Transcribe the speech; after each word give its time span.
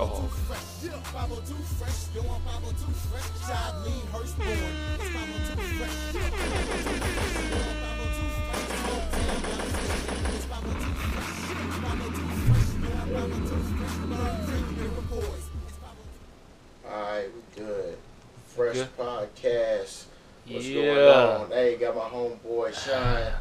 Oh. 0.00 0.30
Alright, 16.86 17.30
we 17.34 17.40
good. 17.56 17.98
Fresh 18.46 18.76
Good. 18.76 18.96
podcast. 18.96 20.04
What's 20.46 20.66
yeah. 20.66 20.82
going 20.84 20.98
on? 20.98 21.50
Hey, 21.50 21.76
got 21.76 21.96
my 21.96 22.02
homeboy 22.02 22.72
Sean. 22.72 23.32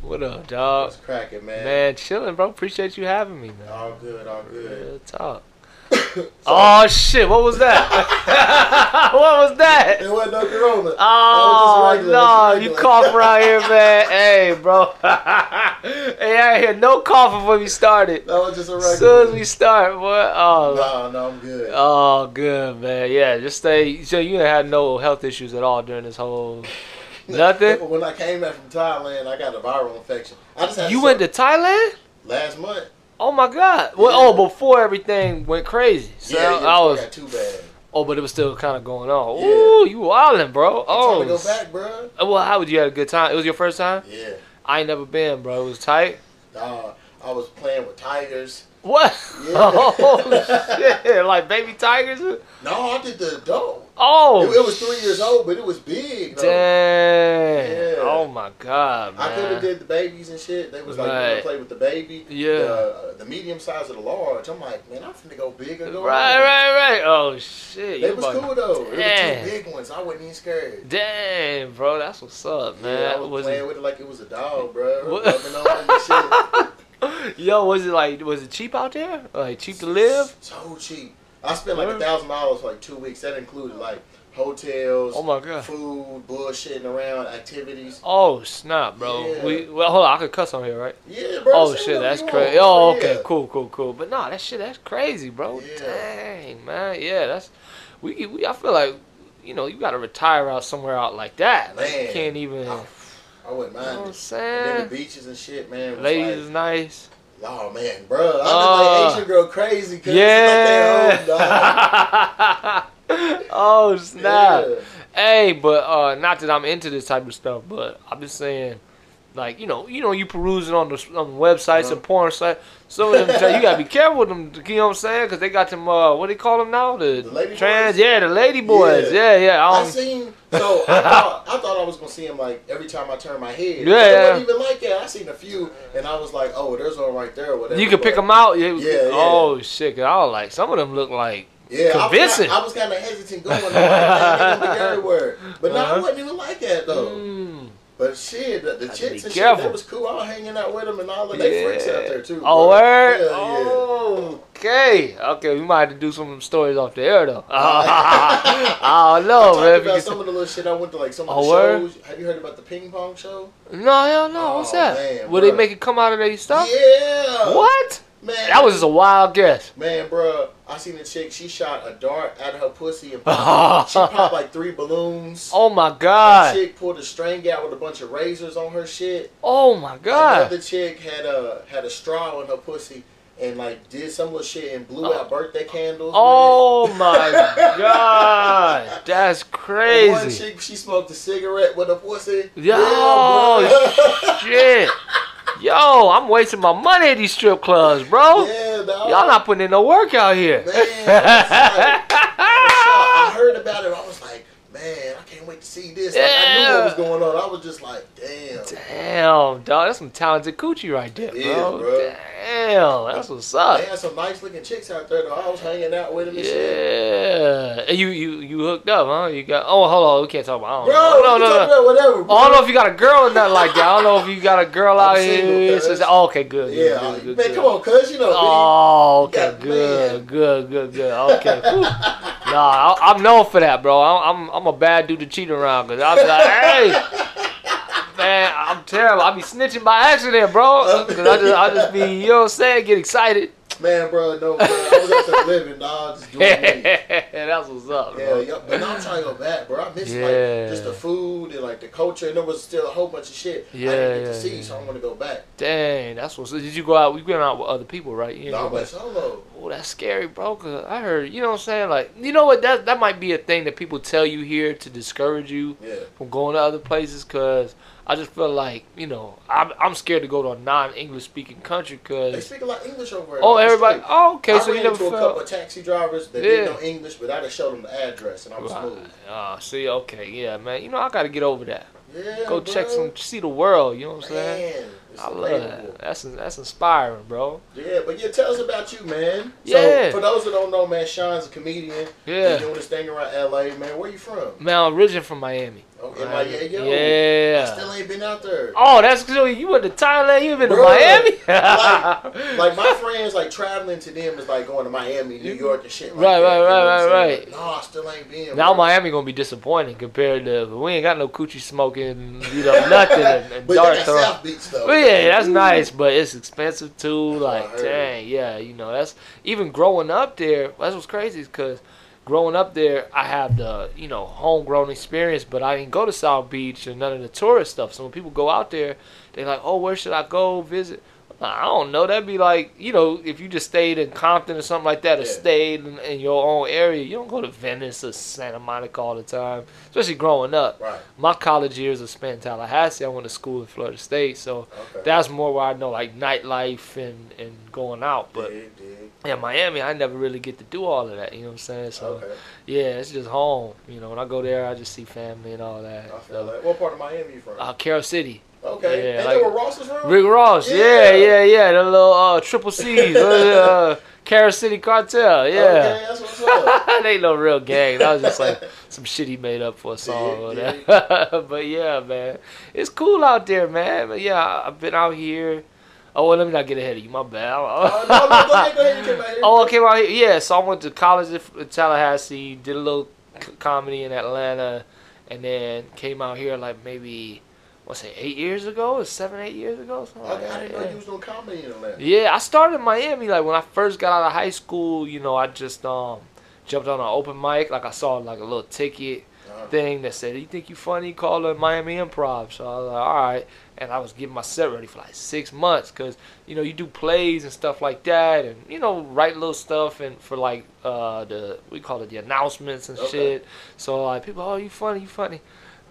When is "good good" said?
227.00-227.36, 229.60-230.70, 230.26-230.92, 230.70-231.12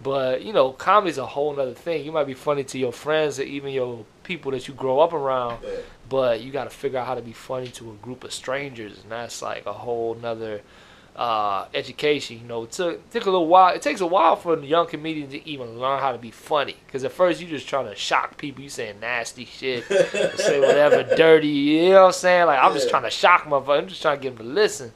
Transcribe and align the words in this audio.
But 0.04 0.44
you 0.44 0.52
know, 0.54 0.72
comedy's 0.74 1.18
a 1.18 1.26
whole 1.26 1.58
other 1.60 1.74
thing. 1.74 2.04
You 2.06 2.12
might 2.12 2.28
be 2.28 2.34
funny 2.34 2.64
to 2.66 2.78
your 2.78 2.92
friends 2.92 3.40
or 3.40 3.44
even 3.44 3.72
your 3.72 4.06
people 4.24 4.52
that 4.52 4.68
you 4.68 4.74
grow 4.74 5.00
up 5.00 5.14
around 5.14 5.60
Yeah. 5.64 5.70
but 6.10 6.42
you 6.42 6.52
got 6.52 6.64
to 6.66 6.70
figure 6.70 7.00
out 7.00 7.08
how 7.08 7.16
to 7.16 7.22
be 7.22 7.32
funny 7.32 7.68
to 7.68 7.92
a 7.92 7.94
group 7.96 8.24
of 8.24 8.34
strangers 8.34 8.98
and 9.02 9.12
that's 9.12 9.42
like 9.42 9.66
a 9.68 9.74
whole 9.74 10.16
nother 10.16 10.62
uh, 11.16 11.66
education 11.74 12.40
you 12.40 12.46
know 12.46 12.64
it 12.64 12.72
took, 12.72 12.96
it 12.96 13.12
took 13.12 13.26
a 13.26 13.30
little 13.30 13.48
while 13.48 13.74
it 13.74 13.82
takes 13.82 14.02
a 14.02 14.06
while 14.06 14.36
for 14.36 14.56
the 14.56 14.68
young 14.68 14.86
comedians 14.86 15.32
to 15.32 15.48
even 15.48 15.80
learn 15.80 16.00
how 16.00 16.12
to 16.12 16.18
be 16.18 16.32
funny 16.32 16.76
because 16.86 17.06
at 17.06 17.12
first 17.12 17.40
you're 17.40 17.50
just 17.50 17.68
trying 17.68 17.86
to 17.86 17.96
shock 17.96 18.38
people 18.38 18.62
you 18.62 18.70
saying 18.70 19.00
nasty 19.00 19.46
shit 19.46 19.86
say 20.36 20.60
whatever 20.60 21.04
dirty 21.16 21.48
you 21.48 21.90
know 21.90 22.02
what 22.02 22.08
i'm 22.08 22.12
saying 22.12 22.46
like 22.48 22.60
i'm 22.62 22.74
just 22.74 22.90
trying 22.90 23.04
to 23.04 23.10
shock 23.10 23.44
motherfuckers 23.46 23.80
i'm 23.80 23.88
just 23.88 24.02
trying 24.02 24.18
to 24.18 24.24
get 24.24 24.38
them 24.38 24.46
to 24.46 24.54
listen 24.54 24.92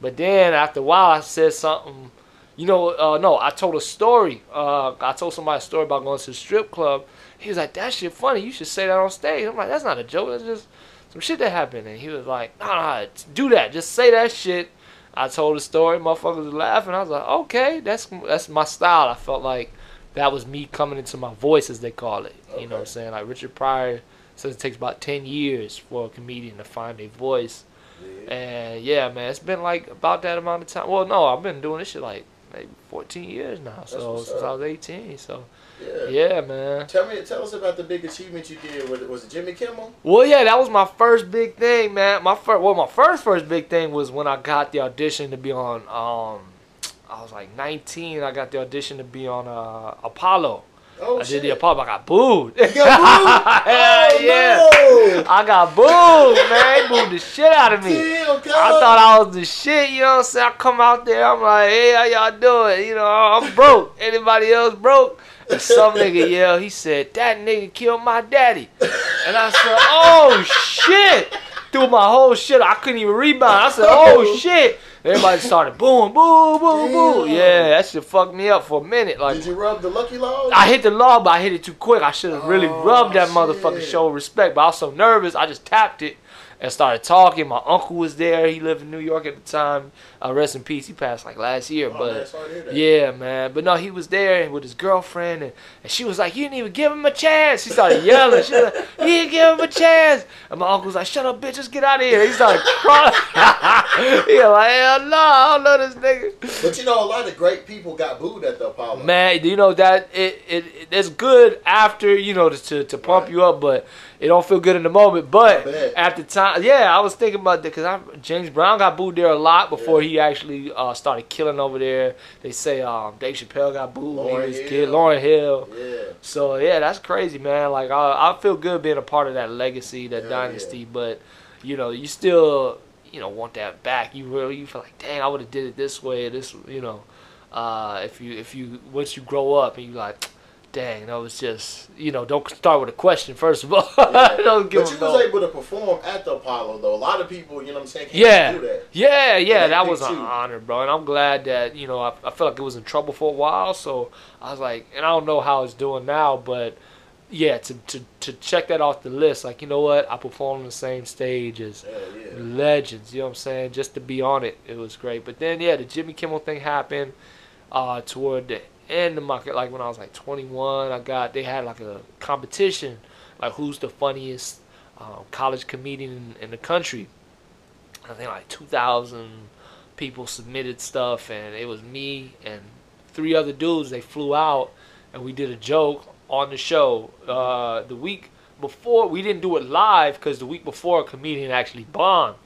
but 0.00 0.16
then 0.16 0.54
after 0.54 0.78
a 0.78 0.82
while 0.82 1.10
i 1.10 1.20
said 1.20 1.52
something 1.52 2.10
you 2.56 2.66
know, 2.66 2.90
uh, 2.90 3.18
no, 3.18 3.38
I 3.38 3.50
told 3.50 3.74
a 3.74 3.80
story. 3.80 4.42
Uh, 4.52 4.94
I 5.00 5.12
told 5.12 5.34
somebody 5.34 5.58
a 5.58 5.60
story 5.60 5.84
about 5.84 6.04
going 6.04 6.18
to 6.18 6.26
the 6.26 6.34
strip 6.34 6.70
club. 6.70 7.04
He 7.38 7.48
was 7.48 7.58
like, 7.58 7.74
"That 7.74 7.92
shit 7.92 8.12
funny. 8.12 8.40
You 8.40 8.52
should 8.52 8.68
say 8.68 8.86
that 8.86 8.96
on 8.96 9.10
stage." 9.10 9.46
I'm 9.46 9.56
like, 9.56 9.68
"That's 9.68 9.84
not 9.84 9.98
a 9.98 10.04
joke. 10.04 10.28
That's 10.28 10.44
just 10.44 10.68
some 11.10 11.20
shit 11.20 11.40
that 11.40 11.50
happened." 11.50 11.88
And 11.88 11.98
he 11.98 12.08
was 12.08 12.26
like, 12.26 12.58
"Nah, 12.60 13.00
nah, 13.00 13.06
do 13.34 13.48
that. 13.50 13.72
Just 13.72 13.92
say 13.92 14.10
that 14.12 14.30
shit." 14.30 14.70
I 15.16 15.28
told 15.28 15.56
the 15.56 15.60
story. 15.60 15.98
Motherfuckers 15.98 16.44
was 16.44 16.54
laughing. 16.54 16.94
I 16.94 17.00
was 17.00 17.08
like, 17.08 17.26
"Okay, 17.26 17.80
that's 17.80 18.06
that's 18.06 18.48
my 18.48 18.64
style." 18.64 19.08
I 19.08 19.14
felt 19.14 19.42
like 19.42 19.72
that 20.14 20.32
was 20.32 20.46
me 20.46 20.68
coming 20.70 20.98
into 20.98 21.16
my 21.16 21.34
voice, 21.34 21.70
as 21.70 21.80
they 21.80 21.90
call 21.90 22.24
it. 22.24 22.34
You 22.58 22.68
know 22.68 22.76
what 22.76 22.80
I'm 22.80 22.86
saying? 22.86 23.10
Like 23.12 23.28
Richard 23.28 23.54
Pryor 23.54 24.02
says, 24.36 24.54
it 24.54 24.58
takes 24.58 24.76
about 24.76 25.00
ten 25.00 25.26
years 25.26 25.76
for 25.76 26.06
a 26.06 26.08
comedian 26.08 26.56
to 26.58 26.64
find 26.64 27.00
a 27.00 27.08
voice. 27.08 27.64
Yeah. 28.02 28.34
And 28.34 28.84
yeah, 28.84 29.08
man, 29.10 29.30
it's 29.30 29.38
been 29.38 29.62
like 29.62 29.88
about 29.88 30.22
that 30.22 30.38
amount 30.38 30.62
of 30.62 30.68
time. 30.68 30.88
Well, 30.88 31.06
no, 31.06 31.26
I've 31.26 31.42
been 31.42 31.60
doing 31.60 31.78
this 31.78 31.88
shit 31.88 32.02
like 32.02 32.24
maybe 32.52 32.68
14 32.90 33.28
years 33.28 33.60
now. 33.60 33.84
So 33.86 34.22
since. 34.22 34.42
I 34.42 34.52
was 34.52 34.62
18. 34.62 35.18
So 35.18 35.44
Yeah. 35.80 36.08
yeah, 36.08 36.40
man. 36.40 36.86
Tell 36.86 37.06
me, 37.06 37.22
tell 37.22 37.42
us 37.42 37.52
about 37.52 37.76
the 37.76 37.82
big 37.82 38.04
achievement 38.04 38.48
you 38.48 38.56
did. 38.56 38.88
Was 38.88 39.02
it, 39.02 39.08
was 39.08 39.24
it 39.24 39.30
Jimmy 39.30 39.52
Kimmel? 39.52 39.92
Well, 40.02 40.24
yeah, 40.24 40.44
that 40.44 40.58
was 40.58 40.70
my 40.70 40.84
first 40.84 41.30
big 41.30 41.56
thing, 41.56 41.94
man. 41.94 42.22
My 42.22 42.34
first, 42.34 42.62
well, 42.62 42.74
my 42.74 42.86
first 42.86 43.24
first 43.24 43.48
big 43.48 43.68
thing 43.68 43.90
was 43.92 44.10
when 44.10 44.26
I 44.26 44.40
got 44.40 44.72
the 44.72 44.80
audition 44.80 45.30
to 45.30 45.36
be 45.36 45.52
on. 45.52 45.80
Um, 45.82 46.42
I 47.10 47.22
was 47.22 47.32
like 47.32 47.54
19. 47.56 48.22
I 48.22 48.32
got 48.32 48.50
the 48.50 48.60
audition 48.60 48.98
to 48.98 49.04
be 49.04 49.26
on 49.26 49.46
uh, 49.46 49.94
Apollo. 50.02 50.64
Oh 51.00 51.18
I 51.18 51.22
shit! 51.24 51.42
did 51.42 51.50
the 51.50 51.56
Apollo. 51.56 51.82
I 51.82 51.86
got 51.86 52.06
booed. 52.06 52.54
You 52.56 52.74
got 52.74 52.74
booed? 52.74 53.64
Oh, 53.66 54.18
yeah. 54.20 54.56
No. 54.56 55.24
I 55.28 55.44
got 55.44 55.74
booed, 55.74 56.50
man. 56.50 56.82
They 56.82 56.88
booed 56.88 57.10
the 57.12 57.18
shit 57.18 57.52
out 57.52 57.72
of 57.72 57.84
me. 57.84 57.94
Damn, 57.94 58.36
I 58.36 58.40
thought 58.40 58.98
I 58.98 59.18
was 59.18 59.34
the 59.34 59.44
shit, 59.44 59.90
you 59.90 60.00
know 60.00 60.06
what 60.06 60.18
I'm 60.18 60.24
saying? 60.24 60.52
I 60.54 60.56
come 60.56 60.80
out 60.80 61.04
there, 61.04 61.24
I'm 61.26 61.40
like, 61.42 61.68
hey, 61.70 61.94
how 61.94 62.04
y'all 62.04 62.38
doing? 62.38 62.88
You 62.88 62.94
know, 62.94 63.06
I'm 63.06 63.54
broke. 63.54 63.96
Anybody 64.00 64.52
else 64.52 64.74
broke? 64.74 65.20
And 65.50 65.60
some 65.60 65.94
nigga 65.94 66.28
yelled, 66.30 66.62
he 66.62 66.68
said, 66.68 67.12
that 67.14 67.38
nigga 67.38 67.72
killed 67.72 68.02
my 68.02 68.20
daddy. 68.20 68.68
And 68.80 69.36
I 69.36 69.50
said, 69.50 69.76
oh 69.80 70.42
shit. 70.46 71.36
Threw 71.72 71.88
my 71.88 72.06
whole 72.06 72.34
shit. 72.36 72.60
I 72.60 72.74
couldn't 72.74 73.00
even 73.00 73.14
rebound. 73.14 73.64
I 73.64 73.70
said, 73.70 73.86
oh, 73.88 74.24
oh. 74.26 74.36
shit. 74.36 74.78
Everybody 75.04 75.40
started 75.40 75.76
boom, 75.76 76.14
boom, 76.14 76.60
boom, 76.60 76.92
boom. 76.92 77.28
Yeah, 77.28 77.70
that 77.70 77.84
shit 77.84 78.04
fucked 78.04 78.34
me 78.34 78.48
up 78.48 78.64
for 78.64 78.80
a 78.80 78.84
minute. 78.84 79.20
Like 79.20 79.36
Did 79.36 79.46
you 79.46 79.54
rub 79.54 79.82
the 79.82 79.90
Lucky 79.90 80.16
Log? 80.16 80.50
I 80.52 80.66
hit 80.66 80.82
the 80.82 80.90
log, 80.90 81.24
but 81.24 81.30
I 81.30 81.42
hit 81.42 81.52
it 81.52 81.62
too 81.62 81.74
quick. 81.74 82.02
I 82.02 82.10
should 82.10 82.32
have 82.32 82.44
really 82.44 82.68
Oh, 82.68 82.82
rubbed 82.84 83.14
that 83.16 83.28
motherfucker, 83.28 83.80
shit. 83.80 83.90
show 83.90 84.08
respect. 84.08 84.54
But 84.54 84.62
I 84.62 84.66
was 84.66 84.78
so 84.78 84.92
nervous, 84.92 85.34
I 85.34 85.46
just 85.46 85.66
tapped 85.66 86.00
it 86.00 86.16
and 86.58 86.72
started 86.72 87.02
talking. 87.02 87.48
My 87.48 87.60
uncle 87.66 87.96
was 87.96 88.16
there. 88.16 88.46
He 88.48 88.60
lived 88.60 88.80
in 88.80 88.90
New 88.90 88.98
York 88.98 89.26
at 89.26 89.34
the 89.34 89.42
time. 89.42 89.92
Uh, 90.24 90.32
rest 90.32 90.56
in 90.56 90.62
peace. 90.64 90.86
He 90.86 90.94
passed 90.94 91.26
like 91.26 91.36
last 91.36 91.68
year, 91.68 91.90
Oh, 91.92 91.98
but. 91.98 92.14
man, 92.14 92.26
sorry 92.26 92.48
to 92.48 92.54
hear 92.54 92.62
that. 92.64 92.74
Yeah, 92.74 93.10
man. 93.10 93.52
But 93.52 93.64
no, 93.64 93.74
he 93.76 93.90
was 93.90 94.08
there 94.08 94.50
with 94.50 94.62
his 94.62 94.72
girlfriend, 94.72 95.42
and, 95.42 95.52
and 95.82 95.92
she 95.92 96.04
was 96.04 96.18
like, 96.18 96.34
You 96.34 96.44
didn't 96.44 96.58
even 96.58 96.72
give 96.72 96.90
him 96.92 97.04
a 97.04 97.10
chance. 97.10 97.64
She 97.64 97.70
started 97.70 98.02
yelling. 98.04 98.42
She 98.42 98.52
was 98.54 98.72
like, 98.72 98.74
You 99.00 99.06
didn't 99.06 99.30
give 99.32 99.52
him 99.58 99.60
a 99.60 99.68
chance. 99.68 100.24
And 100.50 100.60
my 100.60 100.70
uncle's 100.72 100.94
like, 100.94 101.06
Shut 101.06 101.26
up, 101.26 101.40
bitch, 101.42 101.56
just 101.56 101.70
get 101.70 101.84
out 101.84 102.00
of 102.00 102.06
here. 102.06 102.24
He 102.26 102.32
started 102.32 102.62
crying. 102.64 103.12
he 104.26 104.42
like, 104.44 104.70
Hell 104.70 105.04
no, 105.06 105.16
I 105.16 105.54
don't 105.56 105.64
know 105.64 105.78
this 105.88 105.94
nigga. 105.96 106.62
But 106.62 106.78
you 106.78 106.84
know, 106.84 107.04
a 107.04 107.06
lot 107.06 107.28
of 107.28 107.36
great 107.36 107.66
people 107.66 107.94
got 107.94 108.18
booed 108.18 108.44
at 108.44 108.58
the 108.58 108.68
Apollo. 108.68 109.02
Man, 109.04 109.44
you 109.44 109.56
know 109.56 109.74
that 109.74 110.08
it, 110.14 110.42
it, 110.48 110.64
it 110.66 110.88
it's 110.90 111.08
good 111.10 111.60
after 111.66 112.14
you 112.16 112.32
know 112.34 112.48
to 112.48 112.84
to 112.84 112.98
pump 112.98 113.24
Right. 113.26 113.32
you 113.32 113.44
up, 113.44 113.60
but 113.60 113.86
it 114.20 114.28
don't 114.28 114.44
feel 114.46 114.60
good 114.60 114.76
in 114.76 114.82
the 114.84 114.88
moment. 114.88 115.30
But 115.30 115.66
at 115.66 116.16
the 116.16 116.22
time, 116.22 116.62
Yeah, 116.62 116.96
I 116.96 117.00
was 117.00 117.14
thinking 117.14 117.40
about 117.40 117.62
that 117.62 117.74
because 117.74 118.00
James 118.22 118.48
Brown 118.50 118.78
got 118.78 118.96
booed 118.96 119.16
there 119.16 119.26
a 119.28 119.38
lot 119.38 119.68
before 119.70 120.00
Yeah. 120.02 120.08
he 120.08 120.13
actually 120.18 120.72
uh, 120.72 120.94
started 120.94 121.28
killing 121.28 121.60
over 121.60 121.78
there. 121.78 122.16
They 122.42 122.52
say 122.52 122.82
um, 122.82 123.14
Dave 123.18 123.36
Chappelle 123.36 123.72
got 123.72 123.94
booed 123.94 124.16
when 124.16 124.42
he 124.42 124.48
was 124.48 124.58
Hill. 124.58 124.68
kid. 124.68 124.88
Lauryn 124.88 125.20
Hill. 125.20 125.68
Yeah. 125.76 126.12
So 126.20 126.56
yeah, 126.56 126.80
that's 126.80 126.98
crazy, 126.98 127.38
man. 127.38 127.70
Like 127.70 127.90
I, 127.90 128.30
I 128.30 128.40
feel 128.40 128.56
good 128.56 128.82
being 128.82 128.98
a 128.98 129.02
part 129.02 129.28
of 129.28 129.34
that 129.34 129.50
legacy, 129.50 130.08
that 130.08 130.22
Hell 130.22 130.30
dynasty. 130.30 130.84
But 130.84 131.20
you 131.62 131.76
know, 131.76 131.90
you 131.90 132.06
still 132.06 132.78
you 133.10 133.20
know 133.20 133.28
want 133.28 133.54
that 133.54 133.82
back. 133.82 134.14
You 134.14 134.26
really 134.26 134.56
you 134.56 134.66
feel 134.66 134.82
like, 134.82 134.98
dang, 134.98 135.20
I 135.20 135.26
would 135.26 135.40
have 135.40 135.50
did 135.50 135.66
it 135.66 135.76
this 135.76 136.02
way. 136.02 136.28
This 136.28 136.54
you 136.66 136.80
know, 136.80 137.04
uh, 137.52 138.02
if 138.04 138.20
you 138.20 138.32
if 138.32 138.54
you 138.54 138.80
once 138.92 139.16
you 139.16 139.22
grow 139.22 139.54
up 139.54 139.76
and 139.76 139.86
you 139.86 139.92
like. 139.92 140.30
Dang, 140.74 141.06
that 141.06 141.14
was 141.14 141.38
just 141.38 141.88
you 141.96 142.10
know. 142.10 142.24
Don't 142.24 142.48
start 142.50 142.80
with 142.80 142.88
a 142.88 142.92
question 142.92 143.36
first 143.36 143.62
of 143.62 143.72
all. 143.72 143.88
Yeah. 143.96 144.36
don't 144.38 144.68
give 144.68 144.82
but 144.82 144.92
you 144.92 144.98
was 144.98 145.22
able 145.22 145.40
to 145.40 145.46
perform 145.46 146.00
at 146.04 146.24
the 146.24 146.34
Apollo 146.34 146.78
though. 146.78 146.94
A 146.94 146.96
lot 146.96 147.20
of 147.20 147.28
people, 147.28 147.62
you 147.62 147.68
know 147.68 147.74
what 147.74 147.82
I'm 147.82 147.86
saying, 147.86 148.08
can't 148.08 148.18
Yeah. 148.18 148.52
do 148.52 148.60
that. 148.62 148.84
Yeah, 148.92 149.36
yeah, 149.36 149.68
that 149.68 149.86
was 149.86 150.02
an 150.02 150.16
honor, 150.16 150.58
bro. 150.58 150.82
And 150.82 150.90
I'm 150.90 151.04
glad 151.04 151.44
that, 151.44 151.76
you 151.76 151.86
know, 151.86 152.00
I, 152.00 152.08
I 152.24 152.30
felt 152.30 152.50
like 152.50 152.58
it 152.58 152.62
was 152.62 152.74
in 152.74 152.82
trouble 152.82 153.12
for 153.12 153.30
a 153.30 153.36
while. 153.36 153.72
So 153.72 154.10
I 154.42 154.50
was 154.50 154.58
like, 154.58 154.86
and 154.96 155.04
I 155.06 155.10
don't 155.10 155.26
know 155.26 155.40
how 155.40 155.62
it's 155.62 155.74
doing 155.74 156.06
now, 156.06 156.36
but 156.36 156.76
yeah, 157.30 157.58
to, 157.58 157.74
to, 157.74 158.00
to 158.20 158.32
check 158.34 158.66
that 158.68 158.80
off 158.80 159.04
the 159.04 159.10
list, 159.10 159.44
like, 159.44 159.62
you 159.62 159.68
know 159.68 159.80
what? 159.80 160.10
I 160.10 160.16
performed 160.16 160.60
on 160.60 160.66
the 160.66 160.72
same 160.72 161.04
stage 161.04 161.60
as 161.60 161.84
yeah. 161.88 162.36
legends, 162.36 163.14
you 163.14 163.20
know 163.20 163.26
what 163.26 163.30
I'm 163.30 163.34
saying? 163.36 163.72
Just 163.72 163.94
to 163.94 164.00
be 164.00 164.20
on 164.20 164.42
it, 164.42 164.58
it 164.66 164.76
was 164.76 164.96
great. 164.96 165.24
But 165.24 165.38
then, 165.38 165.60
yeah, 165.60 165.76
the 165.76 165.84
Jimmy 165.84 166.14
Kimmel 166.14 166.40
thing 166.40 166.60
happened 166.60 167.12
uh, 167.70 168.00
toward 168.00 168.48
the 168.48 168.60
end 168.88 169.16
the 169.16 169.20
market. 169.20 169.54
like 169.54 169.70
when 169.70 169.80
I 169.80 169.88
was 169.88 169.98
like 169.98 170.12
21, 170.12 170.92
I 170.92 170.98
got, 171.00 171.32
they 171.32 171.42
had 171.42 171.64
like 171.64 171.80
a 171.80 172.00
competition, 172.20 172.98
like 173.40 173.52
who's 173.52 173.78
the 173.78 173.88
funniest 173.88 174.60
um, 174.98 175.24
college 175.30 175.66
comedian 175.66 176.34
in, 176.38 176.44
in 176.44 176.50
the 176.50 176.56
country. 176.56 177.08
I 178.08 178.14
think 178.14 178.28
like 178.28 178.48
2,000 178.48 179.28
people 179.96 180.26
submitted 180.26 180.80
stuff, 180.80 181.30
and 181.30 181.54
it 181.54 181.66
was 181.66 181.82
me 181.82 182.34
and 182.44 182.60
three 183.12 183.34
other 183.34 183.52
dudes. 183.52 183.90
They 183.90 184.00
flew 184.00 184.34
out, 184.34 184.70
and 185.12 185.24
we 185.24 185.32
did 185.32 185.50
a 185.50 185.56
joke 185.56 186.12
on 186.28 186.50
the 186.50 186.56
show. 186.56 187.10
Uh, 187.26 187.82
the 187.82 187.96
week 187.96 188.30
before, 188.60 189.08
we 189.08 189.22
didn't 189.22 189.42
do 189.42 189.56
it 189.56 189.64
live 189.64 190.14
because 190.14 190.38
the 190.38 190.46
week 190.46 190.64
before, 190.64 191.00
a 191.00 191.04
comedian 191.04 191.50
actually 191.50 191.84
bombed 191.84 192.36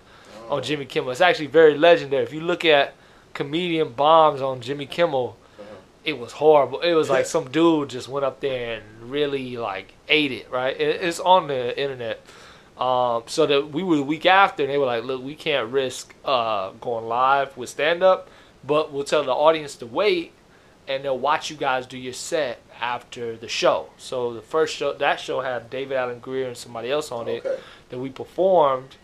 Oh. 0.50 0.56
on 0.56 0.62
Jimmy 0.62 0.84
Kimmel. 0.84 1.10
It's 1.10 1.20
actually 1.20 1.46
very 1.46 1.76
legendary. 1.76 2.22
If 2.22 2.32
you 2.32 2.40
look 2.40 2.64
at 2.64 2.94
comedian 3.34 3.92
bombs 3.92 4.42
on 4.42 4.60
Jimmy 4.60 4.84
Kimmel. 4.86 5.36
It 6.08 6.18
was 6.18 6.32
horrible. 6.32 6.80
It 6.80 6.94
was 6.94 7.10
like 7.10 7.26
some 7.34 7.50
dude 7.50 7.90
just 7.90 8.08
went 8.08 8.24
up 8.24 8.40
there 8.40 8.76
and 8.80 9.10
really 9.10 9.56
like 9.56 9.92
ate 10.08 10.32
it. 10.32 10.50
Right? 10.50 10.78
It, 10.80 11.02
it's 11.02 11.20
on 11.20 11.48
the 11.48 11.78
internet. 11.80 12.20
Um, 12.78 13.24
so 13.26 13.44
that 13.46 13.70
we 13.72 13.82
were 13.82 13.96
the 13.96 14.02
week 14.04 14.24
after, 14.24 14.62
and 14.62 14.70
they 14.72 14.78
were 14.78 14.86
like, 14.86 15.02
"Look, 15.02 15.22
we 15.22 15.34
can't 15.34 15.68
risk 15.72 16.14
uh, 16.24 16.70
going 16.80 17.06
live 17.08 17.56
with 17.56 17.68
stand 17.70 18.02
up, 18.04 18.28
but 18.64 18.92
we'll 18.92 19.02
tell 19.04 19.24
the 19.24 19.32
audience 19.32 19.74
to 19.76 19.86
wait, 19.86 20.30
and 20.86 21.04
they'll 21.04 21.18
watch 21.18 21.50
you 21.50 21.56
guys 21.56 21.86
do 21.86 21.98
your 21.98 22.12
set 22.12 22.60
after 22.80 23.36
the 23.36 23.48
show." 23.48 23.88
So 23.96 24.32
the 24.32 24.42
first 24.42 24.76
show, 24.76 24.92
that 24.92 25.18
show 25.18 25.40
had 25.40 25.70
David 25.70 25.96
Alan 25.96 26.20
Grier 26.20 26.46
and 26.46 26.56
somebody 26.56 26.88
else 26.90 27.10
on 27.10 27.26
it 27.26 27.44
Okay. 27.44 27.58
that 27.88 27.98
we 27.98 28.10
performed, 28.10 28.94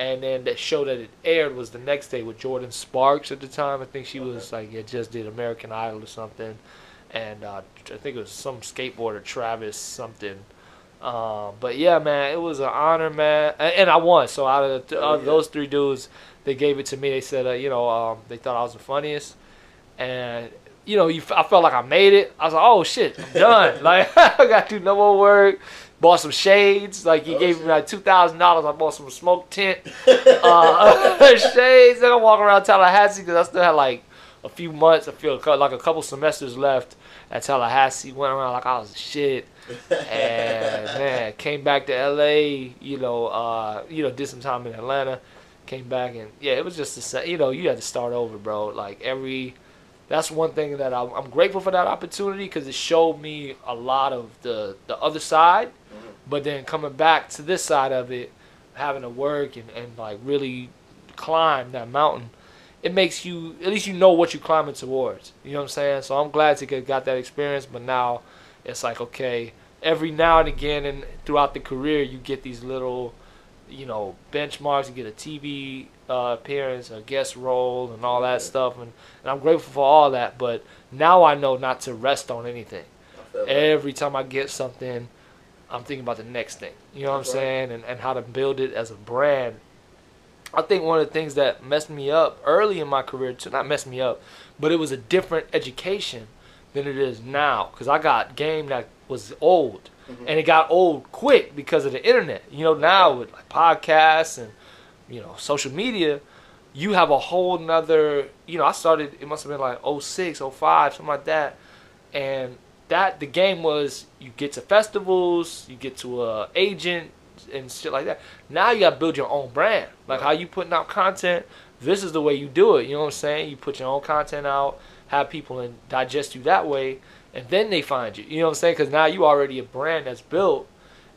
and 0.00 0.22
then 0.22 0.44
the 0.44 0.56
show 0.56 0.84
that 0.86 0.96
it 0.98 1.10
aired 1.24 1.54
was 1.54 1.70
the 1.70 1.78
next 1.78 2.08
day 2.08 2.22
with 2.22 2.38
Jordin 2.40 2.72
Sparks 2.72 3.30
at 3.30 3.38
the 3.40 3.46
time. 3.46 3.82
I 3.82 3.84
think 3.84 4.06
she 4.06 4.18
was 4.18 4.50
like 4.50 4.72
it 4.72 4.86
just 4.86 5.12
did 5.12 5.26
American 5.26 5.70
Idol 5.70 6.02
or 6.02 6.06
something, 6.06 6.56
and 7.12 7.44
uh, 7.44 7.60
I 7.84 7.96
think 7.98 8.16
it 8.16 8.20
was 8.20 8.30
some 8.30 8.60
skateboarder 8.62 9.22
Travis 9.22 9.76
something. 9.76 10.38
Um, 11.02 11.54
but 11.60 11.76
yeah, 11.78 11.98
man, 11.98 12.32
it 12.32 12.40
was 12.40 12.60
an 12.60 12.68
honor, 12.70 13.10
man, 13.10 13.54
and, 13.58 13.72
and 13.74 13.90
I 13.90 13.96
won. 13.96 14.26
So 14.28 14.46
out 14.46 14.64
of, 14.64 14.86
the, 14.88 14.98
Oh, 15.00 15.18
yeah. 15.18 15.24
those 15.24 15.48
three 15.48 15.66
dudes, 15.66 16.08
they 16.44 16.54
gave 16.54 16.78
it 16.78 16.86
to 16.86 16.96
me. 16.96 17.10
They 17.10 17.20
said, 17.22 17.46
uh, 17.46 17.52
you 17.52 17.68
know, 17.70 17.88
um, 17.88 18.18
they 18.28 18.36
thought 18.38 18.56
I 18.56 18.62
was 18.62 18.72
the 18.74 18.78
funniest, 18.80 19.36
and 19.98 20.50
you 20.86 20.96
know, 20.96 21.08
you, 21.08 21.20
f- 21.20 21.32
I 21.32 21.42
felt 21.42 21.62
like 21.62 21.74
I 21.74 21.82
made 21.82 22.12
it. 22.14 22.32
I 22.40 22.46
was 22.46 22.54
like, 22.54 22.62
oh 22.64 22.82
shit, 22.84 23.18
I'm 23.18 23.32
done. 23.34 23.82
like 23.90 24.10
I 24.16 24.46
got 24.46 24.68
to 24.70 24.78
do 24.78 24.84
no 24.84 24.94
more 24.96 25.18
work. 25.18 25.60
Bought 26.00 26.20
some 26.20 26.30
shades. 26.30 27.04
Like 27.04 27.24
he 27.24 27.34
Oh, 27.36 27.38
gave 27.38 27.56
shit. 27.56 27.64
me 27.64 27.70
like 27.70 27.86
two 27.86 27.98
thousand 27.98 28.38
dollars. 28.38 28.64
I 28.64 28.72
bought 28.72 28.94
some 28.94 29.10
smoke 29.10 29.50
tint 29.50 29.78
uh, 30.06 31.36
shades. 31.36 32.00
Then 32.00 32.12
I 32.12 32.16
walk 32.16 32.40
around 32.40 32.64
Tallahassee 32.64 33.22
because 33.22 33.36
I 33.36 33.48
still 33.50 33.62
had 33.62 33.70
like 33.72 34.02
a 34.42 34.48
few 34.48 34.72
months. 34.72 35.08
I 35.08 35.12
feel 35.12 35.38
like 35.38 35.72
a 35.72 35.78
couple 35.78 36.00
semesters 36.02 36.56
left 36.56 36.96
at 37.30 37.42
Tallahassee. 37.42 38.12
Went 38.12 38.32
around 38.32 38.54
like 38.54 38.66
I 38.66 38.78
was 38.78 38.96
shit, 38.96 39.46
and 39.90 40.84
man, 40.98 41.32
came 41.36 41.62
back 41.62 41.86
to 41.86 41.94
L.A. 41.94 42.74
You 42.80 42.96
know, 42.98 43.26
uh, 43.26 43.82
you 43.88 44.02
know, 44.02 44.10
did 44.10 44.28
some 44.28 44.40
time 44.40 44.66
in 44.66 44.74
Atlanta. 44.74 45.20
Came 45.66 45.88
back 45.88 46.14
and 46.16 46.30
yeah, 46.40 46.54
it 46.54 46.64
was 46.64 46.76
just 46.76 46.94
the 46.96 47.02
same. 47.02 47.28
You 47.28 47.36
know, 47.38 47.50
you 47.50 47.68
had 47.68 47.76
to 47.76 47.82
start 47.82 48.12
over, 48.12 48.38
bro. 48.38 48.66
Like 48.68 49.00
every. 49.02 49.54
That's 50.08 50.28
one 50.28 50.50
thing 50.52 50.78
that 50.78 50.92
I'm, 50.92 51.12
I'm 51.12 51.30
grateful 51.30 51.60
for 51.60 51.70
that 51.70 51.86
opportunity 51.86 52.42
because 52.46 52.66
it 52.66 52.74
showed 52.74 53.20
me 53.20 53.54
a 53.64 53.74
lot 53.74 54.12
of 54.12 54.30
the 54.42 54.76
the 54.88 54.96
other 54.98 55.20
side. 55.20 55.70
But 56.30 56.44
then 56.44 56.64
coming 56.64 56.92
back 56.92 57.28
to 57.30 57.42
this 57.42 57.62
side 57.64 57.92
of 57.92 58.10
it, 58.12 58.32
having 58.74 59.02
to 59.02 59.08
work 59.10 59.56
and, 59.56 59.68
and 59.70 59.98
like 59.98 60.18
really 60.24 60.70
climb 61.16 61.72
that 61.72 61.88
mountain, 61.90 62.30
it 62.82 62.94
makes 62.94 63.24
you 63.24 63.56
at 63.62 63.68
least 63.68 63.86
you 63.86 63.92
know 63.94 64.12
what 64.12 64.32
you're 64.32 64.42
climbing 64.42 64.74
towards. 64.74 65.32
You 65.44 65.52
know 65.52 65.58
what 65.58 65.62
I'm 65.64 65.68
saying? 65.68 66.02
So 66.02 66.16
I'm 66.18 66.30
glad 66.30 66.56
to 66.58 66.66
get 66.66 66.86
got 66.86 67.04
that 67.04 67.18
experience, 67.18 67.66
but 67.66 67.82
now 67.82 68.22
it's 68.64 68.82
like 68.82 69.00
okay, 69.00 69.52
every 69.82 70.10
now 70.10 70.38
and 70.40 70.48
again 70.48 70.84
and 70.86 71.04
throughout 71.24 71.52
the 71.54 71.60
career 71.60 72.02
you 72.02 72.18
get 72.18 72.42
these 72.42 72.62
little, 72.62 73.12
you 73.68 73.84
know, 73.86 74.14
benchmarks. 74.32 74.88
You 74.88 74.94
get 74.94 75.06
a 75.06 75.10
TV 75.10 75.86
uh, 76.08 76.36
appearance, 76.40 76.90
a 76.90 77.00
guest 77.02 77.36
role, 77.36 77.92
and 77.92 78.04
all 78.04 78.22
that 78.22 78.32
Yeah. 78.32 78.38
stuff, 78.38 78.74
and, 78.78 78.92
and 79.22 79.30
I'm 79.30 79.40
grateful 79.40 79.72
for 79.72 79.84
all 79.84 80.10
that. 80.12 80.38
But 80.38 80.64
now 80.90 81.22
I 81.24 81.34
know 81.34 81.56
not 81.56 81.80
to 81.82 81.94
rest 81.94 82.30
on 82.30 82.46
anything 82.46 82.84
I 83.18 83.22
feel 83.32 83.40
like- 83.42 83.50
every 83.50 83.92
time 83.92 84.16
I 84.16 84.22
get 84.22 84.48
something, 84.50 85.08
I'm 85.70 85.84
thinking 85.84 86.04
about 86.04 86.16
the 86.16 86.24
next 86.24 86.58
thing. 86.58 86.72
You 86.94 87.04
know 87.04 87.10
what 87.10 87.16
I'm 87.16 87.20
right. 87.20 87.26
saying? 87.26 87.72
And, 87.72 87.84
and 87.84 88.00
how 88.00 88.12
to 88.12 88.22
build 88.22 88.60
it 88.60 88.72
as 88.72 88.90
a 88.90 88.94
brand. 88.94 89.56
I 90.52 90.62
think 90.62 90.82
one 90.82 90.98
of 90.98 91.06
the 91.06 91.12
things 91.12 91.34
that 91.34 91.64
messed 91.64 91.90
me 91.90 92.10
up 92.10 92.40
early 92.44 92.80
in 92.80 92.88
my 92.88 93.02
career, 93.02 93.32
too, 93.32 93.50
not 93.50 93.68
messed 93.68 93.86
me 93.86 94.00
up, 94.00 94.20
but 94.58 94.72
it 94.72 94.76
was 94.76 94.90
a 94.90 94.96
different 94.96 95.46
education 95.52 96.26
than 96.72 96.88
it 96.88 96.98
is 96.98 97.22
now. 97.22 97.68
Because 97.72 97.86
I 97.86 97.98
got 97.98 98.34
game 98.34 98.66
that 98.66 98.88
was 99.06 99.32
old. 99.40 99.90
Mhm. 100.08 100.24
And 100.26 100.40
it 100.40 100.42
got 100.42 100.70
old 100.70 101.10
quick 101.12 101.54
because 101.54 101.84
of 101.84 101.92
the 101.92 102.04
internet. 102.04 102.42
You 102.50 102.64
know, 102.64 102.74
now 102.74 103.12
with 103.12 103.32
like 103.32 103.48
podcasts 103.48 104.38
and, 104.38 104.50
you 105.08 105.20
know, 105.20 105.34
social 105.38 105.72
media, 105.72 106.20
you 106.72 106.92
have 106.94 107.10
a 107.10 107.18
whole 107.18 107.58
nother, 107.58 108.28
you 108.46 108.58
know, 108.58 108.64
I 108.64 108.72
started, 108.72 109.16
it 109.20 109.28
must 109.28 109.44
have 109.44 109.50
been 109.50 109.60
like 109.60 109.78
06, 109.84 110.40
05, 110.40 110.94
something 110.94 111.06
like 111.06 111.24
that. 111.24 111.56
And 112.12 112.56
that, 112.90 113.20
the 113.20 113.26
game 113.26 113.62
was 113.62 114.06
you 114.20 114.30
get 114.36 114.52
to 114.52 114.60
festivals, 114.60 115.66
you 115.68 115.76
get 115.76 115.96
to 115.98 116.22
a 116.24 116.48
agent 116.54 117.10
and 117.52 117.70
shit 117.70 117.92
like 117.92 118.04
that. 118.04 118.20
Now 118.48 118.70
you 118.70 118.80
got 118.80 118.90
to 118.90 118.96
build 118.96 119.16
your 119.16 119.28
own 119.28 119.50
brand. 119.50 119.88
Like 120.06 120.20
how 120.20 120.30
you 120.30 120.46
putting 120.46 120.72
out 120.72 120.88
content, 120.88 121.46
this 121.80 122.04
is 122.04 122.12
the 122.12 122.22
way 122.22 122.34
you 122.34 122.46
do 122.46 122.76
it. 122.76 122.86
You 122.86 122.94
know 122.94 123.00
what 123.00 123.06
I'm 123.06 123.12
saying? 123.12 123.50
You 123.50 123.56
put 123.56 123.80
your 123.80 123.88
own 123.88 124.02
content 124.02 124.46
out, 124.46 124.78
have 125.08 125.30
people 125.30 125.60
and 125.60 125.74
digest 125.88 126.34
you 126.34 126.42
that 126.42 126.66
way, 126.66 127.00
and 127.34 127.48
then 127.48 127.70
they 127.70 127.82
find 127.82 128.16
you. 128.16 128.24
You 128.24 128.40
know 128.40 128.46
what 128.46 128.50
I'm 128.50 128.54
saying? 128.56 128.74
Because 128.74 128.92
now 128.92 129.06
you 129.06 129.24
already 129.24 129.58
a 129.58 129.62
brand 129.62 130.06
that's 130.06 130.20
built, 130.20 130.68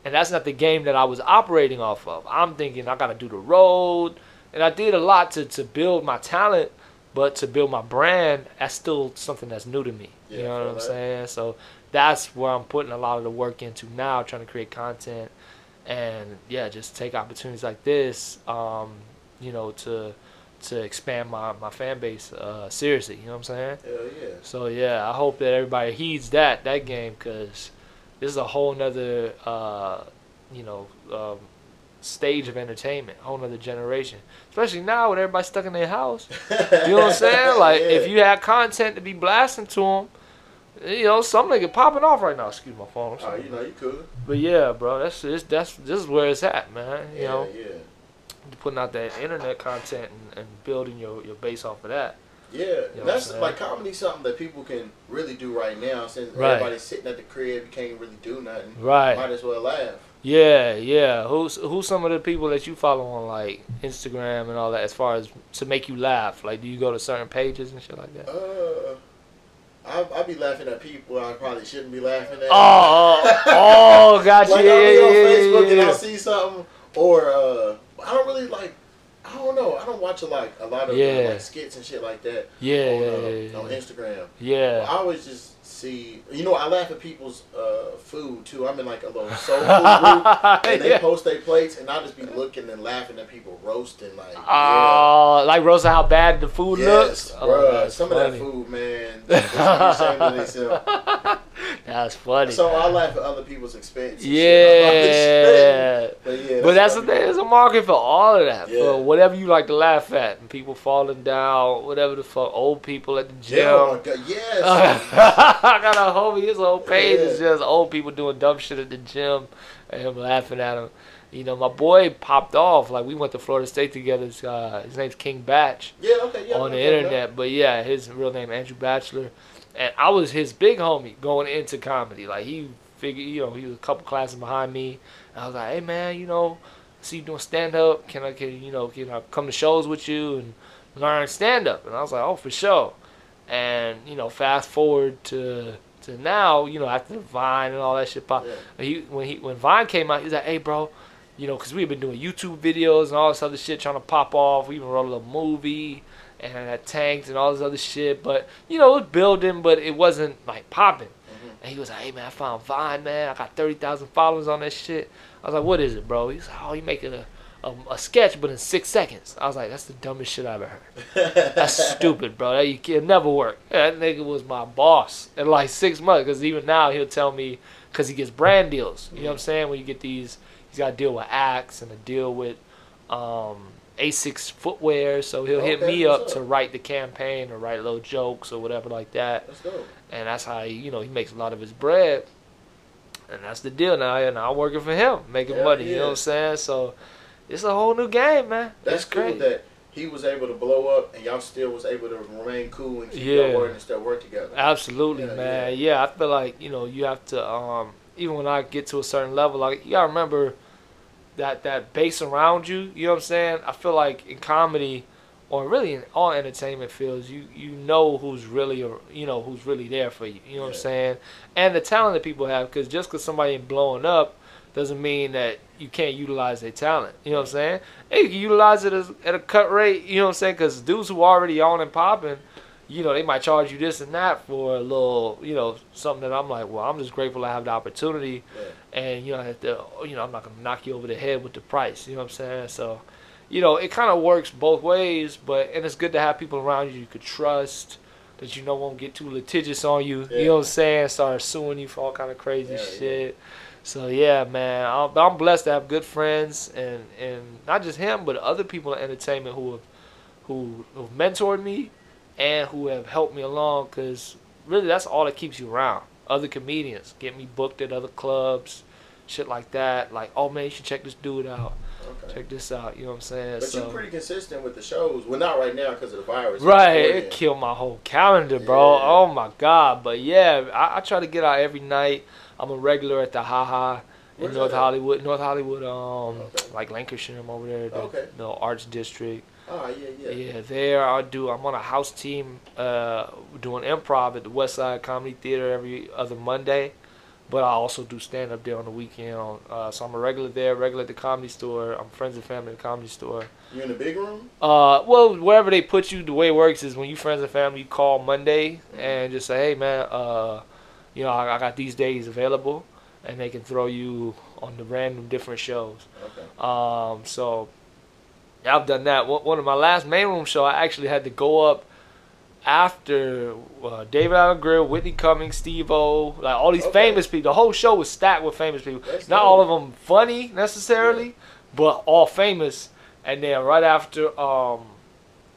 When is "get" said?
179.85-179.99, 208.63-208.87, 248.97-249.13, 267.19-267.37, 281.27-281.43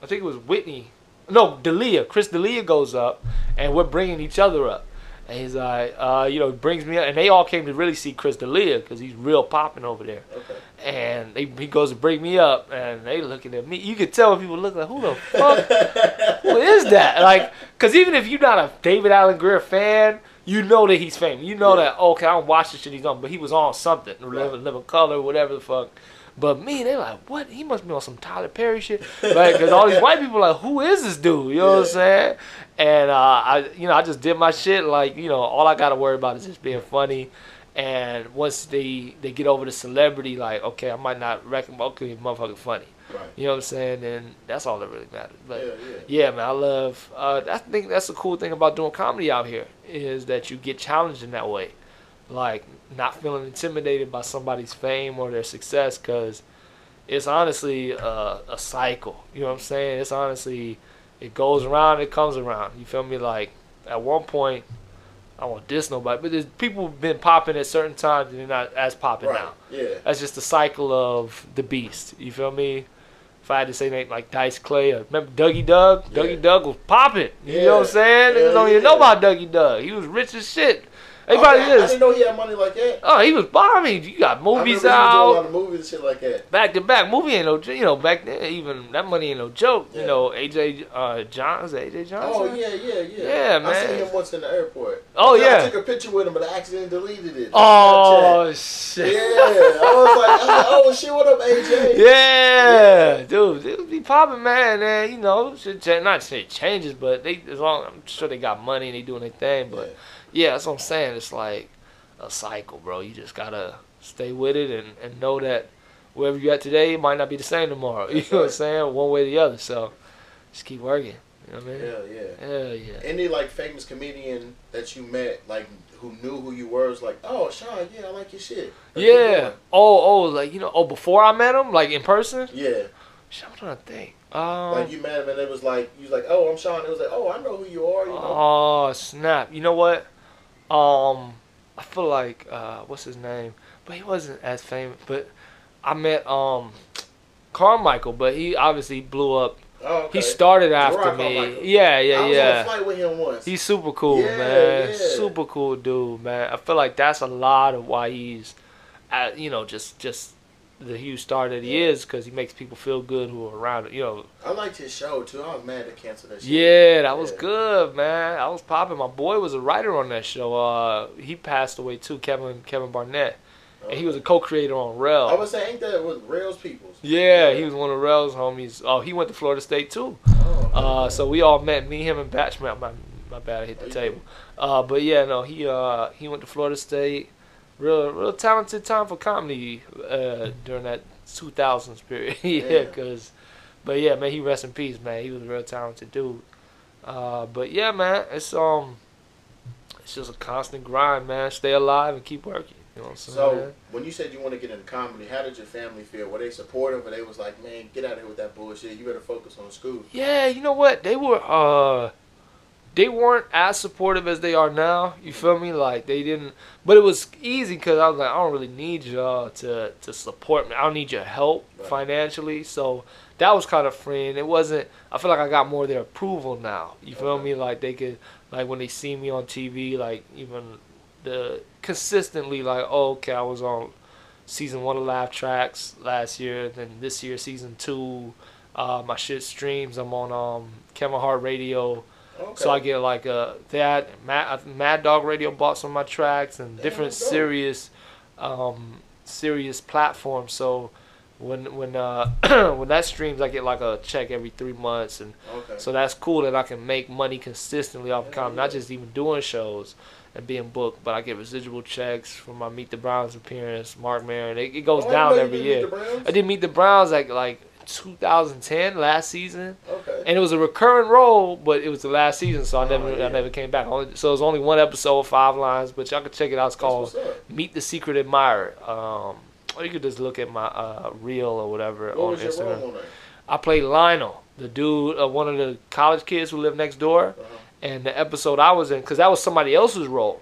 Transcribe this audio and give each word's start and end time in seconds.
I 0.02 0.06
think 0.06 0.20
it 0.22 0.24
was 0.24 0.36
Whitney. 0.36 0.88
No, 1.30 1.58
D'Elia. 1.62 2.04
Chris 2.04 2.28
D'Elia 2.28 2.62
goes 2.62 2.94
up, 2.94 3.24
and 3.56 3.74
we're 3.74 3.84
bringing 3.84 4.20
each 4.20 4.38
other 4.38 4.68
up. 4.68 4.86
And 5.28 5.40
he's 5.40 5.56
like, 5.56 5.94
uh, 5.98 6.28
you 6.30 6.38
know, 6.38 6.52
brings 6.52 6.84
me 6.84 6.98
up, 6.98 7.04
and 7.06 7.16
they 7.16 7.28
all 7.30 7.44
came 7.44 7.66
to 7.66 7.74
really 7.74 7.94
see 7.94 8.12
Chris 8.12 8.36
D'Elia 8.36 8.78
because 8.78 9.00
he's 9.00 9.14
real 9.14 9.42
popping 9.42 9.84
over 9.84 10.04
there. 10.04 10.22
Okay. 10.32 10.54
And 10.84 11.34
they, 11.34 11.46
he 11.46 11.66
goes 11.66 11.90
to 11.90 11.96
bring 11.96 12.22
me 12.22 12.38
up, 12.38 12.70
and 12.72 13.04
they 13.04 13.20
looking 13.22 13.52
at 13.54 13.66
me. 13.66 13.76
You 13.76 13.96
could 13.96 14.12
tell 14.12 14.30
when 14.30 14.40
people 14.40 14.56
look 14.58 14.76
like, 14.76 14.86
who 14.86 15.00
the 15.00 15.14
fuck? 15.16 15.58
who 16.42 16.56
is 16.58 16.84
that? 16.90 17.20
Like, 17.22 17.52
because 17.76 17.96
even 17.96 18.14
if 18.14 18.28
you're 18.28 18.38
not 18.40 18.58
a 18.58 18.70
David 18.82 19.10
Alan 19.10 19.36
Grier 19.36 19.58
fan, 19.58 20.20
you 20.44 20.62
know 20.62 20.86
that 20.86 20.96
he's 20.96 21.16
famous. 21.16 21.44
You 21.44 21.56
know 21.56 21.70
Yeah. 21.76 21.86
that 21.86 21.98
okay, 21.98 22.26
I 22.26 22.30
don't 22.34 22.46
watch 22.46 22.70
the 22.70 22.78
shit 22.78 22.92
he's 22.92 23.04
on, 23.04 23.20
but 23.20 23.28
he 23.30 23.36
was 23.38 23.50
on 23.50 23.74
something, 23.74 24.14
Right. 24.20 24.44
living, 24.44 24.62
living 24.62 24.84
color, 24.84 25.20
whatever 25.20 25.54
the 25.54 25.60
fuck. 25.60 25.90
But 26.38 26.60
me, 26.62 26.82
they 26.82 26.96
like, 26.96 27.28
what? 27.30 27.48
He 27.48 27.64
must 27.64 27.86
be 27.86 27.94
on 27.94 28.00
some 28.02 28.18
Tyler 28.18 28.48
Perry 28.48 28.80
shit, 28.80 29.02
right? 29.22 29.52
Because 29.52 29.72
all 29.72 29.88
these 29.88 30.02
white 30.02 30.20
people 30.20 30.40
like, 30.40 30.56
who 30.56 30.80
is 30.80 31.02
this 31.02 31.16
dude? 31.16 31.50
You 31.50 31.60
know 31.60 31.72
what 31.72 31.78
I'm 31.78 31.84
saying? 31.86 32.36
And 32.78 33.10
uh, 33.10 33.14
I, 33.14 33.70
you 33.76 33.88
know, 33.88 33.94
I 33.94 34.02
just 34.02 34.20
did 34.20 34.36
my 34.36 34.50
shit. 34.50 34.84
Like, 34.84 35.16
you 35.16 35.28
know, 35.28 35.40
all 35.40 35.66
I 35.66 35.74
gotta 35.74 35.94
worry 35.96 36.14
about 36.16 36.36
is 36.36 36.44
just 36.46 36.62
being 36.62 36.82
funny. 36.82 37.30
And 37.74 38.34
once 38.34 38.64
they 38.66 39.14
they 39.20 39.32
get 39.32 39.46
over 39.46 39.64
the 39.64 39.72
celebrity, 39.72 40.36
like, 40.36 40.62
okay, 40.62 40.90
I 40.90 40.96
might 40.96 41.18
not 41.18 41.46
reckon, 41.48 41.80
okay, 41.80 42.16
motherfucker 42.16 42.56
funny. 42.56 42.86
Right. 43.12 43.28
You 43.36 43.44
know 43.44 43.50
what 43.50 43.56
I'm 43.56 43.62
saying? 43.62 44.04
And 44.04 44.34
that's 44.46 44.66
all 44.66 44.78
that 44.80 44.88
really 44.88 45.06
matters. 45.12 45.36
But 45.46 45.60
Yeah, 45.64 45.72
yeah. 45.72 45.98
yeah, 46.06 46.30
man, 46.32 46.40
I 46.40 46.50
love. 46.50 47.12
Uh, 47.14 47.42
I 47.50 47.58
think 47.58 47.88
that's 47.88 48.08
the 48.08 48.14
cool 48.14 48.36
thing 48.36 48.52
about 48.52 48.76
doing 48.76 48.90
comedy 48.90 49.30
out 49.30 49.46
here 49.46 49.66
is 49.88 50.26
that 50.26 50.50
you 50.50 50.56
get 50.56 50.76
challenged 50.78 51.22
in 51.22 51.30
that 51.30 51.48
way, 51.48 51.70
like 52.28 52.64
not 52.96 53.20
feeling 53.20 53.44
intimidated 53.44 54.10
by 54.10 54.22
somebody's 54.22 54.72
fame 54.72 55.18
or 55.18 55.30
their 55.30 55.42
success, 55.42 55.98
because 55.98 56.42
it's 57.08 57.26
honestly 57.26 57.92
a, 57.92 58.40
a 58.48 58.58
cycle. 58.58 59.24
You 59.34 59.40
know 59.42 59.46
what 59.48 59.54
I'm 59.54 59.60
saying? 59.60 60.00
It's 60.00 60.12
honestly, 60.12 60.78
it 61.20 61.34
goes 61.34 61.64
around, 61.64 62.00
it 62.00 62.10
comes 62.10 62.36
around. 62.36 62.78
You 62.78 62.84
feel 62.84 63.02
me? 63.02 63.18
Like 63.18 63.50
at 63.86 64.02
one 64.02 64.24
point, 64.24 64.64
I 65.38 65.44
won't 65.44 65.68
diss 65.68 65.90
nobody, 65.90 66.20
but 66.22 66.30
there's 66.32 66.46
people 66.46 66.88
have 66.88 67.00
been 67.00 67.18
popping 67.18 67.56
at 67.56 67.66
certain 67.66 67.94
times 67.94 68.30
and 68.30 68.40
they're 68.40 68.46
not 68.46 68.72
as 68.74 68.94
popping 68.94 69.28
Right. 69.28 69.40
now. 69.40 69.52
Yeah. 69.70 69.98
That's 70.04 70.18
just 70.18 70.34
the 70.34 70.40
cycle 70.40 70.92
of 70.92 71.46
the 71.54 71.62
beast. 71.62 72.14
You 72.18 72.32
feel 72.32 72.50
me? 72.50 72.86
If 73.42 73.50
I 73.52 73.60
had 73.60 73.68
to 73.68 73.74
say 73.74 73.88
name 73.90 74.08
like 74.08 74.32
Dice 74.32 74.58
Clay, 74.58 74.90
or 74.90 75.04
remember 75.04 75.30
Dougie 75.30 75.64
Doug? 75.64 76.06
Yeah. 76.10 76.22
Dougie 76.22 76.42
Doug 76.42 76.66
was 76.66 76.76
popping. 76.88 77.28
You 77.44 77.60
know 77.60 77.74
what 77.74 77.80
I'm 77.82 77.86
saying? 77.92 78.34
Niggas 78.34 78.42
Hell 78.42 78.54
don't 78.54 78.68
even 78.70 78.82
yeah. 78.82 78.88
know 78.88 78.96
about 78.96 79.22
Dougie 79.22 79.52
Doug. 79.52 79.84
He 79.84 79.92
was 79.92 80.06
rich 80.06 80.34
as 80.34 80.50
shit. 80.50 80.84
Everybody 81.28 81.60
Okay, 81.60 81.72
I 81.72 81.86
didn't 81.86 82.00
know 82.00 82.12
he 82.12 82.24
had 82.24 82.36
money 82.36 82.54
like 82.54 82.74
that. 82.74 83.00
Oh, 83.02 83.20
he 83.20 83.32
was 83.32 83.46
bombing. 83.46 84.04
You 84.04 84.18
got 84.18 84.42
movies 84.42 84.56
remember 84.56 84.66
he 84.66 84.74
was 84.74 84.82
doing 84.82 84.92
a 84.92 85.24
lot 85.24 85.46
of 85.46 85.52
movies 85.52 85.80
and 85.80 85.88
shit 85.88 86.04
like 86.04 86.20
that. 86.20 86.50
back 86.52 86.72
to 86.74 86.80
back. 86.80 87.10
Movie 87.10 87.32
ain't 87.32 87.46
no, 87.46 87.60
you 87.60 87.84
know, 87.84 87.96
back 87.96 88.24
then 88.24 88.44
even 88.44 88.92
that 88.92 89.06
money 89.06 89.30
ain't 89.30 89.38
no 89.38 89.48
joke. 89.48 89.90
You 89.92 90.06
know, 90.06 90.30
AJ 90.30 90.86
uh, 90.94 91.24
John 91.24 91.64
is 91.64 91.72
it 91.72 91.92
AJ 91.92 92.08
Johnson. 92.08 92.32
Oh 92.32 92.54
yeah, 92.54 92.74
yeah, 92.74 93.00
yeah. 93.00 93.24
Yeah, 93.24 93.58
man. 93.58 93.66
I 93.66 93.86
seen 93.86 94.06
him 94.06 94.14
once 94.14 94.32
in 94.34 94.40
the 94.40 94.52
airport. 94.52 95.04
Oh, 95.16 95.34
yeah. 95.34 95.44
I 95.44 95.48
yeah. 95.48 95.70
took 95.70 95.82
a 95.82 95.82
picture 95.82 96.10
with 96.12 96.28
him, 96.28 96.34
but 96.34 96.44
I 96.44 96.58
accidentally 96.58 96.90
deleted 96.90 97.36
it. 97.36 97.50
Oh 97.52 98.52
shit. 98.52 99.12
Yeah, 99.12 99.20
I 99.20 99.94
was 99.94 100.16
like, 100.16 100.30
I 100.30 100.36
was 100.36 100.46
like, 100.46 100.66
oh 100.68 100.92
shit, 100.92 101.12
what 101.12 101.26
up, 101.26 101.40
AJ? 101.40 101.98
Yeah, 101.98 103.22
dude, 103.24 103.62
they 103.62 103.84
be 103.84 104.00
popping, 104.00 104.44
man. 104.44 104.80
And 104.80 105.12
you 105.12 105.18
know, 105.18 105.56
shit 105.56 105.84
not 106.04 106.22
say 106.22 106.42
it 106.42 106.50
changes, 106.50 106.94
but 106.94 107.24
they 107.24 107.42
as 107.50 107.58
long 107.58 107.84
I'm 107.84 108.02
sure 108.06 108.28
they 108.28 108.38
got 108.38 108.62
money 108.62 108.88
and 108.88 108.94
they 108.94 109.02
doing 109.02 109.22
their 109.22 109.30
thing. 109.30 109.70
But 109.70 109.88
yeah, 109.88 109.94
that's 110.44 110.66
what 110.66 110.72
I'm 110.74 110.78
saying. 110.78 111.16
It's 111.16 111.32
like 111.32 111.68
a 112.20 112.30
cycle, 112.30 112.78
bro. 112.78 113.00
You 113.00 113.14
just 113.14 113.34
gotta 113.34 113.76
stay 114.00 114.32
with 114.32 114.56
it 114.56 114.70
and, 114.70 114.96
and 115.02 115.20
know 115.20 115.40
that 115.40 115.68
wherever 116.14 116.38
you're 116.38 116.54
at 116.54 116.60
today, 116.60 116.94
it 116.94 117.00
might 117.00 117.18
not 117.18 117.28
be 117.28 117.36
the 117.36 117.42
same 117.42 117.68
tomorrow. 117.68 118.08
You 118.10 118.14
That's 118.20 118.32
know 118.32 118.38
what 118.38 118.44
I'm 118.44 118.50
saying? 118.50 118.94
One 118.94 119.10
way 119.10 119.22
or 119.22 119.24
the 119.26 119.38
other. 119.38 119.58
So 119.58 119.92
just 120.52 120.64
keep 120.64 120.80
working. 120.80 121.14
You 121.46 121.52
know 121.52 121.58
what 121.60 121.68
I 121.68 121.70
mean? 121.70 121.80
Hell 121.80 122.06
yeah. 122.08 122.46
Hell 122.46 122.74
yeah. 122.74 123.00
Any 123.04 123.28
like 123.28 123.48
famous 123.50 123.84
comedian 123.84 124.54
that 124.72 124.96
you 124.96 125.02
met, 125.02 125.42
like 125.48 125.68
who 126.00 126.12
knew 126.22 126.40
who 126.40 126.52
you 126.52 126.68
were, 126.68 126.88
was 126.88 127.02
like, 127.02 127.18
oh 127.24 127.50
Sean, 127.50 127.88
yeah, 127.94 128.06
I 128.06 128.10
like 128.10 128.32
your 128.32 128.40
shit. 128.40 128.72
Yeah. 128.94 129.52
Oh, 129.72 129.98
oh, 130.00 130.22
like 130.22 130.52
you 130.52 130.60
know, 130.60 130.70
oh, 130.74 130.84
before 130.84 131.22
I 131.22 131.32
met 131.32 131.54
him, 131.54 131.72
like 131.72 131.90
in 131.90 132.02
person. 132.02 132.48
Yeah. 132.52 132.88
Shit, 133.28 133.48
I'm 133.48 133.56
trying 133.56 133.76
to 133.76 133.82
think. 133.82 134.14
Um, 134.32 134.72
Like 134.72 134.90
you 134.90 135.00
met 135.00 135.22
him 135.22 135.28
and 135.28 135.38
it 135.38 135.48
was 135.48 135.62
like 135.62 135.90
you 135.98 136.02
was 136.02 136.10
like, 136.10 136.24
oh, 136.28 136.50
I'm 136.50 136.56
Sean. 136.56 136.84
It 136.84 136.90
was 136.90 136.98
like, 136.98 137.08
oh, 137.10 137.30
I 137.30 137.40
know 137.42 137.56
who 137.56 137.66
you 137.66 137.86
are. 137.86 138.06
You 138.06 138.12
know. 138.12 138.20
Oh 138.22 138.92
snap! 138.92 139.52
You 139.52 139.60
know 139.60 139.74
what? 139.74 140.06
Um, 140.70 141.34
I 141.78 141.82
feel 141.82 142.08
like 142.08 142.46
uh, 142.50 142.80
what's 142.82 143.04
his 143.04 143.16
name? 143.16 143.54
But 143.84 143.96
he 143.96 144.02
wasn't 144.02 144.42
as 144.42 144.62
famous. 144.62 144.98
But 145.06 145.28
I 145.84 145.94
met 145.94 146.26
um, 146.26 146.72
Carmichael, 147.52 148.12
but 148.12 148.34
he 148.34 148.56
obviously 148.56 149.00
blew 149.00 149.34
up. 149.34 149.58
oh, 149.82 149.96
okay. 150.04 150.18
He 150.18 150.22
started 150.22 150.72
after 150.72 151.14
me. 151.14 151.34
Carmichael. 151.34 151.64
Yeah, 151.64 152.00
yeah, 152.00 152.16
I 152.16 152.20
was 152.20 152.28
on 152.28 152.34
yeah. 152.34 152.64
flight 152.64 152.86
with 152.86 152.98
him 152.98 153.18
once. 153.18 153.44
He's 153.44 153.62
super 153.62 153.92
cool, 153.92 154.20
Yeah, 154.20 154.36
man. 154.36 154.88
yeah. 154.90 154.96
Super 154.96 155.44
cool 155.44 155.76
dude, 155.76 156.22
man. 156.22 156.52
I 156.52 156.56
feel 156.56 156.76
like 156.76 156.96
that's 156.96 157.20
a 157.20 157.26
lot 157.26 157.74
of 157.74 157.86
why 157.86 158.10
he's, 158.10 158.54
at, 159.10 159.38
you 159.38 159.50
know, 159.50 159.64
just 159.64 159.98
just 159.98 160.32
the 160.78 160.96
huge 160.98 161.22
star 161.22 161.48
that 161.48 161.62
he 161.62 161.78
Yeah. 161.78 161.88
is 161.88 162.04
because 162.04 162.26
he 162.26 162.30
makes 162.30 162.52
people 162.52 162.76
feel 162.76 163.00
good 163.00 163.30
who 163.30 163.46
are 163.48 163.56
around 163.56 163.86
it. 163.86 163.92
You 163.92 164.02
know, 164.02 164.26
I 164.44 164.50
liked 164.52 164.76
his 164.76 164.94
show 164.94 165.22
too. 165.22 165.42
I 165.42 165.54
was 165.54 165.64
mad 165.64 165.86
to 165.86 165.92
cancel 165.92 166.28
that 166.30 166.42
shit. 166.42 166.50
Yeah, 166.50 167.02
that 167.02 167.16
was 167.16 167.32
good, 167.32 167.94
man. 167.96 168.38
I 168.38 168.48
was 168.48 168.60
popping. 168.62 168.98
My 168.98 169.06
boy 169.06 169.38
was 169.40 169.54
a 169.54 169.60
writer 169.60 169.96
on 169.96 170.10
that 170.10 170.24
show. 170.26 170.54
Uh, 170.54 171.08
he 171.18 171.34
passed 171.34 171.78
away 171.78 171.96
too, 171.96 172.18
Kevin 172.18 172.62
Kevin 172.66 172.90
Barnett, 172.90 173.38
and 173.88 173.98
he 173.98 174.04
was 174.04 174.16
a 174.16 174.20
co-creator 174.20 174.74
on 174.74 174.98
Rails 174.98 175.30
I 175.30 175.32
Rel. 175.32 175.38
was 175.40 175.50
saying, 175.50 175.70
ain't 175.72 175.80
that 175.80 176.04
with 176.04 176.22
Rails 176.24 176.58
Peoples? 176.58 176.96
Yeah, 177.00 177.52
he 177.54 177.64
was 177.64 177.72
one 177.72 177.88
of 177.90 177.98
Rel's 177.98 178.34
homies. 178.34 178.82
Oh, 178.84 179.00
he 179.00 179.12
went 179.14 179.28
to 179.28 179.34
Florida 179.34 179.60
State 179.62 179.90
too. 179.90 180.18
Oh, 180.28 180.70
Uh, 180.74 181.08
so 181.08 181.26
we 181.26 181.40
all 181.40 181.58
met. 181.60 181.88
Me, 181.88 182.02
him, 182.02 182.18
and 182.18 182.30
Batchman. 182.30 182.78
My 182.80 182.90
my 183.30 183.38
bad, 183.38 183.62
I 183.62 183.66
hit 183.66 183.78
Oh, 183.80 183.84
the 183.84 183.86
you 183.88 183.92
table. 183.94 184.20
Uh, 184.58 184.82
but 184.82 185.00
yeah, 185.02 185.24
no, 185.24 185.40
he 185.42 185.66
uh 185.66 186.10
he 186.10 186.28
went 186.28 186.42
to 186.42 186.46
Florida 186.46 186.76
State. 186.76 187.30
Real 187.78 188.10
real 188.10 188.32
talented 188.32 188.84
time 188.84 189.06
for 189.06 189.16
comedy 189.16 189.82
uh 190.08 190.50
during 190.64 190.84
that 190.84 191.02
2000s 191.26 192.00
period. 192.08 192.36
yeah, 192.42 192.62
Yeah. 192.62 192.84
cause. 192.86 193.32
But 193.84 194.00
yeah, 194.00 194.16
man, 194.16 194.32
he 194.32 194.40
rest 194.40 194.64
in 194.64 194.72
peace, 194.72 194.98
man. 195.00 195.22
He 195.22 195.30
was 195.30 195.42
a 195.42 195.46
real 195.46 195.62
talented 195.62 196.10
dude. 196.10 196.42
Uh, 197.04 197.46
but 197.46 197.70
yeah, 197.70 197.92
man, 197.92 198.24
it's 198.32 198.52
um, 198.52 198.96
it's 200.00 200.14
just 200.16 200.30
a 200.30 200.34
constant 200.34 200.82
grind, 200.82 201.28
man. 201.28 201.50
Stay 201.52 201.72
alive 201.72 202.14
and 202.16 202.24
keep 202.24 202.46
working. 202.46 202.74
You 202.96 203.02
know 203.02 203.08
what 203.08 203.10
I'm 203.12 203.16
saying? 203.16 203.36
So 203.36 203.72
when 203.92 204.04
you 204.04 204.10
said 204.10 204.32
you 204.32 204.40
want 204.40 204.54
to 204.54 204.58
get 204.58 204.70
into 204.70 204.82
comedy, 204.84 205.26
how 205.26 205.42
did 205.42 205.56
your 205.56 205.66
family 205.66 206.02
feel? 206.02 206.28
Were 206.28 206.38
they 206.38 206.50
supportive, 206.50 207.06
or 207.06 207.10
they 207.10 207.22
was 207.22 207.38
like, 207.38 207.62
"Man, 207.62 207.90
get 207.94 208.04
out 208.04 208.12
of 208.14 208.18
here 208.18 208.26
with 208.26 208.38
that 208.38 208.54
bullshit. 208.56 208.98
You 208.98 209.04
better 209.04 209.20
focus 209.20 209.56
on 209.62 209.70
school." 209.70 210.02
Yeah, 210.12 210.46
you 210.48 210.62
know 210.62 210.72
what? 210.72 211.02
They 211.04 211.14
were 211.14 211.40
uh 211.44 212.10
they 212.96 213.08
weren't 213.08 213.46
as 213.52 213.78
supportive 213.78 214.26
as 214.26 214.40
they 214.40 214.54
are 214.54 214.70
now. 214.70 215.14
You 215.22 215.32
feel 215.32 215.58
me? 215.58 215.72
Like 215.72 216.06
they 216.06 216.22
didn't 216.24 216.52
but 216.84 216.96
it 216.96 217.00
was 217.04 217.28
easy 217.40 217.76
cuz 217.76 217.98
I 217.98 218.08
was 218.08 218.18
like 218.18 218.30
I 218.30 218.34
don't 218.34 218.52
really 218.52 218.66
need 218.68 219.04
y'all 219.04 219.50
to 219.50 219.92
to 220.02 220.12
support 220.12 220.68
me. 220.68 220.74
I 220.74 220.82
don't 220.82 220.94
need 220.94 221.12
your 221.12 221.24
help 221.24 221.64
Right. 221.78 221.88
financially. 221.88 222.64
So 222.64 223.04
that 223.38 223.54
was 223.54 223.66
kind 223.66 223.86
of 223.86 223.94
freeing. 223.94 224.36
It 224.36 224.46
wasn't 224.46 224.88
I 225.12 225.18
feel 225.18 225.30
like 225.30 225.40
I 225.40 225.48
got 225.48 225.68
more 225.68 225.84
of 225.84 225.88
their 225.88 226.00
approval 226.00 226.56
now. 226.56 226.94
You 227.02 227.14
feel 227.14 227.28
Okay. 227.38 227.44
me? 227.44 227.54
Like 227.54 227.80
they 227.80 227.92
could 227.92 228.18
like 228.50 228.66
when 228.66 228.78
they 228.80 228.88
see 228.88 229.14
me 229.14 229.30
on 229.30 229.44
TV 229.44 229.96
like 229.98 230.24
even 230.34 230.78
the 231.22 231.62
consistently 231.82 232.62
like 232.62 232.84
oh, 232.88 233.12
okay, 233.12 233.32
I 233.32 233.42
was 233.42 233.60
on 233.62 233.90
season 234.46 234.82
1 234.82 234.96
of 234.96 235.02
Laugh 235.02 235.30
Tracks 235.30 235.96
last 236.00 236.38
year, 236.38 236.68
then 236.68 236.98
this 237.00 237.22
year 237.22 237.36
season 237.36 237.74
2 237.78 238.32
uh, 238.76 239.02
my 239.04 239.16
shit 239.16 239.42
streams. 239.42 239.98
I'm 239.98 240.12
on 240.14 240.30
um, 240.32 240.68
Kevin 240.94 241.18
Hart 241.18 241.42
Radio, 241.42 242.04
Okay. 242.40 242.52
so 242.56 242.70
I 242.70 242.80
get 242.80 242.98
like 242.98 243.26
uh, 243.26 243.54
that. 243.70 244.08
Mad, 244.24 244.66
Mad 244.66 245.02
Dog 245.02 245.24
Radio 245.24 245.50
bought 245.50 245.78
some 245.78 245.90
of 245.90 245.94
my 245.94 246.02
tracks 246.02 246.60
and 246.60 246.80
different 246.80 247.12
Sirius, 247.12 247.90
um, 248.38 249.00
Sirius 249.24 249.80
platforms. 249.80 250.52
So 250.52 250.90
when 251.38 251.74
when 251.76 251.96
uh, 251.96 252.30
when 252.76 252.88
that 252.88 253.04
streams, 253.04 253.40
I 253.40 253.48
get 253.48 253.64
like 253.64 253.80
a 253.80 253.98
check 254.02 254.30
every 254.30 254.50
three 254.50 254.72
months, 254.72 255.20
and 255.20 255.34
okay. 255.54 255.74
so 255.78 255.92
that's 255.92 256.14
cool 256.14 256.42
that 256.42 256.54
I 256.54 256.62
can 256.62 256.86
make 256.86 257.08
money 257.08 257.38
consistently 257.38 258.10
off 258.10 258.28
of 258.28 258.34
Hell 258.34 258.44
comedy, 258.44 258.56
not 258.56 258.70
just 258.70 258.90
even 258.90 259.10
doing 259.12 259.40
shows 259.42 259.94
and 260.34 260.46
being 260.46 260.68
booked, 260.68 261.02
but 261.02 261.14
I 261.14 261.22
get 261.22 261.36
residual 261.38 261.80
checks 261.82 262.34
from 262.34 262.56
my 262.58 262.68
Meet 262.68 262.90
the 262.90 262.96
Browns 262.98 263.34
appearance, 263.34 263.96
Marc 263.98 264.24
Maron. 264.24 264.58
It, 264.58 264.74
it 264.74 264.82
goes 264.82 265.04
Oh, 265.06 265.10
down 265.10 265.38
every 265.38 265.62
year. 265.62 265.80
did 265.82 265.90
Meet 265.90 265.90
the 265.90 265.96
Browns? 265.96 266.28
I 266.28 266.30
did 266.30 266.46
Meet 266.46 266.60
the 266.60 266.68
Browns 266.68 267.10
like 267.10 267.28
like 267.30 267.60
2010 267.86 268.96
last 268.98 269.30
season, 269.30 269.76
Okay. 269.90 270.22
and 270.26 270.36
it 270.36 270.40
was 270.40 270.52
a 270.52 270.58
recurring 270.58 271.08
role, 271.08 271.56
but 271.56 271.80
it 271.82 271.88
was 271.88 272.02
the 272.02 272.08
last 272.08 272.38
season, 272.38 272.64
so 272.64 272.78
I 272.80 272.84
Oh, 272.84 272.88
never 272.88 273.16
yeah. 273.16 273.26
I 273.26 273.28
never 273.30 273.48
came 273.50 273.70
back. 273.70 273.86
Only, 273.86 274.14
so 274.14 274.28
it 274.28 274.32
was 274.32 274.42
only 274.42 274.60
one 274.60 274.78
episode, 274.78 275.22
five 275.24 275.56
lines, 275.56 275.92
but 275.92 276.10
y'all 276.10 276.20
can 276.22 276.32
check 276.32 276.52
it 276.52 276.58
out. 276.58 276.66
It's 276.68 276.76
called. 276.76 277.16
Meet 277.48 277.74
the 277.74 277.80
Secret 277.80 278.16
Admirer. 278.16 278.74
Um, 278.86 279.36
or 279.76 279.84
you 279.84 279.90
could 279.90 280.02
just 280.02 280.18
look 280.18 280.38
at 280.38 280.50
my 280.50 280.66
uh, 280.66 281.10
reel 281.20 281.48
or 281.48 281.70
whatever 281.70 282.08
What 282.08 282.18
on 282.18 282.36
Instagram. 282.36 282.94
on? 282.94 283.00
I 283.48 283.56
played 283.58 283.82
Lionel, 283.84 284.42
the 284.58 284.68
dude, 284.68 285.20
uh, 285.20 285.28
one 285.28 285.48
of 285.48 285.56
the 285.58 285.76
college 285.90 286.24
kids 286.24 286.50
who 286.50 286.56
lived 286.58 286.76
next 286.76 286.96
door. 286.98 287.34
Uh-huh. 287.38 287.56
And 287.82 288.04
the 288.04 288.18
episode 288.18 288.58
I 288.58 288.72
was 288.72 288.90
in, 288.90 289.00
because 289.02 289.18
that 289.18 289.30
was 289.30 289.42
somebody 289.42 289.74
else's 289.74 290.06
role, 290.08 290.40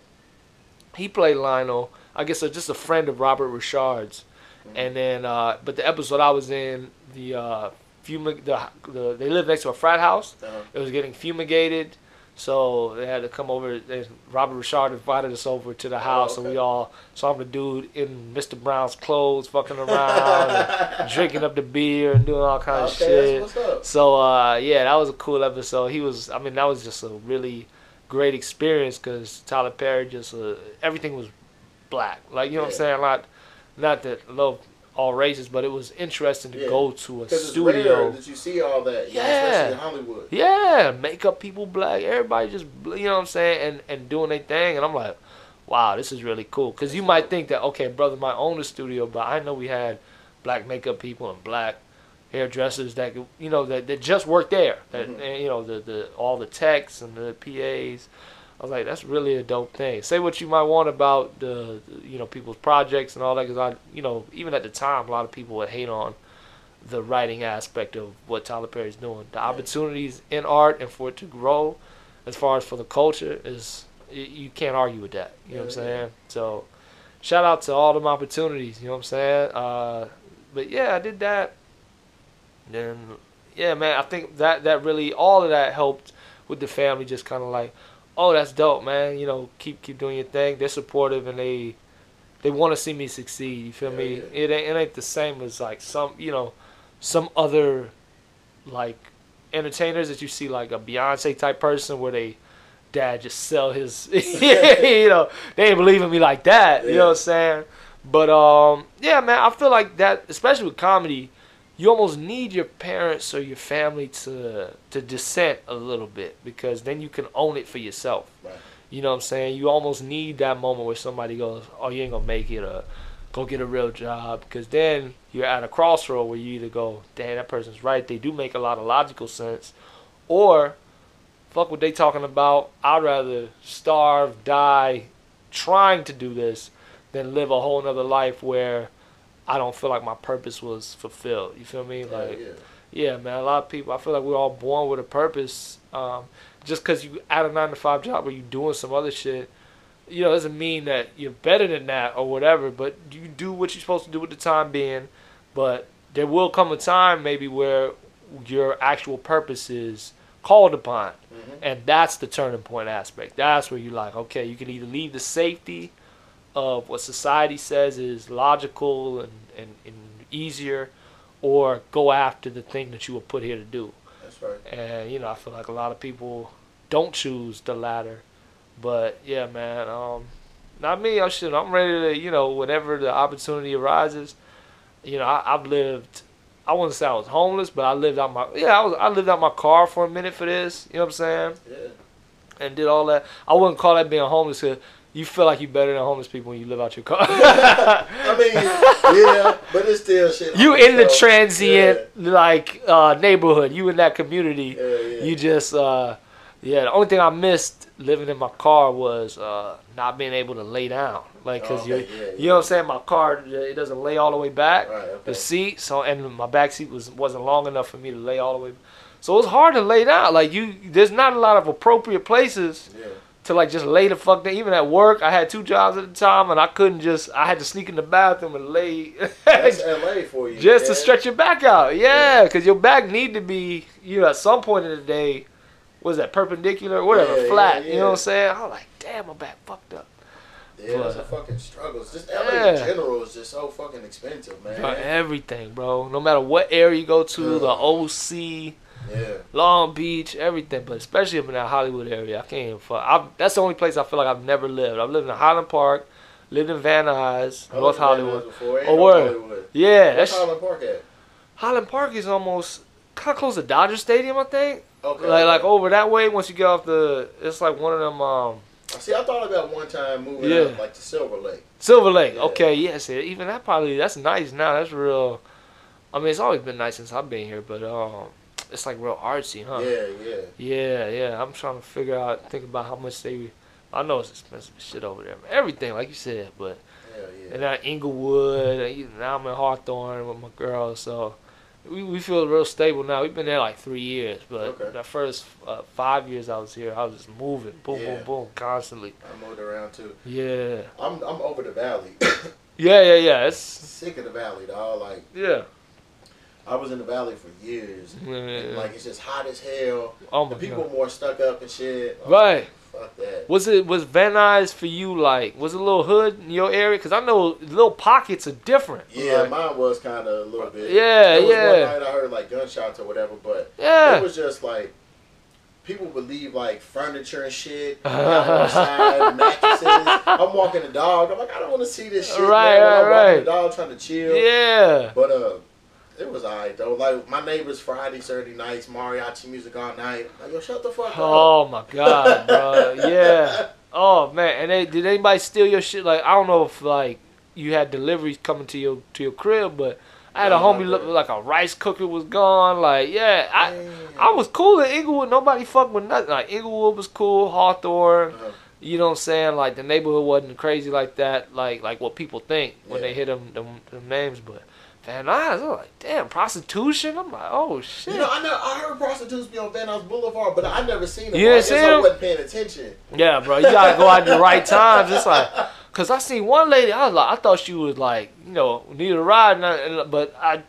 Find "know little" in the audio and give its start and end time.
317.20-317.90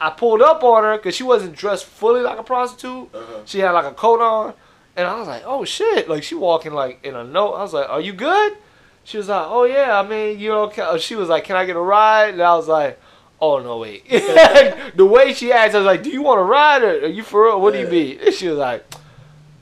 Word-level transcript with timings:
I 0.00 0.10
pulled 0.10 0.42
up 0.42 0.64
on 0.64 0.82
her 0.82 0.96
because 0.96 1.14
she 1.14 1.22
wasn't 1.22 1.54
dressed 1.54 1.84
fully 1.84 2.22
like 2.22 2.38
a 2.38 2.42
prostitute. 2.42 3.14
Uh-huh. 3.14 3.42
She 3.44 3.60
had 3.60 3.70
like 3.72 3.84
a 3.84 3.92
coat 3.94 4.20
on, 4.20 4.54
and 4.96 5.06
I 5.06 5.16
was 5.18 5.28
like, 5.28 5.42
oh 5.46 5.64
shit, 5.64 6.08
like 6.08 6.22
she 6.24 6.34
walking 6.34 6.72
like 6.72 7.04
in 7.04 7.14
a 7.14 7.22
note. 7.22 7.52
I 7.52 7.62
was 7.62 7.72
like, 7.72 7.88
are 7.88 8.00
you 8.00 8.14
good? 8.14 8.56
She 9.04 9.16
was 9.18 9.28
like, 9.28 9.46
oh 9.48 9.62
yeah, 9.64 10.00
I 10.00 10.06
mean, 10.08 10.40
you 10.40 10.48
know, 10.48 10.68
ca- 10.68 10.96
she 10.98 11.14
was 11.14 11.28
like, 11.28 11.44
can 11.44 11.54
I 11.56 11.64
get 11.66 11.76
a 11.76 11.80
ride? 11.80 12.30
And 12.34 12.42
I 12.42 12.56
was 12.56 12.66
like. 12.66 12.98
Oh 13.40 13.58
no 13.58 13.78
wait! 13.78 14.08
the 14.10 15.06
way 15.06 15.32
she 15.32 15.52
asked, 15.52 15.74
I 15.74 15.78
was 15.78 15.86
like, 15.86 16.02
"Do 16.02 16.10
you 16.10 16.22
want 16.22 16.38
to 16.38 16.44
ride 16.44 16.82
or 16.82 17.04
are 17.04 17.06
you 17.06 17.22
for 17.22 17.44
real? 17.44 17.60
What 17.60 17.72
do 17.72 17.80
you 17.80 17.88
mean?" 17.88 18.18
And 18.20 18.34
she 18.34 18.48
was 18.48 18.58
like, 18.58 18.84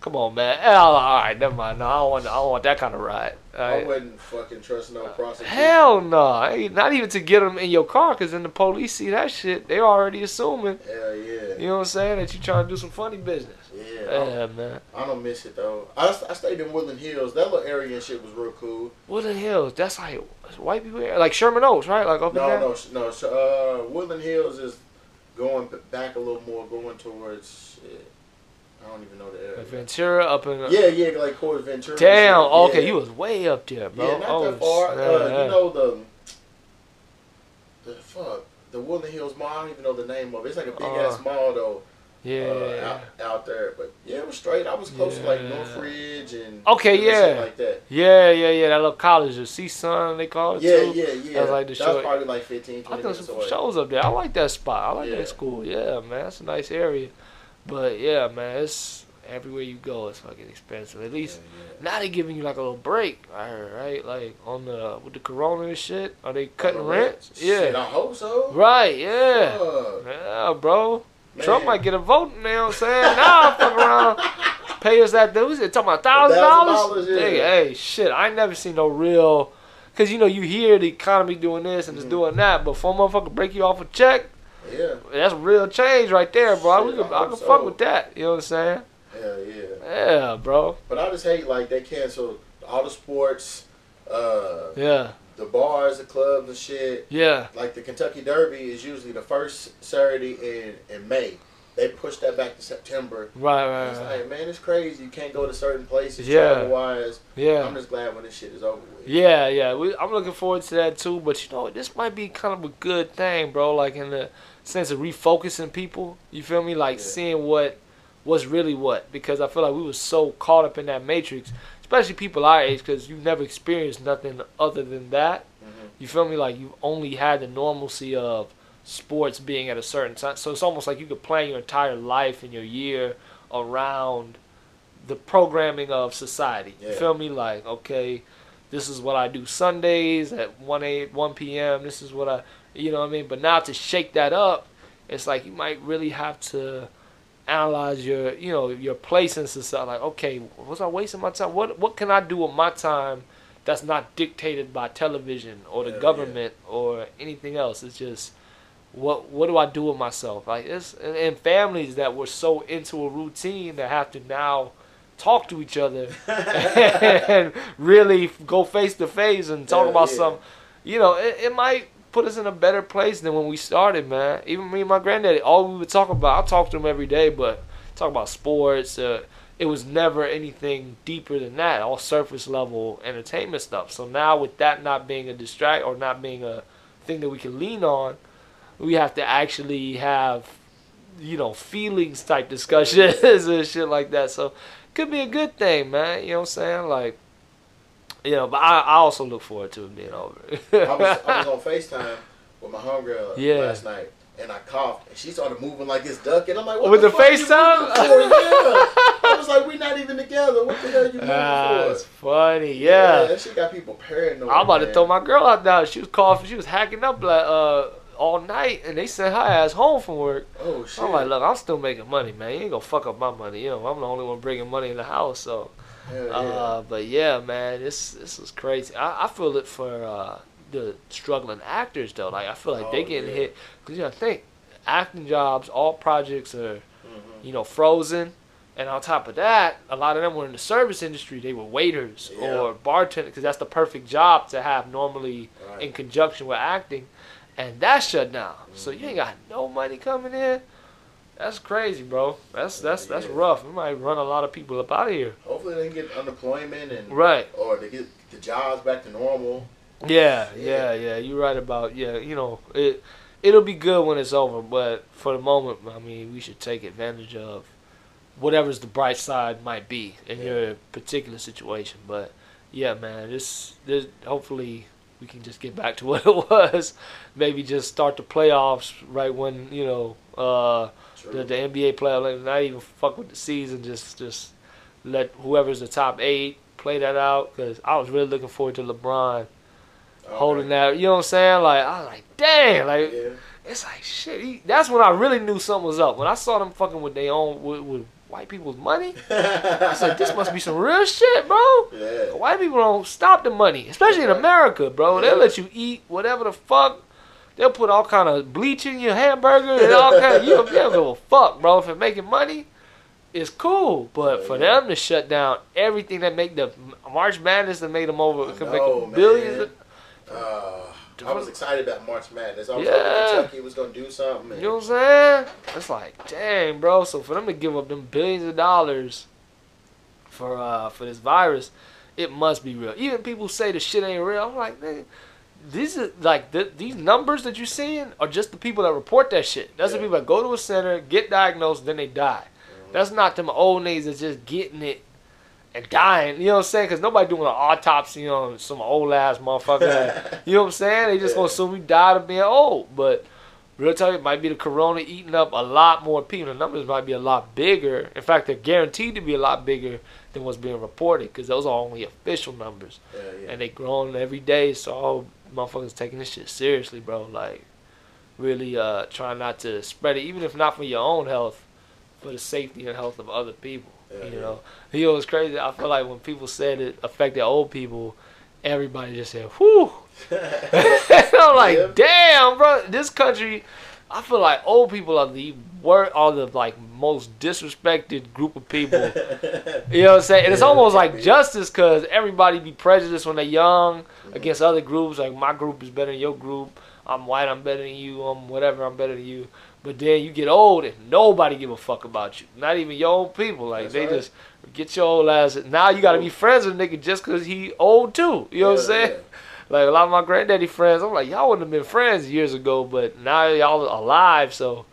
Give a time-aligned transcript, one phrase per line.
[0.08, 0.58] Come on, man.
[0.58, 1.78] And I was like, all right, never mind.
[1.80, 2.26] No, I don't want.
[2.26, 3.34] I don't want that kind of ride.
[3.56, 3.86] All I right.
[3.86, 5.52] wouldn't fucking trust no prostitute.
[5.52, 6.68] Hell no.
[6.68, 9.68] Not even to get them in your car, cause then the police see that shit.
[9.68, 10.78] they're already assuming.
[10.86, 11.32] Hell yeah.
[11.58, 12.18] You know what I'm saying?
[12.20, 13.56] That you trying to do some funny business.
[13.74, 13.82] Yeah.
[14.10, 14.80] I- Yeah, man.
[14.94, 15.88] I don't miss it though.
[15.96, 17.34] I, I stayed in Woodland Hills.
[17.34, 18.92] That little area and shit was real cool.
[19.08, 19.74] Woodland Hills.
[19.74, 20.22] That's like
[20.56, 22.06] white people, like Sherman Oaks, right?
[22.06, 22.60] Like up in No, there.
[22.60, 22.74] no,
[23.06, 23.10] no.
[23.10, 24.78] sh- Uh, Woodland Hills is
[25.36, 27.74] going back a little more, going towards.
[27.82, 28.10] Shit,
[28.84, 29.58] I don't even know the area.
[29.58, 30.58] Like Ventura up in.
[30.70, 31.92] Yeah, yeah, like Corey Ventura.
[31.96, 32.40] and Damn.
[32.40, 32.86] Okay, yeah.
[32.88, 34.06] you was way up there, bro.
[34.12, 34.88] Yeah, not oh, that far.
[34.98, 35.44] uh.
[35.44, 35.98] You know the
[37.84, 39.48] the fuck the Woodland Hills Mall.
[39.48, 40.48] I don't even know the name of it.
[40.48, 41.82] It's like a big Uh, ass mall though.
[42.22, 42.44] yeah.
[42.48, 44.66] Uh, out, out there, but yeah, it was straight.
[44.66, 45.48] I was close to like Yeah.
[45.50, 47.02] Northridge and Okay, and
[47.36, 47.40] yeah.
[47.40, 47.82] like that.
[47.88, 48.68] Yeah, yeah, yeah.
[48.68, 50.92] That little college, the CSUN, they call it Yeah, too.
[50.94, 51.32] yeah, yeah.
[51.40, 53.48] That's like the That short- was probably like 15, I 20 done minutes some away.
[53.48, 54.04] shows up there.
[54.04, 54.82] I like that spot.
[54.82, 55.16] I like Yeah.
[55.16, 55.64] that school.
[55.64, 57.08] Yeah, man, that's a nice area.
[57.68, 61.02] But yeah, man, it's everywhere you go, it's fucking expensive.
[61.02, 61.38] At least
[61.80, 61.90] yeah.
[61.92, 63.24] now they giving you like a little break.
[63.34, 64.04] I heard, right?
[64.04, 66.16] Like on the with the corona and shit.
[66.24, 67.30] Are they cutting rent?
[67.36, 67.78] Shit, Yeah.
[67.80, 68.50] I hope so.
[68.52, 68.96] Right.
[68.98, 69.58] Yeah.
[69.58, 71.04] Fuck, Yeah, bro.
[71.36, 71.44] man.
[71.44, 72.32] Trump might get a vote.
[72.36, 73.16] You know what I'm saying?
[73.16, 74.18] Nah, fuck around.
[74.80, 75.34] Pay us that.
[75.36, 76.02] Who's it talking about?
[76.02, 77.08] Thousand dollars?
[77.08, 77.18] yeah.
[77.18, 78.10] Hey, shit.
[78.10, 79.52] I never seen no real.
[79.96, 82.10] Cause you know you hear the economy doing this and it's Mhm.
[82.10, 84.26] doing that, but for a motherfucker break you off a check,
[84.72, 86.84] Yeah, that's real change right there, bro.
[86.86, 87.46] we Shit, could, I I can so.
[87.46, 88.12] fuck with that.
[88.16, 88.82] You know what I'm saying?
[89.20, 89.64] hell yeah.
[89.84, 90.76] Yeah, bro.
[90.88, 93.64] But I just hate like they canceled all the sports,
[94.10, 97.06] uh, Yeah, the bars, the clubs and shit.
[97.08, 97.48] yeah.
[97.54, 101.34] Like the Kentucky Derby is usually the first Saturday in in May.
[101.76, 103.30] They pushed that back to September.
[103.36, 104.18] Right, right, It's right.
[104.22, 105.04] like, man, it's crazy.
[105.04, 106.54] You can't go to certain places Yeah.
[106.54, 107.20] travel wise.
[107.36, 107.62] Yeah.
[107.62, 109.06] I'm just glad when this shit is over with.
[109.06, 109.74] Yeah, yeah.
[109.76, 111.20] We, I'm looking forward to that too.
[111.20, 113.76] But you know, this might be kind of a good thing, bro.
[113.76, 114.28] Like in the
[114.68, 116.18] sense of refocusing people.
[116.30, 116.74] You feel me?
[116.74, 117.04] Like Yeah.
[117.04, 117.78] seeing what
[118.24, 119.10] what's really what.
[119.10, 121.50] Because I feel like we was so caught up in that matrix,
[121.80, 125.46] especially people our age, because you've never experienced nothing other than that.
[125.64, 125.88] Mhm.
[125.98, 126.36] You feel me?
[126.36, 128.48] Like you've only had the normalcy of
[128.84, 130.36] sports being at a certain time.
[130.36, 133.16] So it's almost like you could plan your entire life and your year
[133.52, 134.36] around
[135.06, 136.74] the programming of society.
[136.82, 137.30] You feel me?
[137.30, 138.22] Like, okay,
[138.70, 141.82] this is what I do Sundays at 1 a 1 p.m.
[141.82, 142.42] This is what I,
[142.74, 143.28] you know what I mean?
[143.28, 144.66] But now to shake that up,
[145.08, 146.88] it's like you might really have to
[147.46, 149.86] analyze your, you know, your place in society.
[149.86, 151.54] Like, okay, was I wasting my time?
[151.54, 153.24] What what can I do with my time
[153.64, 156.02] that's not dictated by television or the Hell yeah.
[156.02, 157.82] government or anything else?
[157.82, 158.32] It's just
[158.92, 160.46] what what do I do with myself?
[160.46, 164.72] Like it's and, and families that were so into a routine that have to now
[165.16, 170.16] talk to each other and really go face to face and talk Hell about yeah.
[170.16, 170.38] some
[170.84, 174.08] you know it, it might put us in a better place than when we started
[174.08, 174.42] man.
[174.44, 177.06] Even me and my granddaddy all we would talk about i talk to him every
[177.06, 177.62] day but
[177.94, 179.22] talk about sports uh,
[179.56, 183.92] it was never anything deeper than that all surface level entertainment stuff.
[183.92, 186.64] So now with that not being a distract or not being a
[187.04, 188.16] thing that we can lean on
[188.80, 190.44] we have to actually have
[191.20, 194.32] you know feelings type discussions and shit like that.
[194.32, 194.54] So
[194.92, 196.88] could be a good thing man you know what i'm saying?
[196.88, 197.16] Like
[198.24, 200.40] you know but i, I also look forward to it being over
[200.72, 202.16] I was, I was on FaceTime
[202.60, 203.54] with my homegirl Yeah.
[203.60, 206.80] last night, and I coughed, and she started moving like it's duck, and I'm like,
[206.80, 207.88] what With the you FaceTime?
[207.96, 209.30] Yeah.
[209.30, 210.64] I was like, we're not even together.
[210.64, 212.08] What the hell are you moving That's for?
[212.32, 214.48] funny yeah that shit got people paranoid.
[214.50, 217.22] i'm about to throw my girl out there she was coughing she was hacking up
[217.22, 220.48] like uh all night, and they sent her ass home from work.
[220.60, 221.04] Oh shit.
[221.04, 222.50] I'm like, look, I'm still making money, man.
[222.52, 223.62] You ain't gonna fuck up my money.
[223.62, 225.70] You know, I'm the only one bringing money in the house, so.
[226.12, 226.20] Yeah.
[226.30, 228.94] Uh, but yeah, man, this this is crazy.
[228.94, 230.38] I, I feel it for uh,
[230.70, 232.28] the struggling actors though.
[232.30, 233.36] Like I feel like they Oh, getting yeah.
[233.36, 234.44] hit because you know, think
[234.86, 237.44] acting jobs, all projects are Mhm.
[237.44, 238.32] you know frozen,
[238.76, 241.40] and on top of that, a lot of them were in the service industry.
[241.40, 242.58] They were waiters Yeah.
[242.58, 245.82] or bartenders because that's the perfect job to have normally Right.
[245.82, 247.06] in conjunction with acting,
[247.56, 248.56] and that shut down.
[248.74, 250.62] So you ain't got no money coming in.
[251.38, 252.36] That's crazy, bro.
[252.52, 253.32] That's that's that's Yeah.
[253.34, 253.64] rough.
[253.64, 255.34] We might run a lot of people up out of here.
[255.44, 257.46] Hopefully they can get unemployment and Right.
[257.56, 259.66] or they get the jobs back to normal.
[260.06, 260.92] Yeah, Yeah.
[260.92, 261.16] yeah, yeah.
[261.18, 262.16] You're right about yeah.
[262.18, 263.02] You know it.
[263.40, 266.82] It'll be good when it's over, but for the moment, I mean, we should take
[266.82, 267.64] advantage of
[268.40, 270.44] whatever's the bright side might be in Yeah.
[270.44, 272.00] your particular situation.
[272.08, 272.32] But
[272.72, 274.86] yeah, man, this this hopefully
[275.20, 276.94] we can just get back to what it was.
[277.36, 280.88] Maybe just start the playoffs right when you know uh,
[281.22, 282.22] The, the NBA playoff.
[282.22, 283.82] Like, not even fuck with the season.
[283.82, 284.52] Just just
[285.04, 287.56] let whoever's the top eight play that out.
[287.56, 289.46] Cause I was really looking forward to LeBron
[290.26, 290.36] Okay.
[290.36, 290.96] holding that.
[290.96, 291.62] You know what I'm saying?
[291.62, 293.28] Like I was like, damn, like Yeah.
[293.66, 294.40] it's like shit.
[294.42, 296.18] He, that's when I really knew something was up.
[296.18, 300.08] When I saw them fucking with their own with, with white people's money, I said,
[300.08, 301.56] like, this must be some real shit, bro.
[301.94, 302.34] Yeah.
[302.34, 305.20] White people don't stop the money, especially in America, bro.
[305.22, 307.02] They'll let you eat whatever the fuck.
[307.58, 310.36] They'll put all kind of bleach in your hamburger and all kind.
[310.36, 311.78] Of, you don't, you don't give a fuck, bro.
[311.78, 312.66] If it's making money,
[313.34, 314.08] it's cool.
[314.14, 314.78] But for yeah.
[314.78, 316.70] them to shut down everything that make the
[317.12, 319.62] March Madness that made them over, know, make billions.
[319.62, 319.70] Of,
[320.32, 322.70] Uh, I was excited about March Madness.
[322.70, 322.92] I was Yeah.
[322.92, 324.56] hoping Kentucky was gonna do something.
[324.56, 325.46] You know what I'm saying?
[325.74, 327.02] It's like, dang, bro.
[327.02, 329.26] So for them to give up them billions of dollars
[330.30, 331.72] for uh for this virus,
[332.16, 332.94] it must be real.
[332.96, 334.44] Even people say the shit ain't real.
[334.44, 335.06] I'm like, man,
[335.70, 339.30] these are like th- these numbers that you're seeing are just the people that report
[339.30, 339.76] that shit.
[339.76, 340.04] That's the Yeah.
[340.04, 342.44] people that go to a center, get diagnosed, then they die.
[342.88, 342.92] Mhm.
[342.92, 345.02] That's not them old niggas that's just getting it
[345.74, 346.40] and dying.
[346.40, 346.86] You know what I'm saying?
[346.86, 350.38] Because nobody doing an autopsy on some old ass motherfucker.
[350.46, 351.08] You know what I'm saying?
[351.08, 352.94] They just gonna assume we died of being old.
[352.96, 353.26] But
[353.76, 356.52] real talk, it might be the corona eating up a lot more people.
[356.52, 358.08] The numbers might be a lot bigger.
[358.16, 360.00] In fact, they're guaranteed to be a lot bigger
[360.32, 362.98] than what's being reported because those are only official numbers.
[363.14, 363.50] Yeah, yeah.
[363.52, 364.72] And they growing every day.
[364.72, 367.22] So motherfuckers taking this shit seriously, bro.
[367.22, 367.64] Like,
[368.38, 371.64] really uh, trying not to spread it, even if not for your own health,
[372.20, 373.92] for the safety and health of other people.
[374.10, 374.40] Yeah, you yeah.
[374.40, 374.60] know,
[374.92, 375.58] you know, it's crazy.
[375.58, 378.16] I feel like when people said it affected old people,
[378.64, 379.92] everybody just said, "Whew."
[380.30, 381.90] I'm like, Yeah.
[381.94, 383.64] damn, bro, this country.
[384.10, 388.68] I feel like old people are the wor are the like most disrespected group of
[388.68, 389.12] people.
[389.90, 390.44] You know what I'm saying?
[390.44, 391.20] And it's almost like yeah.
[391.20, 395.18] justice because everybody be prejudiced when they're young against other groups.
[395.18, 396.78] Like my group is better than your group.
[397.06, 397.48] I'm white.
[397.48, 398.22] I'm better than you.
[398.22, 398.84] I'm whatever.
[398.84, 399.48] I'm better than you.
[399.82, 402.46] But then you get old and nobody give a fuck about you.
[402.56, 403.68] Not even your own people.
[403.68, 404.10] Like That's they right.
[404.10, 404.32] just
[404.74, 405.56] get your old ass.
[405.56, 408.48] Now you gotta be friends with a nigga just cause he old too.
[408.50, 409.20] You know what I'm Yeah, saying?
[409.70, 412.54] Like a lot of my granddaddy friends, I'm like, y'all wouldn't have been friends years
[412.54, 414.86] ago, but now y'all alive, so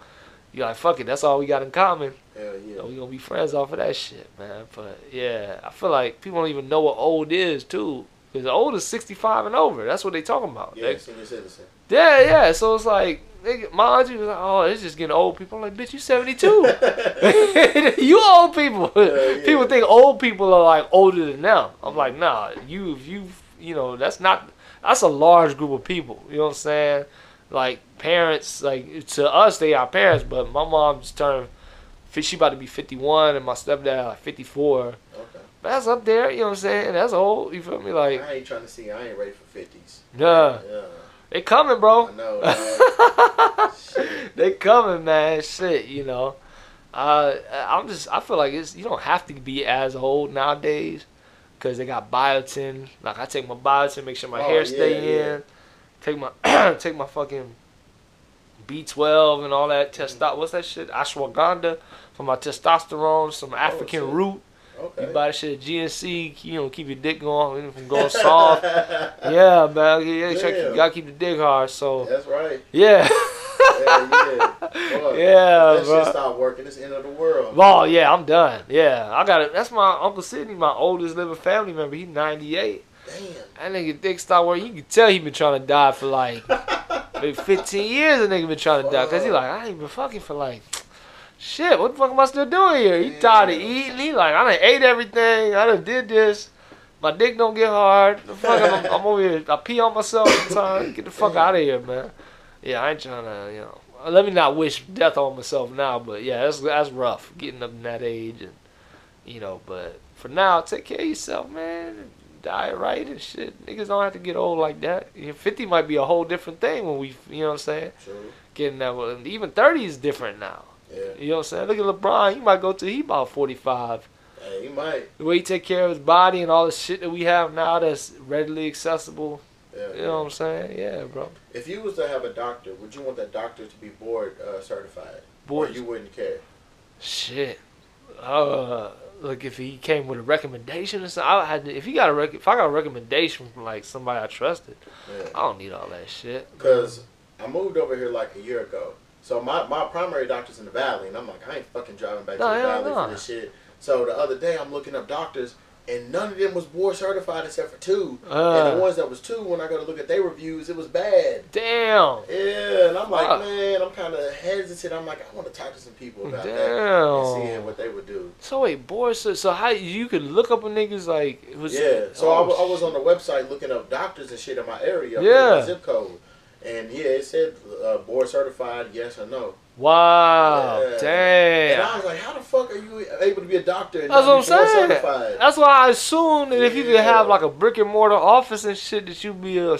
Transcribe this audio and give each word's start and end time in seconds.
you're 0.56 0.66
like, 0.68 0.76
fuck 0.78 0.99
it, 0.99 1.06
that's 1.06 1.24
all 1.24 1.39
we 1.39 1.45
got 1.45 1.62
in 1.64 1.72
common. 1.72 2.14
Yeah, 2.36 2.43
Hell 2.43 2.53
yeah. 2.66 2.76
So 2.78 2.86
we 2.88 2.95
gonna 2.95 3.12
be 3.12 3.18
friends 3.18 3.53
off 3.53 3.72
of 3.72 3.78
that 3.78 3.95
shit, 3.95 4.28
man. 4.39 4.66
But 4.76 4.99
yeah, 5.12 5.60
I 5.64 5.70
feel 5.70 5.89
like 5.89 6.22
people 6.22 6.39
don't 6.41 6.49
even 6.49 6.70
know 6.70 6.82
what 6.82 6.97
old 6.97 7.32
is 7.32 7.64
too. 7.64 8.06
Cause 8.34 8.45
old 8.45 8.76
is 8.76 8.86
65 8.86 9.45
and 9.45 9.56
over. 9.56 9.86
That's 9.86 10.03
what 10.03 10.12
they 10.14 10.22
talking 10.22 10.49
about. 10.49 10.74
Yeah, 10.76 10.88
They- 10.93 10.97
senior 10.97 11.26
citizen. 11.26 11.66
yeah, 11.88 12.20
yeah. 12.20 12.51
So 12.51 12.76
it's 12.76 12.86
like, 12.86 13.22
nigga, 13.45 13.72
my 13.72 13.99
auntie 14.01 14.18
was 14.18 14.28
like, 14.28 14.38
oh, 14.38 14.62
it's 14.64 14.82
just 14.82 14.97
getting 14.97 15.14
old 15.16 15.38
people. 15.38 15.58
I'm 15.58 15.62
like, 15.62 15.76
bitch, 15.76 15.93
you 15.93 15.99
72. 15.99 16.45
you 17.97 18.22
old 18.22 18.53
people. 18.53 18.91
Yeah, 18.95 19.03
yeah. 19.38 19.45
People 19.45 19.68
think 19.68 19.86
old 19.86 20.20
people 20.20 20.53
are 20.53 20.64
like 20.64 20.88
older 20.91 21.26
than 21.32 21.41
them. 21.43 21.70
I'm 21.82 21.95
like, 21.95 22.18
nah, 22.18 22.51
you, 22.68 22.97
you, 22.97 23.30
you 23.60 23.74
know, 23.76 23.95
that's 23.95 24.20
not, 24.20 24.49
that's 24.82 25.01
a 25.01 25.08
large 25.08 25.56
group 25.56 25.72
of 25.72 25.84
people. 25.86 26.22
You 26.30 26.38
know 26.38 26.43
what 26.43 26.47
I'm 26.49 26.53
saying? 26.56 27.06
Like 27.56 27.80
parents, 27.97 28.62
like 28.62 29.08
to 29.08 29.34
us, 29.34 29.58
they 29.60 29.74
are 29.74 29.88
parents, 29.88 30.26
but 30.28 30.51
my 30.51 30.68
mom 30.70 30.99
just 30.99 31.18
turned, 31.18 31.47
she 32.12 32.36
about 32.36 32.49
to 32.49 32.58
be 32.58 32.66
51, 32.68 33.38
and 33.38 33.45
my 33.45 33.53
stepdad 33.53 34.08
like 34.10 34.20
54. 34.20 34.88
Okay. 34.88 34.95
That's 35.62 35.88
up 35.88 36.03
there. 36.06 36.30
You 36.30 36.39
know 36.39 36.43
what 36.43 36.49
I'm 36.49 36.56
saying? 36.58 36.93
That's 36.93 37.14
old. 37.14 37.53
You 37.53 37.62
feel 37.64 37.82
me? 37.82 37.91
Like, 37.93 38.22
I 38.22 38.34
ain't 38.34 38.45
trying 38.45 38.62
to 38.62 38.68
see. 38.68 38.91
I 38.91 39.08
ain't 39.08 39.18
ready 39.18 39.32
for 39.32 39.43
fifties. 39.45 40.01
yeah, 40.18 40.60
Yeah. 40.70 40.82
they 41.30 41.41
coming, 41.41 41.80
bro. 41.80 42.10
I 42.10 42.12
know. 42.12 42.41
they 44.36 44.51
coming, 44.51 45.06
man. 45.06 45.41
Shit, 45.41 45.86
you 45.86 46.03
know. 46.03 46.36
Uh, 46.93 47.36
I'm 47.51 47.88
just. 47.88 48.08
I 48.12 48.20
feel 48.20 48.38
like 48.38 48.53
it's. 48.53 48.76
You 48.76 48.84
don't 48.84 49.01
have 49.01 49.26
to 49.28 49.34
be 49.34 49.66
as 49.66 49.95
old 49.95 50.34
nowadays, 50.34 51.06
cause 51.60 51.78
they 51.78 51.86
got 51.86 52.12
biotin. 52.12 52.88
Like 53.01 53.18
I 53.18 53.26
take 53.26 53.47
my 53.47 53.56
biotin, 53.56 54.03
make 54.06 54.18
sure 54.18 54.30
my 54.30 54.41
Oh, 54.41 54.47
hair 54.47 54.60
yeah, 54.60 54.64
stay 54.66 55.18
yeah. 55.18 55.36
in. 55.36 55.43
Take 56.06 56.20
my 56.20 56.30
take 56.80 56.95
my 56.95 57.08
fucking 57.08 57.56
B12 58.68 59.43
and 59.45 59.51
all 59.51 59.70
that 59.70 59.91
mm-hmm. 59.91 60.03
testo. 60.24 60.38
What's 60.38 60.51
that 60.51 60.64
shit? 60.64 60.89
Ashwagandha 60.89 61.80
for 62.14 62.22
my 62.22 62.36
testosterone. 62.36 63.34
Some 63.34 63.56
oh, 63.56 63.58
African 63.58 64.01
shit. 64.01 64.14
root. 64.14 64.39
Okay. 64.80 65.08
You 65.08 65.14
buy 65.14 65.28
that 65.28 65.36
shit 65.36 65.60
at 65.60 65.66
GNC. 65.66 66.43
You 66.43 66.53
know, 66.53 66.70
keep 66.70 66.86
your 66.86 66.97
dick 66.97 67.20
going 67.20 67.72
from 67.72 67.88
going 67.88 68.12
soft. 68.12 68.64
yeah, 68.64 69.68
man. 69.74 70.08
Yeah, 70.08 70.30
you 70.30 70.76
gotta 70.76 70.91
keep 70.93 71.08
the 71.08 71.12
dick 71.12 71.39
hard. 71.39 71.72
So 71.72 72.06
That's 72.06 72.28
right. 72.28 72.62
yeah. 72.72 73.10
Yeah, 73.80 74.10
yeah. 74.12 74.53
Boy, 74.99 75.18
Yeah, 75.18 75.74
that 75.74 75.86
bro. 75.86 76.03
shit 76.03 76.12
stop 76.12 76.38
working. 76.38 76.68
It's 76.68 76.76
the 76.76 76.84
end 76.84 76.93
of 76.93 77.01
the 77.01 77.10
world. 77.10 77.56
Oh 77.58 77.86
yeah, 77.86 78.14
I'm 78.14 78.26
done. 78.26 78.62
Yeah, 78.70 79.12
I 79.12 79.26
got 79.26 79.41
it. 79.41 79.53
That's 79.53 79.72
my 79.72 79.97
uncle 79.99 80.22
Sidney, 80.22 80.53
my 80.53 80.72
oldest 80.72 81.16
living 81.16 81.34
family 81.34 81.74
member. 81.74 81.95
He's 81.95 82.08
98. 82.08 82.84
Damn. 83.06 83.72
That 83.74 83.82
nigga 83.82 84.01
dick 84.01 84.20
stopped 84.20 84.47
working. 84.47 84.68
You 84.68 84.74
can 84.74 84.84
tell 84.84 85.10
he 85.10 85.20
been 85.20 85.34
trying 85.34 85.62
to 85.62 85.68
die 85.68 85.91
for 85.91 86.08
like 86.08 86.43
maybe 87.16 87.34
15 87.34 87.91
years. 87.91 88.20
The 88.20 88.28
nigga 88.28 88.47
been 88.47 88.58
trying 88.58 88.86
to 88.86 88.91
die 88.91 89.06
because 89.06 89.24
he 89.24 89.32
like 89.32 89.43
I 89.43 89.68
ain't 89.68 89.80
been 89.80 89.88
fucking 89.88 90.22
for 90.22 90.34
like 90.34 90.62
shit. 91.38 91.80
What 91.80 91.93
the 91.93 91.97
fuck 91.97 92.12
am 92.12 92.20
I 92.20 92.26
still 92.26 92.45
doing 92.45 92.82
here? 92.82 93.01
He 93.01 93.12
tired 93.20 93.49
of 93.49 93.56
eating. 93.60 93.97
He 93.97 94.14
like 94.14 94.34
I 94.34 94.43
done 94.43 94.60
ate 94.62 94.82
everything. 94.84 95.56
I 95.56 95.66
done 95.66 95.84
did 95.84 96.08
this. 96.10 96.49
My 97.01 97.12
dick 97.12 97.38
don't 97.38 97.53
get 97.53 97.70
hard. 97.70 98.26
The 98.26 98.36
fuck 98.36 98.62
I'm, 98.62 98.86
I'm 98.91 99.06
over 99.06 99.22
here. 99.22 99.43
I 99.47 99.56
pee 99.58 99.80
on 99.80 99.93
myself 99.93 100.30
sometimes. 100.30 100.95
Get 100.95 101.06
the 101.06 101.12
fuck 101.12 101.36
out 101.36 101.56
of 101.56 101.62
here, 101.62 101.80
man. 101.80 102.10
Yeah, 102.64 102.82
I 102.82 102.91
ain't 102.91 102.99
trying 102.99 103.24
to, 103.24 103.53
you 103.53 103.62
know. 103.62 103.82
Let 104.10 104.26
me 104.26 104.32
not 104.32 104.56
wish 104.56 104.84
death 104.84 105.18
on 105.18 105.36
myself 105.36 105.72
now, 105.72 105.99
but 105.99 106.24
yeah, 106.24 106.43
that's 106.43 106.60
that's 106.60 106.89
rough 106.89 107.32
getting 107.38 107.62
up 107.62 107.72
in 107.72 107.84
that 107.84 108.01
age, 108.01 108.41
and 108.41 108.53
you 109.26 109.39
know. 109.39 109.62
But 109.66 109.99
for 110.16 110.30
now, 110.30 110.62
take 110.62 110.86
care 110.86 110.99
of 110.99 111.06
yourself, 111.06 111.49
man. 111.49 112.12
Die 112.46 112.74
right 112.74 113.08
and 113.08 113.20
shit. 113.20 113.66
Niggas 113.66 113.88
don't 113.88 114.04
have 114.04 114.14
to 114.14 114.20
get 114.20 114.36
old 114.36 114.60
like 114.60 114.80
that. 114.82 115.10
Fifty 115.36 115.66
might 115.66 115.88
be 115.88 115.96
a 115.96 116.06
whole 116.06 116.24
different 116.24 116.60
thing 116.62 116.86
when 116.86 117.00
we, 117.00 117.16
you 117.30 117.39
know 117.41 117.48
what 117.48 117.52
I'm 117.54 117.58
saying? 117.58 117.91
True. 118.04 118.32
Getting 118.54 118.78
that, 118.80 118.96
one- 118.96 119.26
even 119.26 119.50
thirty 119.50 119.84
is 119.86 119.98
different 119.98 120.39
now. 120.39 120.64
Yeah. 120.93 121.00
You 121.20 121.30
know 121.30 121.38
what 121.38 121.52
I'm 121.52 121.68
saying? 121.68 121.68
Look 121.68 121.80
at 121.80 122.02
LeBron. 122.02 122.36
He 122.36 122.39
might 122.39 122.62
go 122.62 122.72
to 122.72 122.86
he 122.86 123.00
about 123.02 123.30
forty 123.30 123.56
five. 123.56 124.08
Hey, 124.39 124.68
he 124.68 124.70
might. 124.70 125.18
The 125.18 125.24
way 125.26 125.38
he 125.38 125.41
take 125.41 125.64
care 125.64 125.86
of 125.86 125.89
his 125.89 126.00
body 126.00 126.43
and 126.43 126.52
all 126.52 126.68
the 126.68 126.72
shit 126.72 127.02
that 127.02 127.10
we 127.10 127.24
have 127.24 127.52
now 127.56 127.80
that's 127.80 128.12
readily 128.28 128.68
accessible. 128.68 129.41
Yeah. 129.76 129.93
You 129.96 130.02
know 130.04 130.18
what 130.20 130.26
I'm 130.26 130.30
saying? 130.30 130.78
Yeah, 130.80 131.04
bro. 131.06 131.30
If 131.52 131.68
you 131.68 131.82
was 131.82 131.96
to 131.96 132.08
have 132.08 132.24
a 132.26 132.32
doctor, 132.32 132.76
would 132.76 132.93
you 132.93 133.02
want 133.02 133.18
that 133.18 133.34
doctor 133.34 133.66
to 133.66 133.76
be 133.78 133.89
board 133.89 134.38
uh, 134.39 134.62
certified? 134.62 135.22
Board- 135.48 135.72
Or 135.72 135.74
you 135.74 135.84
wouldn't 135.84 136.16
care? 136.16 136.38
Shit. 137.00 137.60
Uh, 138.22 138.91
look, 139.22 139.43
if 139.45 139.57
he 139.57 139.78
came 139.78 140.07
with 140.07 140.20
a 140.20 140.22
recommendation 140.22 141.03
or 141.03 141.07
something, 141.09 141.30
I 141.32 141.45
had 141.45 141.66
to, 141.66 141.76
if 141.76 141.86
he 141.86 141.93
got 141.93 142.09
a 142.09 142.13
rec- 142.13 142.34
if 142.34 142.47
I 142.47 142.55
got 142.55 142.66
a 142.66 142.70
recommendation 142.70 143.47
from 143.53 143.63
like 143.63 143.84
somebody 143.84 144.24
I 144.24 144.28
trusted, 144.28 144.76
Yeah. 145.09 145.30
I 145.36 145.41
don't 145.41 145.57
need 145.57 145.72
all 145.72 145.88
that 145.89 146.09
shit. 146.09 146.49
Because 146.57 147.03
I 147.43 147.47
moved 147.47 147.78
over 147.78 147.95
here 147.95 148.09
like 148.09 148.36
a 148.36 148.41
year 148.41 148.61
ago. 148.61 148.93
So 149.22 149.41
my, 149.41 149.66
my 149.68 149.86
primary 149.86 150.28
doctor's 150.28 150.59
in 150.59 150.66
the 150.66 150.72
valley, 150.72 151.07
and 151.07 151.18
I'm 151.18 151.28
like, 151.28 151.47
I 151.49 151.57
ain't 151.57 151.66
fucking 151.68 151.95
driving 151.95 152.26
back 152.26 152.38
No, 152.39 152.53
to 152.53 152.59
the 152.61 152.68
valley 152.68 152.91
no. 152.91 153.05
for 153.05 153.11
this 153.11 153.26
shit. 153.26 153.51
So 153.80 154.05
the 154.05 154.16
other 154.18 154.38
day, 154.38 154.57
I'm 154.57 154.72
looking 154.72 154.95
up 154.95 155.07
doctors, 155.07 155.55
and 155.88 156.11
none 156.11 156.31
of 156.31 156.38
them 156.38 156.53
was 156.53 156.65
board 156.65 156.95
certified 156.95 157.45
except 157.45 157.71
for 157.71 157.77
two. 157.79 158.17
and 158.25 158.33
Uh, 158.33 158.75
the 158.75 158.81
ones 158.81 158.95
that 158.95 159.09
was 159.09 159.19
two, 159.21 159.41
when 159.43 159.61
I 159.61 159.67
go 159.67 159.77
to 159.77 159.83
look 159.86 159.99
at 159.99 160.07
their 160.07 160.21
reviews, 160.23 160.69
it 160.69 160.75
was 160.75 160.88
bad. 160.88 161.43
damn. 161.51 162.23
Yeah, 162.29 162.89
and 162.89 162.97
I'm 162.97 163.11
like, 163.11 163.27
Fuck. 163.27 163.39
man, 163.41 163.81
I'm 163.81 163.91
kind 163.91 164.13
of 164.13 164.33
hesitant. 164.33 164.93
I'm 164.93 165.05
like, 165.05 165.19
I 165.31 165.36
want 165.36 165.47
to 165.47 165.53
talk 165.53 165.73
to 165.75 165.79
some 165.79 165.93
people 165.93 166.27
about 166.27 166.43
that 166.43 166.49
and 166.49 166.57
Damn. 166.57 167.33
seeing 167.36 167.65
what 167.65 167.77
they 167.77 167.89
would 167.89 168.07
do. 168.07 168.31
So 168.39 168.61
wait, 168.61 168.88
board 168.88 169.15
so, 169.15 169.33
so 169.33 169.51
how 169.51 169.69
you 169.69 170.07
could 170.07 170.23
look 170.23 170.49
up 170.51 170.63
a 170.63 170.67
niggas 170.67 171.07
like 171.07 171.43
it 171.49 171.57
was 171.57 171.73
Yeah, 171.75 172.05
so 172.13 172.31
I 172.31 172.38
oh, 172.39 172.43
wa- 172.47 172.55
I, 172.65 172.69
was 172.69 172.81
on 172.83 172.93
the 172.93 172.99
website 172.99 173.49
looking 173.49 173.71
up 173.71 173.89
doctors 173.89 174.31
and 174.31 174.39
shit 174.39 174.57
in 174.57 174.65
my 174.65 174.81
area, 174.81 175.21
Yeah. 175.21 175.63
zip 175.65 175.83
code, 175.83 176.19
and 176.65 176.89
yeah, 176.91 177.05
it 177.19 177.25
said 177.25 177.53
uh, 177.86 177.97
board 177.99 178.27
certified, 178.27 178.88
yes 178.93 179.19
or 179.19 179.27
no. 179.27 179.53
Wow, 179.78 180.82
Yeah. 180.82 181.07
And. 181.09 181.82
I 181.82 181.95
was 181.97 182.05
like, 182.05 182.19
how 182.19 182.34
the 182.34 182.39
fuck 182.39 182.71
are 182.71 182.78
you 182.78 183.05
able 183.21 183.41
to 183.41 183.47
be 183.47 183.57
a 183.57 183.63
doctor 183.63 184.01
and 184.01 184.09
That's 184.09 184.26
what 184.26 184.47
be 184.47 184.53
I'm 184.53 184.67
saying. 184.67 184.89
certified? 184.89 185.38
That's 185.39 185.57
why 185.57 185.65
I 185.67 185.89
assumed 185.89 186.51
that 186.53 186.61
if 186.63 186.76
you 186.76 186.84
could 186.84 186.93
Yeah. 186.93 187.01
have 187.01 187.28
like 187.28 187.41
a 187.41 187.49
brick 187.49 187.78
and 187.78 187.89
mortar 187.89 188.15
office 188.15 188.63
and 188.63 188.78
shit, 188.78 189.05
that 189.07 189.23
you'd 189.23 189.41
be 189.41 189.57
a 189.57 189.78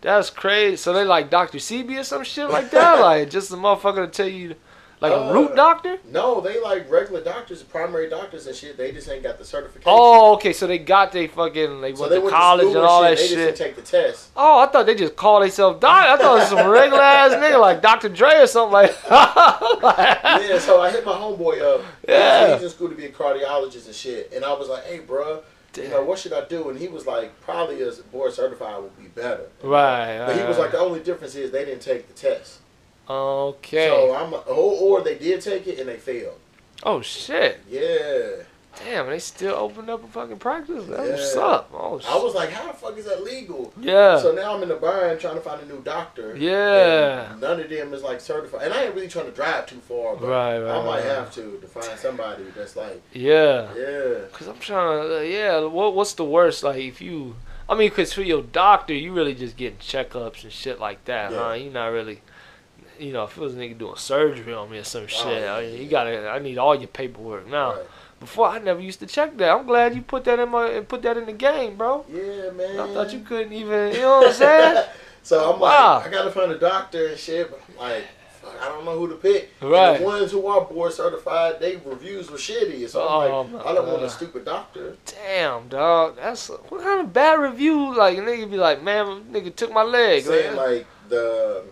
that's 0.00 0.30
crazy. 0.30 0.76
So 0.76 0.92
they 0.92 1.04
like 1.04 1.28
Dr. 1.28 1.58
CB 1.58 1.98
or 2.00 2.04
some 2.04 2.22
shit 2.24 2.48
like 2.48 2.70
that, 2.70 3.00
like 3.00 3.30
just 3.30 3.50
a 3.50 3.56
motherfucker 3.56 4.06
to 4.06 4.08
tell 4.08 4.28
you, 4.28 4.54
like 5.00 5.12
a 5.12 5.16
Uh, 5.16 5.32
root 5.32 5.54
doctor. 5.54 5.98
No, 6.10 6.40
they 6.40 6.60
like 6.60 6.90
regular 6.90 7.22
doctors, 7.22 7.62
primary 7.62 8.08
doctors 8.08 8.46
and 8.46 8.56
shit. 8.56 8.76
They 8.76 8.92
just 8.92 9.08
ain't 9.08 9.22
got 9.22 9.38
the 9.38 9.44
certification. 9.44 9.84
Oh, 9.86 10.34
okay. 10.34 10.52
So 10.52 10.66
they 10.66 10.78
got 10.78 11.12
they 11.12 11.26
fucking 11.26 11.80
they 11.80 11.94
so 11.94 12.00
went 12.02 12.10
they 12.10 12.16
to 12.16 12.22
went 12.22 12.34
college 12.34 12.64
to 12.64 12.70
school 12.70 12.82
and 12.82 12.90
all 12.90 13.02
that 13.02 13.18
shit 13.18 13.30
They 13.30 13.34
just 13.34 13.58
didn't 13.58 13.74
take 13.74 13.76
the 13.76 13.82
test. 13.82 14.30
Oh, 14.36 14.60
I 14.60 14.66
thought 14.66 14.86
they 14.86 14.94
just 14.94 15.16
called 15.16 15.42
themselves 15.42 15.80
doc. 15.80 16.04
I 16.04 16.16
thought 16.16 16.36
it 16.36 16.40
was 16.40 16.48
some 16.48 16.68
regular 16.70 17.02
ass 17.02 17.32
nigga 17.32 17.60
like 17.60 17.80
Dr. 17.82 18.08
Dre 18.08 18.40
or 18.40 18.46
something 18.46 18.72
like. 18.72 18.96
yeah, 19.10 20.58
so 20.58 20.80
I 20.80 20.90
hit 20.90 21.04
my 21.04 21.12
homeboy 21.12 21.60
up. 21.62 21.84
Yeah. 22.08 22.54
He's 22.54 22.64
in 22.64 22.70
school 22.70 22.88
to 22.88 22.94
be 22.94 23.06
a 23.06 23.10
cardiologist 23.12 23.86
and 23.86 23.94
shit. 23.94 24.32
And 24.34 24.44
I 24.44 24.52
was 24.52 24.68
like, 24.68 24.84
hey, 24.84 24.98
bruh, 25.00 25.42
you 25.76 25.88
know, 25.88 26.02
what 26.02 26.18
should 26.18 26.32
I 26.32 26.44
do? 26.46 26.70
And 26.70 26.78
he 26.78 26.88
was 26.88 27.06
like, 27.06 27.38
probably 27.40 27.82
as 27.82 27.98
board 27.98 28.32
certified 28.32 28.82
would 28.82 28.96
be 28.98 29.08
better. 29.08 29.48
Right. 29.62 30.18
But 30.26 30.36
he 30.36 30.42
was 30.42 30.56
right. 30.56 30.64
like, 30.64 30.72
the 30.72 30.78
only 30.78 31.00
difference 31.00 31.34
is 31.34 31.50
they 31.50 31.64
didn't 31.64 31.82
take 31.82 32.08
the 32.08 32.14
test. 32.14 32.60
Okay. 33.08 33.88
So 33.88 34.14
I'm, 34.14 34.32
or, 34.34 34.40
or 34.98 35.02
they 35.02 35.16
did 35.16 35.40
take 35.40 35.66
it 35.66 35.78
and 35.78 35.88
they 35.88 35.96
failed. 35.96 36.38
oh 36.82 37.00
shit. 37.02 37.60
Yeah. 37.68 38.44
Damn, 38.84 39.08
they 39.08 39.18
still 39.18 39.56
opened 39.56 39.90
up 39.90 40.04
a 40.04 40.06
fucking 40.06 40.36
practice. 40.38 40.84
That's 40.86 41.10
what's 41.10 41.34
Yeah. 41.34 41.40
up. 41.42 41.70
Oh 41.74 41.98
shit. 41.98 42.08
I 42.08 42.16
was 42.16 42.32
like, 42.36 42.50
how 42.50 42.70
the 42.70 42.74
fuck 42.78 42.96
is 42.96 43.06
that 43.06 43.24
legal? 43.24 43.72
yeah. 43.80 44.20
So 44.20 44.30
now 44.32 44.54
I'm 44.54 44.62
in 44.62 44.68
the 44.68 44.76
bind 44.76 45.18
trying 45.18 45.34
to 45.34 45.40
find 45.40 45.60
a 45.60 45.66
new 45.66 45.80
doctor. 45.82 46.36
Yeah. 46.36 47.34
None 47.40 47.58
of 47.58 47.68
them 47.68 47.92
is 47.92 48.02
like 48.02 48.20
certified. 48.20 48.62
And 48.62 48.72
I 48.74 48.84
ain't 48.84 48.94
really 48.94 49.08
trying 49.08 49.24
to 49.26 49.32
drive 49.32 49.66
too 49.66 49.80
far, 49.80 50.14
but 50.14 50.28
Right, 50.28 50.58
right, 50.60 50.70
I 50.80 50.84
might 50.84 50.96
right. 50.98 51.04
have 51.06 51.32
to 51.34 51.58
to 51.60 51.66
find 51.66 51.98
somebody 51.98 52.44
that's 52.56 52.76
like, 52.76 53.02
yeah. 53.12 53.66
yeah. 53.76 54.14
Cause 54.32 54.46
I'm 54.46 54.58
trying 54.60 55.02
to. 55.08 55.18
Uh, 55.18 55.20
yeah. 55.22 55.58
What 55.64 55.94
What's 55.96 56.12
the 56.12 56.24
worst? 56.24 56.62
Like 56.62 56.76
if 56.78 57.00
you. 57.00 57.34
I 57.68 57.74
mean, 57.74 57.90
cause 57.90 58.12
for 58.12 58.22
your 58.22 58.42
doctor, 58.42 58.94
you 58.94 59.12
really 59.12 59.34
just 59.34 59.56
getting 59.56 59.78
checkups 59.78 60.44
and 60.44 60.52
shit 60.52 60.78
like 60.78 61.04
that, 61.06 61.32
Yeah. 61.32 61.38
huh? 61.48 61.52
You're 61.54 61.72
not 61.72 61.88
really. 61.88 62.20
You 62.98 63.12
know, 63.12 63.24
if 63.24 63.36
it 63.36 63.40
was 63.40 63.54
a 63.54 63.58
nigga 63.58 63.78
doing 63.78 63.96
surgery 63.96 64.52
on 64.52 64.70
me 64.70 64.78
or 64.78 64.84
some 64.84 65.04
oh, 65.04 65.06
shit, 65.06 65.42
yeah, 65.42 65.54
I 65.54 65.60
mean, 65.62 65.74
yeah. 65.74 65.80
you 65.82 65.88
gotta. 65.88 66.28
I 66.28 66.38
need 66.38 66.58
all 66.58 66.74
your 66.74 66.88
paperwork 66.88 67.48
now. 67.48 67.74
Right. 67.74 67.86
Before 68.20 68.48
I 68.48 68.58
never 68.58 68.80
used 68.80 68.98
to 69.00 69.06
check 69.06 69.36
that. 69.36 69.50
I'm 69.50 69.64
glad 69.66 69.94
you 69.94 70.02
put 70.02 70.24
that 70.24 70.40
in 70.40 70.48
my 70.48 70.68
and 70.70 70.88
put 70.88 71.02
that 71.02 71.16
in 71.16 71.26
the 71.26 71.32
game, 71.32 71.76
bro. 71.76 72.04
Yeah, 72.08 72.50
man. 72.50 72.80
I 72.80 72.92
thought 72.92 73.12
you 73.12 73.20
couldn't 73.20 73.52
even. 73.52 73.92
You 73.94 74.00
know 74.00 74.18
what 74.18 74.28
I'm 74.28 74.34
saying? 74.34 74.84
so 75.22 75.52
I'm 75.54 75.60
Wow. 75.60 75.98
like, 75.98 76.08
I 76.08 76.10
gotta 76.10 76.30
find 76.32 76.50
a 76.50 76.58
doctor 76.58 77.06
and 77.08 77.18
shit, 77.18 77.48
but 77.50 77.60
I'm 77.68 77.76
like, 77.76 78.04
I 78.60 78.64
don't 78.70 78.84
know 78.84 78.98
who 78.98 79.08
to 79.10 79.14
pick. 79.14 79.50
Right. 79.60 79.98
the 79.98 80.04
ones 80.04 80.32
who 80.32 80.44
are 80.46 80.62
board 80.64 80.92
certified, 80.92 81.60
they 81.60 81.76
reviews 81.76 82.28
were 82.30 82.38
shitty. 82.38 82.88
So 82.88 83.02
I'm 83.06 83.30
Oh, 83.30 83.42
like, 83.56 83.66
I 83.66 83.74
don't 83.74 83.86
want 83.86 84.02
a 84.02 84.10
stupid 84.10 84.44
doctor. 84.44 84.96
Damn, 85.06 85.68
dog. 85.68 86.16
That's 86.16 86.48
what 86.48 86.82
kind 86.82 87.00
of 87.00 87.12
bad 87.12 87.38
review? 87.38 87.96
Like 87.96 88.18
a 88.18 88.20
nigga 88.20 88.50
be 88.50 88.56
like, 88.56 88.82
man, 88.82 89.24
nigga 89.30 89.54
took 89.54 89.72
my 89.72 89.82
leg. 89.84 90.24
saying 90.24 90.56
man. 90.56 90.56
like 90.56 90.86
the 91.08 91.62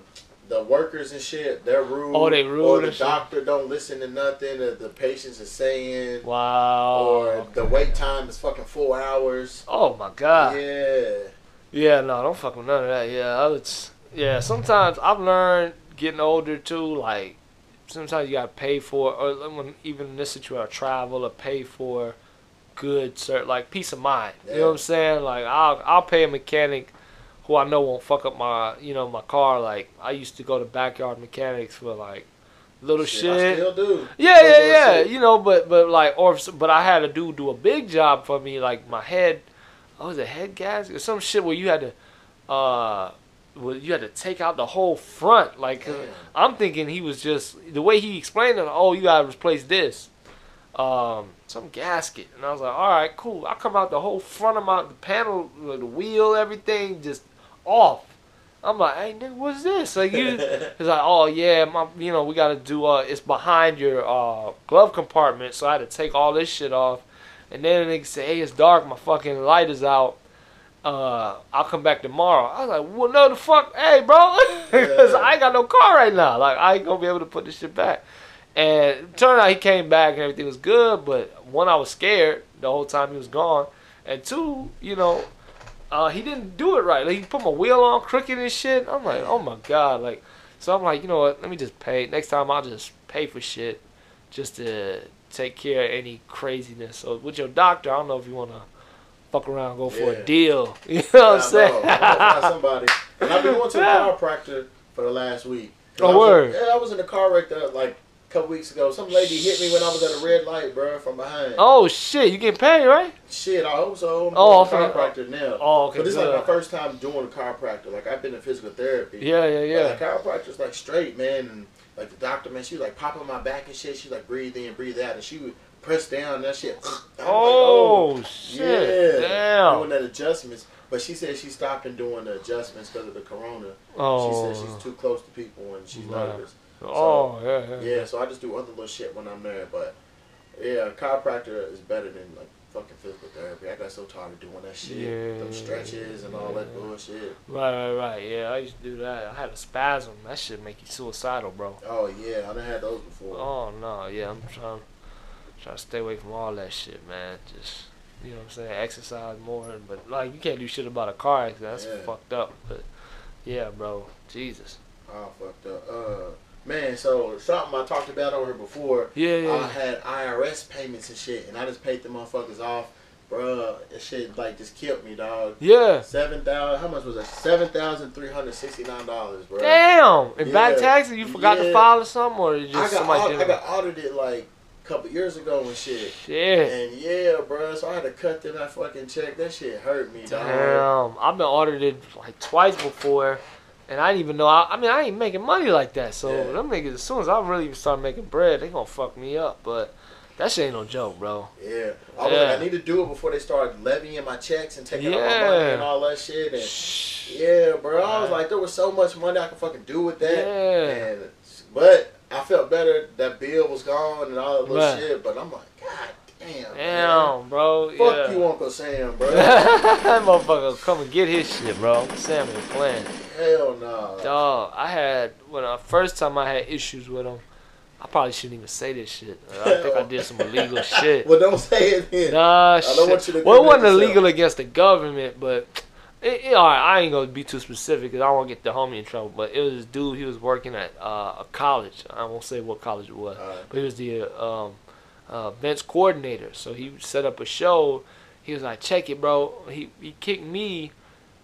the 0.48 0.62
workers 0.62 1.12
and 1.12 1.20
shit, 1.20 1.64
they're 1.64 1.82
rude. 1.82 2.14
Oh, 2.14 2.30
they 2.30 2.44
rude 2.44 2.64
Or 2.64 2.80
the 2.80 2.86
and 2.88 2.94
shit. 2.96 3.06
doctor 3.06 3.44
don't 3.44 3.68
listen 3.68 4.00
to 4.00 4.08
nothing 4.08 4.58
that 4.58 4.78
the 4.78 4.88
patients 4.88 5.40
are 5.40 5.44
saying. 5.46 6.24
wow. 6.24 6.98
Or 7.04 7.46
the 7.54 7.64
wait 7.64 7.94
time 7.94 8.28
is 8.28 8.38
fucking 8.38 8.64
four 8.64 9.00
hours. 9.00 9.64
oh 9.68 9.96
my 9.96 10.10
god. 10.14 10.56
Yeah. 10.56 11.14
Yeah, 11.72 12.00
no, 12.00 12.22
don't 12.22 12.36
fuck 12.36 12.56
with 12.56 12.66
none 12.66 12.84
of 12.84 12.88
that. 12.90 13.10
Yeah, 13.10 13.36
I 13.36 13.46
was, 13.48 13.90
yeah. 14.14 14.40
Sometimes 14.40 14.98
I've 15.02 15.20
learned 15.20 15.74
getting 15.96 16.20
older 16.20 16.56
too. 16.56 16.96
Like 16.96 17.36
sometimes 17.88 18.28
you 18.28 18.36
gotta 18.36 18.48
pay 18.48 18.78
for, 18.78 19.12
or 19.12 19.34
when 19.50 19.74
even 19.84 20.06
in 20.08 20.16
this 20.16 20.30
situation, 20.30 20.70
travel 20.70 21.24
or 21.24 21.30
pay 21.30 21.64
for 21.64 22.14
good, 22.76 23.16
cert, 23.16 23.46
like 23.46 23.70
peace 23.70 23.92
of 23.92 23.98
mind. 23.98 24.34
You 24.48 24.54
know 24.58 24.64
what 24.66 24.70
I'm 24.72 24.78
saying? 24.78 25.22
Like 25.24 25.44
I'll 25.44 25.82
I'll 25.84 26.02
pay 26.02 26.22
a 26.22 26.28
mechanic 26.28 26.92
who 27.46 27.56
I 27.56 27.64
know 27.64 27.80
won't 27.80 28.02
fuck 28.02 28.24
up 28.24 28.36
my 28.36 28.78
you 28.78 28.94
know 28.94 29.08
my 29.08 29.22
car. 29.22 29.60
Like 29.60 29.90
I 30.00 30.12
used 30.12 30.36
to 30.38 30.42
go 30.42 30.58
to 30.58 30.64
backyard 30.64 31.18
mechanics 31.18 31.74
for 31.74 31.94
like 31.94 32.26
little 32.82 33.06
shit. 33.06 33.76
Do. 33.76 34.08
Yeah, 34.18 34.40
yeah, 34.42 34.66
yeah. 34.66 34.92
shit. 34.94 35.10
You 35.10 35.20
know, 35.20 35.38
but 35.38 35.68
but 35.68 35.88
like, 35.88 36.14
or 36.16 36.38
but 36.54 36.70
I 36.70 36.82
had 36.82 37.02
a 37.04 37.08
dude 37.08 37.36
do 37.36 37.50
a 37.50 37.54
big 37.54 37.88
job 37.88 38.26
for 38.26 38.38
me, 38.38 38.60
like 38.60 38.88
my 38.88 39.02
head. 39.02 39.42
Oh, 39.98 40.08
was 40.08 40.18
a 40.18 40.26
head 40.26 40.54
gasket 40.54 40.96
or 40.96 40.98
some 40.98 41.20
shit 41.20 41.42
where 41.42 41.54
you 41.54 41.68
had 41.68 41.80
to, 41.80 42.52
uh, 42.52 43.12
well, 43.54 43.74
you 43.74 43.92
had 43.92 44.02
to 44.02 44.08
take 44.08 44.42
out 44.42 44.58
the 44.58 44.66
whole 44.66 44.94
front. 44.94 45.58
Like, 45.58 45.86
Damn. 45.86 46.08
I'm 46.34 46.56
thinking 46.56 46.86
he 46.86 47.00
was 47.00 47.22
just 47.22 47.56
the 47.72 47.80
way 47.80 47.98
he 47.98 48.18
explained 48.18 48.58
it. 48.58 48.66
Oh, 48.68 48.92
you 48.92 49.00
gotta 49.00 49.26
replace 49.26 49.64
this, 49.64 50.10
um, 50.74 51.30
some 51.46 51.70
gasket, 51.70 52.28
and 52.36 52.44
I 52.44 52.52
was 52.52 52.60
like, 52.60 52.74
all 52.74 52.90
right, 52.90 53.16
cool. 53.16 53.46
I 53.46 53.54
come 53.54 53.74
out 53.74 53.90
the 53.90 54.02
whole 54.02 54.20
front 54.20 54.58
of 54.58 54.64
my 54.64 54.82
the 54.82 54.92
panel, 54.94 55.50
the 55.58 55.86
wheel, 55.86 56.34
everything 56.34 57.00
just 57.00 57.22
off. 57.66 58.06
I'm 58.64 58.78
like, 58.78 58.96
hey, 58.96 59.14
nigga, 59.14 59.34
what's 59.34 59.62
this? 59.62 59.94
Like 59.94 60.12
you. 60.12 60.30
He's 60.30 60.40
like, 60.86 61.00
oh 61.02 61.26
yeah, 61.26 61.66
my, 61.66 61.86
you 61.98 62.10
know, 62.10 62.24
we 62.24 62.34
gotta 62.34 62.56
do. 62.56 62.84
Uh, 62.84 63.04
it's 63.06 63.20
behind 63.20 63.78
your 63.78 64.06
uh 64.06 64.52
glove 64.66 64.92
compartment, 64.92 65.54
so 65.54 65.68
I 65.68 65.72
had 65.72 65.78
to 65.78 65.96
take 65.96 66.14
all 66.14 66.32
this 66.32 66.48
shit 66.48 66.72
off. 66.72 67.02
And 67.50 67.64
then 67.64 67.86
the 67.86 67.94
nigga 67.94 68.06
say, 68.06 68.26
hey, 68.26 68.40
it's 68.40 68.50
dark, 68.50 68.86
my 68.88 68.96
fucking 68.96 69.40
light 69.40 69.70
is 69.70 69.84
out. 69.84 70.18
Uh, 70.84 71.36
I'll 71.52 71.64
come 71.64 71.82
back 71.82 72.02
tomorrow. 72.02 72.46
I 72.46 72.64
was 72.64 72.68
like, 72.68 72.96
well, 72.96 73.12
no, 73.12 73.28
the 73.28 73.36
fuck, 73.36 73.74
hey, 73.74 74.02
bro, 74.04 74.36
because 74.70 75.14
I 75.14 75.32
ain't 75.32 75.40
got 75.40 75.52
no 75.52 75.64
car 75.64 75.96
right 75.96 76.14
now. 76.14 76.38
Like, 76.38 76.58
I 76.58 76.74
ain't 76.74 76.84
gonna 76.84 77.00
be 77.00 77.06
able 77.06 77.20
to 77.20 77.26
put 77.26 77.44
this 77.44 77.58
shit 77.58 77.74
back. 77.74 78.04
And 78.54 79.16
turned 79.16 79.40
out 79.40 79.48
he 79.48 79.56
came 79.56 79.88
back 79.88 80.14
and 80.14 80.22
everything 80.22 80.46
was 80.46 80.56
good, 80.56 81.04
but 81.04 81.44
one, 81.46 81.68
I 81.68 81.76
was 81.76 81.90
scared 81.90 82.44
the 82.60 82.70
whole 82.70 82.84
time 82.84 83.10
he 83.10 83.16
was 83.16 83.28
gone, 83.28 83.66
and 84.04 84.24
two, 84.24 84.70
you 84.80 84.96
know, 84.96 85.24
uh, 85.90 86.08
he 86.08 86.22
didn't 86.22 86.56
do 86.56 86.76
it 86.78 86.82
right. 86.82 87.06
Like 87.06 87.18
he 87.18 87.24
put 87.24 87.42
my 87.42 87.50
wheel 87.50 87.80
on 87.80 88.00
crooked 88.02 88.38
and 88.38 88.50
shit. 88.52 88.88
I'm 88.88 89.04
like, 89.04 89.22
oh 89.24 89.38
my 89.38 89.56
god, 89.66 90.00
like. 90.02 90.22
So 90.58 90.74
I'm 90.74 90.82
like, 90.82 91.02
you 91.02 91.08
know 91.08 91.18
what? 91.18 91.42
Let 91.42 91.50
me 91.50 91.56
just 91.56 91.78
pay. 91.78 92.06
Next 92.06 92.28
time 92.28 92.50
I'll 92.50 92.62
just 92.62 92.90
pay 93.08 93.26
for 93.26 93.40
shit, 93.42 93.80
just 94.30 94.56
to 94.56 95.00
take 95.30 95.54
care 95.54 95.84
of 95.84 95.90
any 95.90 96.20
craziness. 96.28 96.96
So 96.98 97.16
with 97.18 97.36
your 97.38 97.48
doctor, 97.48 97.92
I 97.92 97.98
don't 97.98 98.08
know 98.08 98.18
if 98.18 98.26
you 98.26 98.34
wanna 98.34 98.62
fuck 99.30 99.48
around, 99.48 99.76
go 99.76 99.90
for 99.90 99.98
Yeah. 100.12 100.18
a 100.18 100.24
deal. 100.24 100.76
You 100.88 100.96
know 100.96 101.02
what 101.12 101.34
I'm 101.36 101.40
saying? 101.42 101.72
know. 101.72 101.78
I'm 101.82 102.00
gonna 102.00 102.18
find 102.40 102.42
somebody. 102.42 102.86
And 103.20 103.32
I've 103.32 103.42
been 103.42 103.54
going 103.54 103.70
to 103.70 103.76
the 103.76 103.82
chiropractor 103.84 104.66
for 104.94 105.02
the 105.04 105.10
last 105.10 105.44
week. 105.46 105.72
Oh, 106.00 106.04
I 106.06 106.08
was- 106.08 106.16
word. 106.16 106.54
Yeah, 106.54 106.72
I 106.72 106.76
was 106.78 106.92
in 106.92 107.00
a 107.00 107.04
car 107.04 107.32
wreck 107.32 107.48
the, 107.50 107.68
like 107.68 107.96
couple 108.36 108.50
weeks 108.50 108.70
ago. 108.70 108.92
Some 108.92 109.08
lady 109.08 109.36
hit 109.36 109.60
me 109.60 109.72
when 109.72 109.82
I 109.82 109.88
was 109.88 110.02
at 110.02 110.22
a 110.22 110.24
red 110.24 110.44
light, 110.44 110.74
bro, 110.74 110.98
from 110.98 111.16
behind. 111.16 111.54
Oh 111.58 111.88
shit, 111.88 112.32
you 112.32 112.38
getting 112.38 112.58
paid, 112.58 112.86
right? 112.86 113.12
Shit, 113.30 113.64
I 113.64 113.70
hope 113.70 113.96
so. 113.96 114.28
I'm 114.28 114.34
Oh, 114.36 114.68
chiropractor 114.70 115.28
now. 115.28 115.56
Oh, 115.60 115.88
okay. 115.88 115.98
But 115.98 116.04
this 116.04 116.14
is 116.14 116.20
like 116.20 116.34
my 116.40 116.46
first 116.46 116.70
time 116.70 116.96
doing 116.98 117.24
a 117.24 117.28
chiropractor. 117.28 117.92
Like 117.92 118.06
I've 118.06 118.22
been 118.22 118.34
in 118.34 118.40
physical 118.40 118.70
therapy. 118.70 119.18
Yeah, 119.20 119.46
yeah, 119.46 119.58
But, 119.60 119.68
yeah. 119.68 119.96
Chiropractor's 119.98 120.58
like 120.58 120.74
straight, 120.74 121.16
man, 121.16 121.48
and 121.48 121.66
like 121.96 122.10
the 122.10 122.16
doctor, 122.16 122.50
man, 122.50 122.62
she 122.62 122.74
was 122.74 122.82
like 122.82 122.96
popping 122.96 123.26
my 123.26 123.40
back 123.40 123.66
and 123.66 123.74
shit. 123.74 123.96
She 123.96 124.10
like 124.10 124.26
breathe 124.26 124.56
in, 124.56 124.74
breathe 124.74 124.98
out, 124.98 125.14
and 125.14 125.24
she 125.24 125.38
would 125.38 125.54
press 125.80 126.08
down 126.10 126.36
and 126.36 126.44
that 126.44 126.56
shit. 126.56 126.78
I'm 127.18 127.24
like, 127.24 127.28
oh, 127.28 128.16
oh, 128.18 128.22
shit. 128.22 129.20
yeah, 129.20 129.28
Damn. 129.28 129.78
doing 129.78 129.90
that 129.90 130.02
adjustments. 130.02 130.66
But 130.88 131.00
she 131.00 131.14
said 131.14 131.36
she 131.36 131.48
stopped 131.48 131.86
and 131.86 131.96
doing 131.96 132.26
the 132.26 132.40
adjustments 132.40 132.90
because 132.90 133.08
of 133.08 133.14
the 133.14 133.20
corona. 133.20 133.72
Oh. 133.96 134.28
She 134.28 134.54
said 134.54 134.64
she's 134.64 134.76
oh. 134.76 134.78
too 134.78 134.92
close 134.92 135.20
to 135.22 135.30
people 135.30 135.74
and 135.74 135.88
she's 135.88 136.04
Right. 136.04 136.28
nervous. 136.28 136.54
Oh, 136.82 137.40
yeah, 137.42 137.66
yeah. 137.68 137.80
Yeah, 137.80 138.04
so 138.04 138.20
I 138.20 138.26
just 138.26 138.40
do 138.40 138.56
other 138.56 138.70
little 138.70 138.86
shit 138.86 139.14
when 139.14 139.26
I'm 139.26 139.42
there. 139.42 139.66
But 139.70 139.94
yeah, 140.60 140.90
chiropractor 140.96 141.72
is 141.72 141.80
better 141.80 142.10
than 142.10 142.34
like 142.36 142.48
fucking 142.72 142.96
physical 143.02 143.28
therapy. 143.28 143.68
I 143.70 143.76
got 143.76 143.90
so 143.90 144.04
tired 144.04 144.32
of 144.34 144.40
doing 144.40 144.60
that 144.62 144.76
shit, 144.76 144.96
Yeah, 144.98 145.38
them 145.38 145.52
stretches 145.52 146.24
and 146.24 146.34
all 146.34 146.52
that 146.52 146.74
bullshit. 146.74 147.36
Right, 147.48 147.88
right, 147.90 147.94
right. 147.96 148.22
Yeah, 148.28 148.50
I 148.50 148.58
used 148.58 148.76
to 148.82 148.90
do 148.90 148.96
that. 148.98 149.26
I 149.28 149.34
had 149.34 149.50
a 149.50 149.56
spasm. 149.56 150.14
That 150.26 150.38
shit 150.38 150.62
make 150.62 150.80
you 150.82 150.86
suicidal, 150.86 151.50
bro. 151.50 151.76
Oh 151.88 152.06
yeah, 152.08 152.50
I 152.50 152.54
done 152.54 152.64
had 152.64 152.80
those 152.82 153.00
before. 153.00 153.36
Oh 153.38 153.70
no, 153.80 154.06
yeah, 154.08 154.30
I'm 154.30 154.42
trying, 154.52 154.80
trying 155.62 155.76
to 155.76 155.80
stay 155.82 155.98
away 155.98 156.16
from 156.16 156.32
all 156.32 156.54
that 156.54 156.72
shit, 156.72 157.06
man. 157.08 157.38
Just 157.56 157.84
you 158.24 158.30
know 158.32 158.36
what 158.38 158.44
I'm 158.44 158.50
saying, 158.50 158.72
exercise 158.72 159.38
more. 159.40 159.74
But 159.88 160.10
like, 160.10 160.34
you 160.34 160.40
can't 160.40 160.58
do 160.58 160.66
shit 160.66 160.86
about 160.86 161.08
a 161.08 161.12
car 161.14 161.46
accident. 161.46 161.70
That's 161.72 161.86
Yeah. 161.86 162.04
fucked 162.04 162.32
up. 162.34 162.52
But 162.68 162.82
yeah, 163.46 163.70
bro, 163.70 164.06
Jesus. 164.28 164.78
Oh 165.10 165.30
fucked 165.38 165.66
up. 165.66 165.84
Uh, 165.90 166.30
man, 166.66 166.96
so 166.96 167.38
something 167.38 167.78
I 167.78 167.84
talked 167.84 168.08
about 168.08 168.34
on 168.34 168.44
here 168.44 168.54
before. 168.54 169.10
Yeah, 169.14 169.60
I 169.62 169.68
had 169.68 170.02
IRS 170.02 170.68
payments 170.68 171.08
and 171.08 171.18
shit, 171.18 171.48
and 171.48 171.56
I 171.56 171.66
just 171.66 171.82
paid 171.82 172.02
the 172.02 172.08
motherfuckers 172.08 172.60
off. 172.60 172.86
Bruh, 173.30 173.76
that 173.88 174.00
shit 174.00 174.38
like 174.38 174.56
just 174.56 174.76
killed 174.76 175.04
me, 175.04 175.16
dog. 175.16 175.56
Yeah. 175.58 176.00
Seven 176.00 176.44
thousand. 176.44 176.80
How 176.80 176.88
much 176.88 177.04
was 177.04 177.16
that? 177.16 177.26
Seven 177.26 177.68
thousand 177.68 178.12
three 178.12 178.30
hundred 178.30 178.54
sixty 178.54 178.84
nine 178.84 179.04
dollars, 179.04 179.44
bro. 179.46 179.58
Damn. 179.58 180.30
And 180.38 180.52
back 180.52 180.78
taxes, 180.78 181.16
you 181.16 181.26
forgot 181.26 181.56
to 181.56 181.72
file 181.72 182.00
or 182.00 182.04
something, 182.04 182.40
or 182.40 182.56
you 182.56 182.78
I 182.78 182.88
got 182.88 183.10
I 183.10 183.46
got 183.46 183.64
audited 183.68 184.14
like 184.14 184.46
a 184.84 184.88
couple 184.88 185.10
years 185.10 185.36
ago 185.36 185.64
and 185.66 185.76
shit. 185.76 186.12
Shit. 186.12 186.72
And 186.72 187.00
yeah, 187.00 187.40
bro, 187.46 187.74
so 187.74 187.90
I 187.90 187.94
had 187.94 188.04
to 188.04 188.12
cut 188.12 188.42
them 188.42 188.54
that 188.54 188.70
fucking 188.70 189.08
check. 189.08 189.36
That 189.38 189.52
shit 189.52 189.80
hurt 189.80 190.14
me, 190.14 190.20
dog. 190.26 190.46
Damn, 190.46 191.18
I've 191.20 191.36
been 191.36 191.46
audited 191.46 191.96
like 192.16 192.38
twice 192.38 192.76
before, 192.76 193.40
and 193.88 194.00
I 194.00 194.12
didn't 194.12 194.20
even 194.24 194.36
know. 194.36 194.46
I, 194.46 194.66
I 194.70 194.76
mean, 194.76 194.90
I 194.90 195.02
ain't 195.02 195.18
making 195.18 195.42
money 195.42 195.70
like 195.70 195.92
that. 195.94 196.14
So 196.14 196.30
Yeah. 196.46 196.52
them 196.52 196.70
niggas, 196.70 196.94
as 196.94 197.02
soon 197.02 197.20
as 197.20 197.28
I 197.28 197.40
really 197.40 197.72
start 197.74 198.00
making 198.00 198.24
bread, 198.24 198.60
they 198.60 198.68
gonna 198.68 198.86
fuck 198.86 199.16
me 199.16 199.36
up. 199.36 199.60
But 199.62 199.94
that 200.38 200.52
shit 200.52 200.66
ain't 200.66 200.74
no 200.74 200.84
joke, 200.84 201.18
bro. 201.18 201.48
Yeah, 201.62 201.92
I 202.18 202.22
was 202.24 202.32
Yeah. 202.32 202.42
like, 202.42 202.58
I 202.58 202.62
need 202.62 202.72
to 202.72 202.78
do 202.78 203.02
it 203.02 203.06
before 203.08 203.30
they 203.30 203.38
start 203.38 203.82
levying 203.82 204.24
my 204.24 204.36
checks 204.36 204.76
and 204.78 204.86
taking 204.86 205.14
out 205.14 205.20
my 205.20 205.40
money 205.40 205.70
and 205.72 205.82
all 205.82 206.00
that 206.08 206.18
shit. 206.18 206.52
And 206.52 206.62
Shh. 206.62 207.30
yeah, 207.32 207.72
bro, 207.80 208.02
I 208.02 208.20
was 208.22 208.30
like, 208.30 208.48
there 208.48 208.58
was 208.58 208.72
so 208.72 208.90
much 208.92 209.16
money 209.16 209.38
I 209.38 209.48
could 209.48 209.58
fucking 209.58 209.84
do 209.86 210.02
with 210.02 210.18
that. 210.18 210.46
Yeah. 210.46 211.06
And 211.12 211.20
but 211.72 212.12
I 212.30 212.40
felt 212.40 212.70
better 212.70 213.08
that 213.18 213.38
bill 213.38 213.68
was 213.68 213.82
gone 213.82 214.28
and 214.28 214.38
all 214.38 214.54
that 214.64 214.70
little 214.72 214.76
Right. 214.76 214.98
shit. 214.98 215.22
But 215.22 215.38
I'm 215.38 215.50
like, 215.52 215.80
God 215.80 216.08
damn. 216.40 216.74
Damn, 216.76 217.48
bro. 217.48 217.90
Fuck 217.96 217.98
yeah. 217.98 218.30
you, 218.32 218.44
Uncle 218.46 218.70
Sam, 218.70 219.14
bro. 219.16 219.30
that 219.34 220.22
motherfucker 220.22 220.80
come 220.82 221.00
and 221.02 221.10
get 221.12 221.28
his 221.28 221.48
shit, 221.54 221.76
bro. 221.78 222.06
Sam 222.16 222.48
ain't 222.48 222.58
playing. 222.70 223.04
Hell 223.36 223.76
no. 223.80 224.18
Dog, 224.22 224.72
I 224.74 224.86
had 224.88 225.32
when 225.50 225.64
I 225.64 225.76
first 225.76 226.16
time 226.16 226.38
I 226.38 226.48
had 226.48 226.68
issues 226.68 227.08
with 227.08 227.26
him. 227.26 227.38
I 228.00 228.06
probably 228.08 228.32
shouldn't 228.32 228.58
even 228.58 228.68
say 228.68 228.92
this 228.92 229.10
shit. 229.10 229.40
I 229.64 229.82
think 229.82 229.96
I 229.96 230.02
did 230.02 230.22
some 230.22 230.40
illegal 230.40 230.82
shit. 230.82 231.26
Well, 231.28 231.40
don't 231.40 231.58
say 231.58 231.92
it 231.92 232.10
then. 232.10 232.32
Nah, 232.34 232.80
don't 232.80 232.94
shit. 232.96 233.08
want 233.08 233.26
you 233.26 233.32
to 233.34 233.42
well, 233.42 233.62
it 233.62 233.66
wasn't 233.66 233.82
yourself. 233.84 234.02
illegal 234.02 234.26
against 234.26 234.56
the 234.58 234.64
government, 234.64 235.40
but 235.40 235.66
it, 236.22 236.44
it, 236.44 236.54
all 236.54 236.66
right, 236.66 236.78
I 236.96 237.00
ain't 237.00 237.12
gonna 237.12 237.26
be 237.26 237.42
too 237.42 237.58
specific 237.58 238.12
because 238.12 238.20
I 238.22 238.26
don't 238.26 238.36
want 238.36 238.48
to 238.48 238.54
get 238.54 238.64
the 238.64 238.72
homie 238.72 238.98
in 238.98 239.04
trouble. 239.04 239.32
But 239.34 239.52
it 239.54 239.60
was 239.60 239.72
this 239.74 239.84
dude. 239.86 240.18
He 240.18 240.24
was 240.24 240.38
working 240.38 240.74
at 240.74 240.92
uh, 241.00 241.36
a 241.40 241.46
college. 241.52 242.04
I 242.10 242.24
won't 242.24 242.44
say 242.44 242.60
what 242.60 242.80
college 242.80 243.08
it 243.08 243.16
was, 243.16 243.38
Alright. 243.38 243.64
but 243.68 243.78
he 243.78 243.84
was 243.84 243.96
the 243.96 244.22
um, 244.42 244.72
uh, 245.30 245.52
events 245.56 245.82
coordinator. 245.82 246.50
So 246.52 246.74
he 246.74 246.92
set 246.98 247.24
up 247.24 247.40
a 247.40 247.44
show. 247.46 248.02
He 248.42 248.52
was 248.52 248.62
like, 248.62 248.80
"Check 248.80 249.08
it, 249.10 249.20
bro." 249.20 249.54
He 249.70 249.90
he 250.00 250.14
kicked 250.20 250.44
me. 250.44 250.92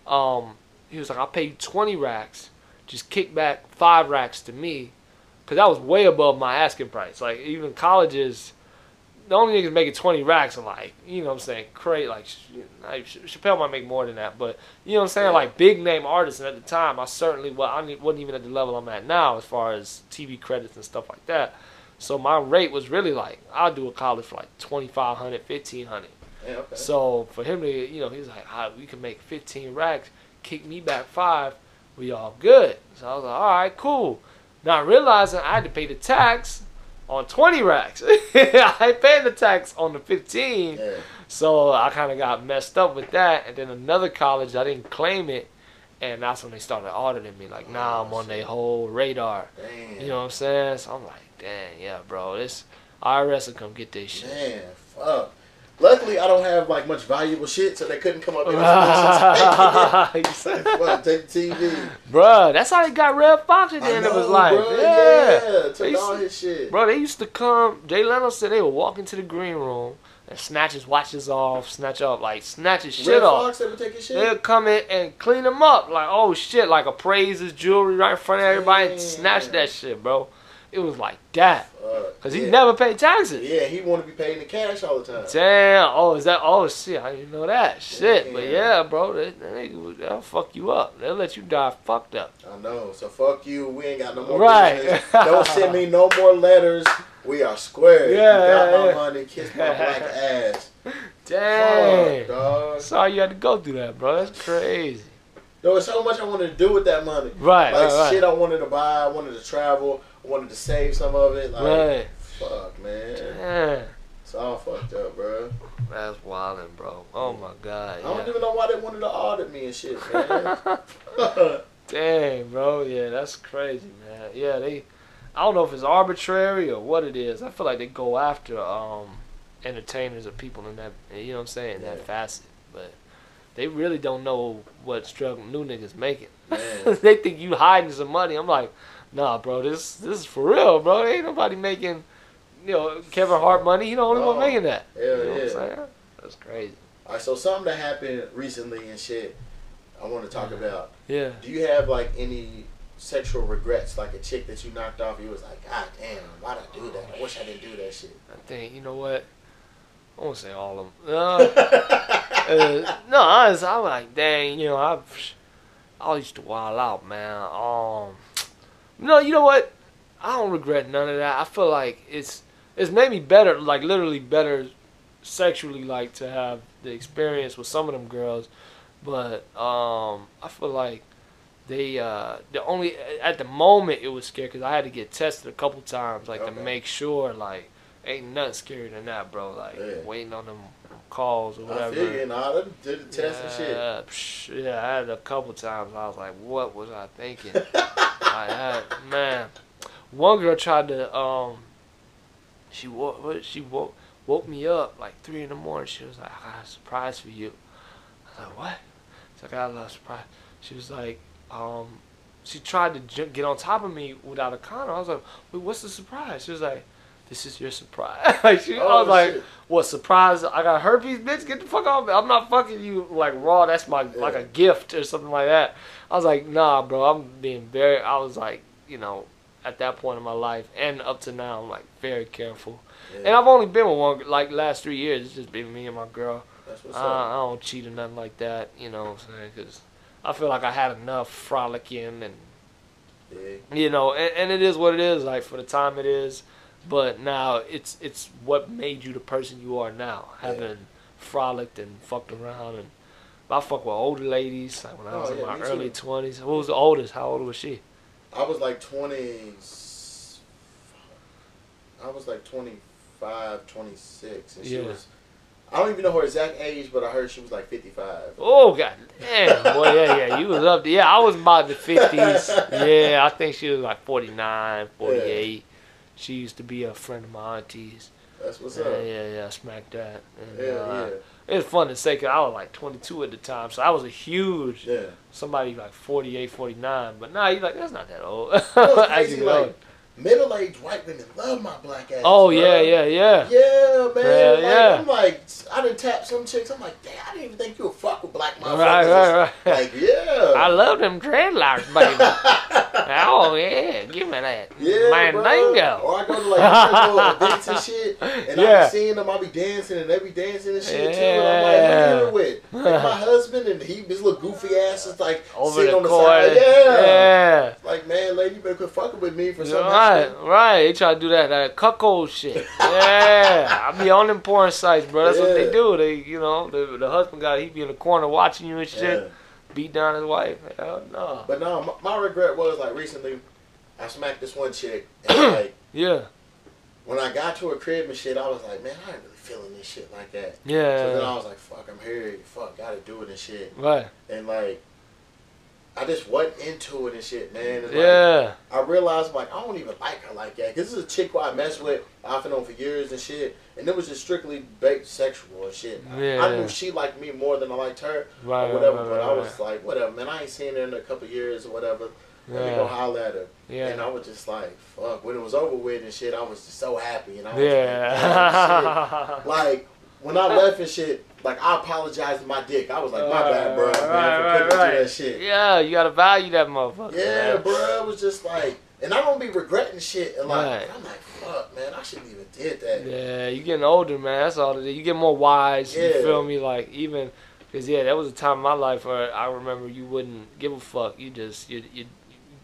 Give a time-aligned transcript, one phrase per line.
[0.07, 0.57] Um,
[0.93, 2.51] he was like, "I'll pay you twenty racks.
[2.86, 4.93] Just kick back five racks to me."
[5.47, 7.20] Cause that was way above my asking price.
[7.20, 8.53] Like even colleges,
[9.28, 12.07] the only niggas making twenty racks are like, you know what I'm saying, crazy.
[12.09, 12.26] Like,
[12.82, 15.32] like Chappelle might make more than that, but you know what I'm saying, Yeah.
[15.32, 16.40] like big name artists.
[16.40, 19.05] And at the time, I certainly well, I wasn't even at the level I'm at
[19.05, 21.57] now as far as TV credits and stuff like that.
[21.99, 26.09] So my rate was really like, I'll do a college for like 2500 1500
[26.47, 26.76] Yeah, okay.
[26.76, 30.11] So for him to, you know, he's like, ah, we can make 15 racks,
[30.43, 31.55] kick me back five,
[31.97, 32.76] we all good.
[32.95, 34.20] So I was like, all right, cool.
[34.64, 36.62] Not realizing I had to pay the tax
[37.09, 38.03] on 20 racks.
[38.34, 40.76] I paid the tax on the 15.
[40.78, 40.90] yeah.
[41.28, 43.47] So I kind of got messed up with that.
[43.47, 45.49] And then another college, I didn't claim it.
[46.01, 47.49] And that's when they started auditing me.
[47.49, 49.49] Like, now I'm oh, on their whole radar.
[49.57, 50.01] Damn.
[50.01, 50.78] You know what I'm saying?
[50.78, 52.36] So I'm like, dang, yeah, bro.
[52.36, 52.64] This
[53.03, 54.30] IRS will come get this shit.
[54.30, 54.62] Man,
[54.95, 55.32] fuck.
[55.80, 58.52] Luckily, I don't have like much valuable shit, so they couldn't come up You
[60.32, 61.88] said- Fuck, take the TV.
[62.10, 64.52] Bruh, that's how they got Redd Foxx at the I end of his know, life.
[64.54, 64.76] bro.
[64.80, 65.40] Yeah.
[65.66, 65.72] yeah.
[65.76, 66.70] They all used- his shit.
[66.70, 69.94] Bro, they used to come, Jay Leno said they would walk into the green room
[70.28, 73.42] and snatch his watches off, snatch up, like, snatch his shit Red off.
[73.46, 74.16] Fox ever take his shit?
[74.18, 75.88] They'll come in and clean them up.
[75.88, 79.52] Like, oh shit, like appraise his jewelry right in front of everybody and snatch Damn.
[79.52, 80.28] that shit, bro.
[80.70, 81.68] It was like that.
[82.22, 82.50] Because he yeah.
[82.50, 83.42] never paid taxes.
[83.42, 85.26] Yeah, he want to be paid in cash all the time.
[85.32, 85.90] Damn.
[85.92, 86.38] Oh, is that?
[86.40, 87.02] Oh, shit.
[87.02, 87.82] I didn't know that.
[87.82, 88.32] Shit.
[88.32, 88.50] But Yeah.
[88.78, 89.12] yeah, bro.
[89.12, 89.68] They, they,
[89.98, 91.00] they'll fuck you up.
[91.00, 92.32] They'll let you die fucked up.
[92.48, 92.92] I know.
[92.92, 93.66] So fuck you.
[93.70, 95.02] We ain't got no more Right.
[95.12, 96.86] Don't send me no more letters.
[97.24, 98.12] We are square.
[98.12, 98.94] Yeah, you got yeah, my yeah.
[98.94, 99.24] money.
[99.24, 100.70] Kiss my black ass.
[101.24, 102.26] Damn.
[102.26, 102.80] Fuck, dog.
[102.80, 104.24] Sorry you had to go through that, bro.
[104.24, 105.02] That's crazy.
[105.62, 107.30] There was so much I wanted to do with that money.
[107.38, 108.10] Right, Like right, right.
[108.12, 109.04] shit I wanted to buy.
[109.04, 110.02] I wanted to travel.
[110.24, 111.50] I wanted to save some of it.
[111.50, 112.06] Like, Right.
[112.18, 113.16] fuck, man.
[113.16, 113.84] Damn.
[114.22, 115.50] It's all fucked up, bro.
[115.90, 117.04] That's wildin', bro.
[117.12, 117.98] Oh my god.
[117.98, 118.28] I don't Yeah.
[118.28, 120.56] even know why they wanted to audit me and shit, man.
[121.88, 122.82] Dang, bro.
[122.82, 124.30] Yeah, that's crazy, man.
[124.34, 124.84] Yeah, they.
[125.34, 127.42] I don't know if it's arbitrary or what it is.
[127.42, 129.18] I feel like they go after um
[129.64, 130.92] entertainers or people in that.
[131.14, 131.82] You know what I'm saying?
[131.82, 132.92] That facet, but
[133.54, 136.28] they really don't know what struggle new niggas making.
[136.84, 138.34] They think you hiding some money.
[138.36, 138.72] I'm like,
[139.12, 139.62] nah, bro.
[139.62, 141.06] This this is for real, bro.
[141.06, 142.04] Ain't nobody making.
[142.64, 143.86] You know, Kevin Hart money.
[143.86, 144.86] He the only one making that.
[144.94, 145.52] Hell you know what I'm yeah.
[145.52, 145.80] saying?
[146.22, 146.74] That's crazy.
[147.06, 149.36] All right, so something that happened recently and shit.
[150.00, 150.56] I want to talk Yeah.
[150.56, 150.92] about.
[151.08, 151.30] Yeah.
[151.40, 152.64] Do you have like any
[153.02, 155.20] sexual regrets, like a chick that you knocked off.
[155.20, 157.18] You was like, God damn, why'd I do that?
[157.18, 158.16] I wish I didn't do that shit.
[158.32, 159.24] I think you know what.
[160.18, 162.08] I won't say all of them.
[162.42, 164.98] Uh, uh, no, honestly, I'm like, dang, you know, I,
[166.00, 167.40] I used to wild out, man.
[167.40, 168.16] Um,
[169.03, 169.72] no, you know what?
[170.22, 171.38] I don't regret none of that.
[171.40, 172.42] I feel like it's
[172.76, 174.68] it's made me better, like literally better
[175.22, 178.48] sexually, like to have the experience with some of them girls.
[179.05, 181.03] But um, I feel like
[181.66, 185.11] they uh, the only at the moment it was scary because I had to get
[185.12, 186.55] tested a couple times, like Okay.
[186.55, 187.68] to make sure, like
[188.05, 189.53] ain't nothing scarier than that, bro.
[189.53, 190.03] Like Yeah.
[190.05, 190.61] waiting on them
[191.12, 191.94] calls or I whatever.
[191.94, 194.64] feel you, nah, I done did the test and shit.
[194.64, 195.92] Yeah, yeah, I had a couple times.
[195.94, 199.48] I was like, "What was I thinking?" I had, man,
[200.10, 201.58] one girl tried to um,
[202.70, 203.94] she woke, she woke
[204.26, 205.86] woke me up like three in the morning.
[205.86, 207.52] She was like, "I got a surprise for you."
[208.26, 208.78] I was like, "What?"
[209.34, 210.24] She's like, "I got a little surprise."
[210.62, 211.98] She was like, um,
[212.44, 214.94] she tried to j- get on top of me without a condom.
[214.94, 216.84] I was like, "Wait, what's the surprise?" She was like,
[217.28, 219.42] "This is your surprise." like she, I Oh, was like, shit.
[219.68, 220.44] what surprise?
[220.44, 221.46] I got herpes, bitch.
[221.46, 222.12] Get the fuck off me.
[222.12, 223.66] I'm not fucking you like raw.
[223.66, 225.76] That's my like a gift or something like that.
[226.10, 227.04] I was like, nah, bro.
[227.04, 228.00] I'm being very.
[228.00, 229.24] I was like, you know,
[229.64, 232.80] at that point in my life and up to now, I'm like very careful.
[233.14, 235.26] Yeah, And I've only been with one like last three years.
[235.26, 236.44] It's just been me and my girl.
[236.66, 237.00] that's what's I,
[237.30, 238.70] I don't cheat or nothing like that.
[238.78, 239.50] You know what I'm saying?
[239.54, 239.80] Because
[240.24, 242.34] I feel like I had enough frolicking and
[243.32, 243.38] Yeah.
[243.72, 245.24] you know, and, and it is what it is.
[245.24, 246.42] Like for the time it is,
[246.89, 250.49] but now it's it's what made you the person you are now, Yeah.
[250.53, 250.78] having
[251.18, 252.91] frolicked and fucked around and.
[253.51, 256.39] I fuck with older ladies, like when I was Oh, in yeah, my early twenties.
[256.39, 257.12] Who was the oldest?
[257.12, 257.80] How old was she?
[258.33, 259.53] I was like 20.
[262.03, 264.57] I was like 25, 26.
[264.57, 264.87] And she Yeah.
[264.87, 265.07] was.
[265.70, 268.35] I don't even know her exact age, but I heard she was like 55.
[268.39, 270.93] Oh god damn, boy, yeah, yeah, you was up there.
[270.95, 272.49] Yeah, I was about the fifties.
[272.72, 275.64] Yeah, I think she was like 49, 48.
[276.22, 278.10] She used to be a friend of my auntie's.
[278.42, 279.02] That's what's Yeah, up.
[279.04, 280.20] yeah, yeah, smack that.
[280.40, 281.10] And, Yeah, uh,
[281.48, 281.56] yeah.
[281.56, 284.04] It's fun to say because I was like 22 at the time, so I was
[284.04, 285.06] a huge Yeah.
[285.32, 287.14] somebody like 48, 49.
[287.18, 288.52] But now you're like, that's not that old.
[288.52, 289.40] You know what's As crazy?
[289.42, 289.74] Like,
[290.16, 292.22] middle aged white women love my black ass.
[292.24, 292.60] oh bro.
[292.60, 293.48] yeah, yeah, yeah.
[293.48, 294.24] Yeah, man.
[294.24, 294.96] Yeah, like, yeah.
[295.00, 295.40] I'm like,
[295.72, 296.70] I done tap some chicks.
[296.70, 298.78] I'm like, damn, I didn't even think you would fuck with black motherfuckers.
[298.78, 299.74] Right, right, right.
[299.82, 300.52] Like, yeah.
[300.56, 302.78] I love them dreadlocks, baby.
[303.09, 304.72] oh yeah, give me that.
[304.78, 305.72] Yeah, Mandingo.
[305.72, 306.00] bro.
[306.05, 308.84] Or I go to like events and shit, and I Yeah.
[308.84, 309.28] be seeing them.
[309.30, 311.20] I be dancing and they be dancing and shit too.
[311.20, 312.72] And I'm like, who you here with?
[312.72, 316.03] Like my husband and he, his little goofy ass is like Over sitting the on
[316.03, 316.26] the court.
[316.26, 316.57] side.
[316.57, 317.00] Yeah.
[317.07, 317.74] yeah.
[317.84, 319.84] Like man, lady, you better quit fucking with me for something.
[319.86, 320.82] Right, right.
[320.84, 322.66] They try to do that, that cuckold shit.
[322.80, 325.26] Yeah, I be on them porn sites, bro.
[325.26, 325.96] That's what they do.
[325.96, 328.88] They, you know, the, the husband got he be in the corner watching you and
[328.88, 329.28] shit, Yeah.
[329.74, 330.58] Beat down his wife.
[330.78, 331.44] Hell no.
[331.46, 333.38] But no, my, my regret was like recently,
[333.98, 336.22] I smacked this one chick, and like Yeah,
[337.04, 339.36] when I got to her crib and shit, I was like, man, I ain't really
[339.36, 340.56] feeling this shit like that.
[340.64, 340.98] Yeah.
[340.98, 342.36] So then I was like, fuck, I'm here.
[342.44, 343.72] Fuck, gotta do it and shit.
[343.76, 344.06] right.
[344.28, 344.82] And like,
[345.95, 347.78] I just wasn't into it and shit, man.
[347.84, 350.74] And, like, Yeah, I realized like I don't even like her like that.
[350.74, 353.20] Cause this is a chick who I messed with off and on for years and
[353.20, 356.03] shit, and it was just strictly based sexual and shit.
[356.11, 358.70] I- I, knew she liked me more than I liked her right.
[358.70, 360.28] or whatever, right, but right, I was like, whatever, man.
[360.28, 362.09] I ain't seen her in a couple years or whatever.
[362.49, 363.47] Let me go Yeah, holler at her.
[363.68, 363.88] yeah.
[363.88, 365.22] And I was just like, fuck.
[365.24, 367.38] When it was over with and shit, I was just so happy.
[367.38, 368.20] And I was like, Yeah.
[368.20, 369.88] "Damn, shit." like
[370.22, 372.90] when I left and shit, like I apologized to my dick.
[372.90, 375.40] I was like, my bad, bro, man, for Right, right, you that shit.
[375.40, 377.14] Yeah, you gotta value that motherfucker.
[377.16, 377.62] Yeah, man.
[377.62, 378.02] bro.
[378.02, 380.36] It was just like, and I don't be regretting shit.
[380.38, 380.88] And like, Right.
[380.96, 383.04] I'm like, fuck, man, I shouldn't even did that.
[383.06, 384.42] Yeah, you getting older, man.
[384.44, 384.96] That's all it is.
[384.96, 385.94] You get more wise.
[385.96, 386.12] You Yeah.
[386.22, 386.58] feel me?
[386.60, 387.30] Like even,
[387.72, 390.72] cause yeah, that was a time in my life where I remember you wouldn't give
[390.72, 391.18] a fuck.
[391.18, 392.04] You just you you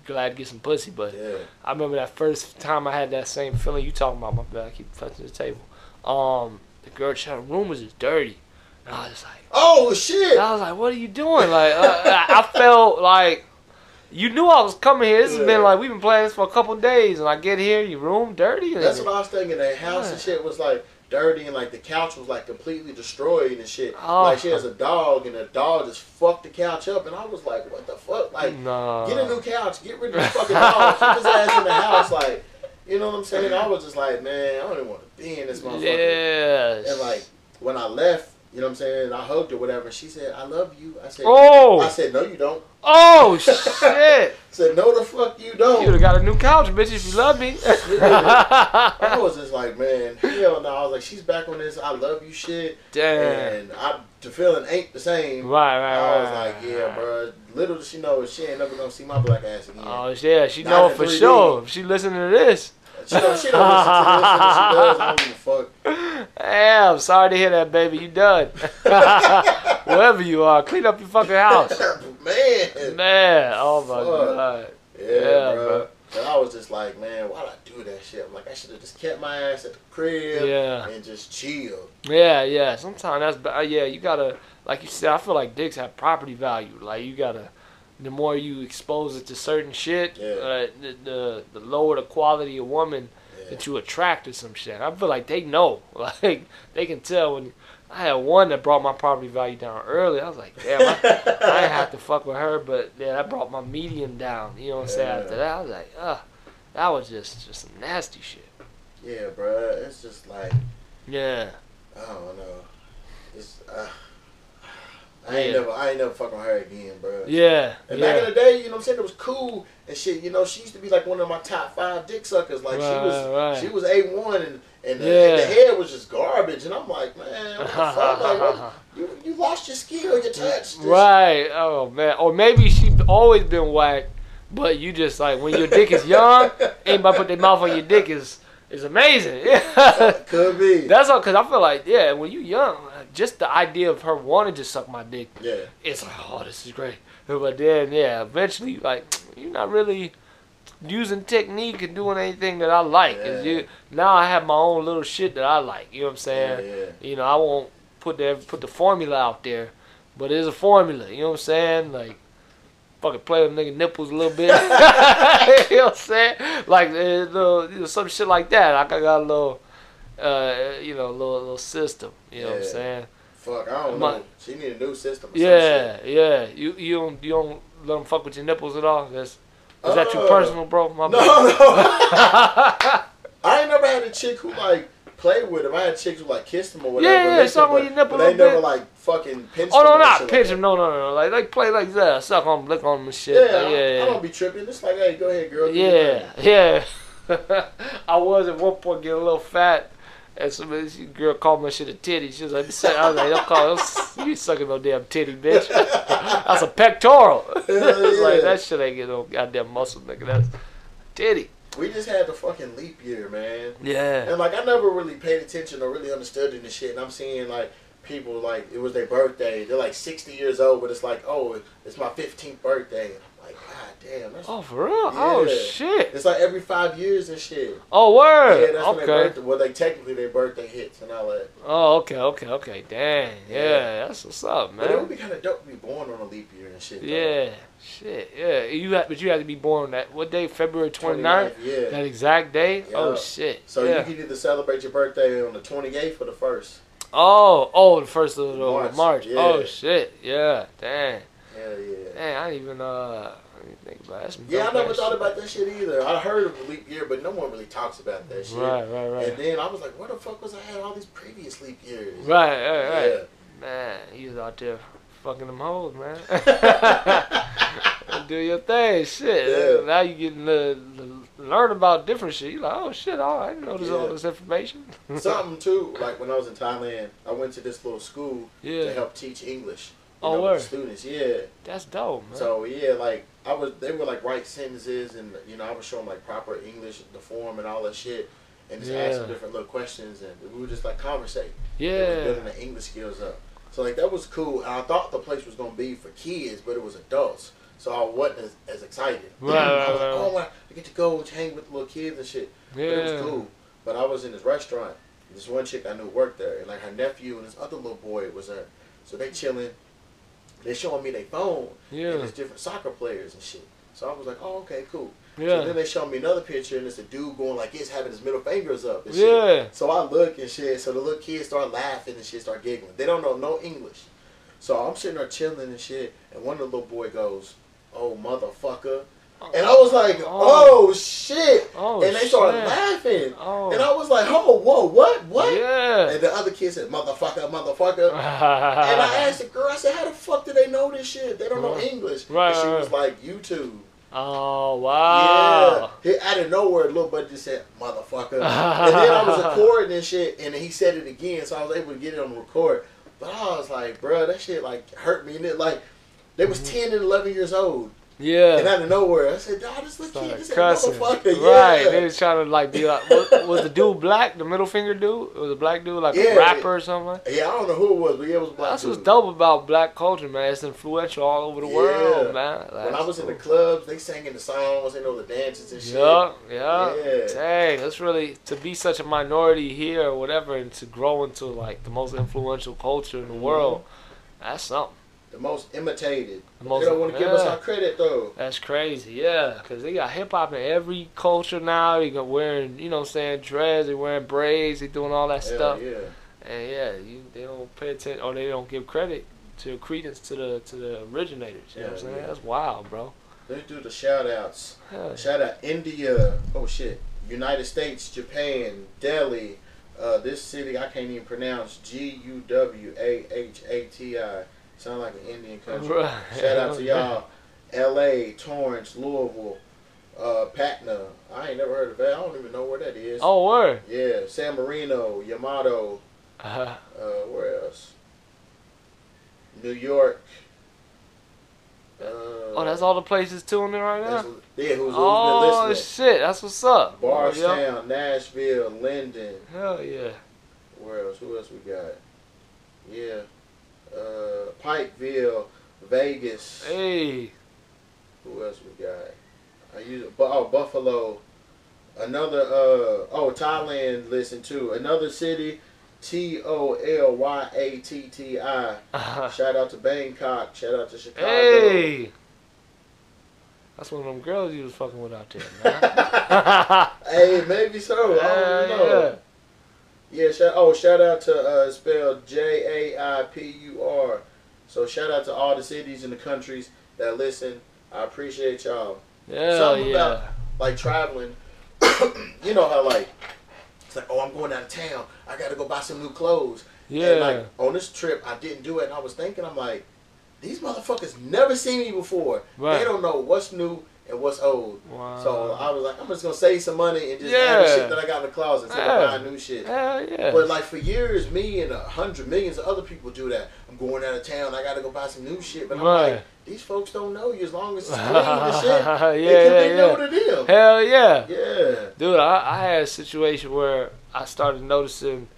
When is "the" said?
5.26-5.32, 6.90-6.96, 19.58-19.76, 21.70-21.78, 25.34-25.44, 26.44-26.50, 27.86-27.94, 30.22-30.28, 31.64-31.72, 44.98-45.04, 54.22-54.30, 54.94-55.00, 79.74-79.78, 88.00-88.10, 90.80-90.96, 91.04-91.42, 91.52-91.60, 91.96-92.02, 118.30-118.34, 125.00-125.06, 125.40-125.46, 127.66-127.72, 143.38-143.50, 158.18-158.42, 158.60-158.68, 212.26-212.32, 245.52-245.60, 246.24-246.32, 248.00-248.06, 260.08-260.14, 287.12-287.18, 292.44-292.60, 295.12-295.18, 320.92-321.00, 326.58-326.64, 336.20-336.32, 339.40-339.46, 340.06-340.10, 352.30-352.40, 363.62-363.68, 364.36-364.44, 371.60-371.68, 373.26-373.34, 374.34-374.40, 375.16-375.22, 381.84-381.90, 383.28-383.34, 385.30-385.38, 386.58-386.64, 400.36-400.60, 400.76-401.02, 403.80-403.90, 432.94-433.02, 475.56-475.62, 476.12-476.16, 497.62-497.68, 498.22-498.28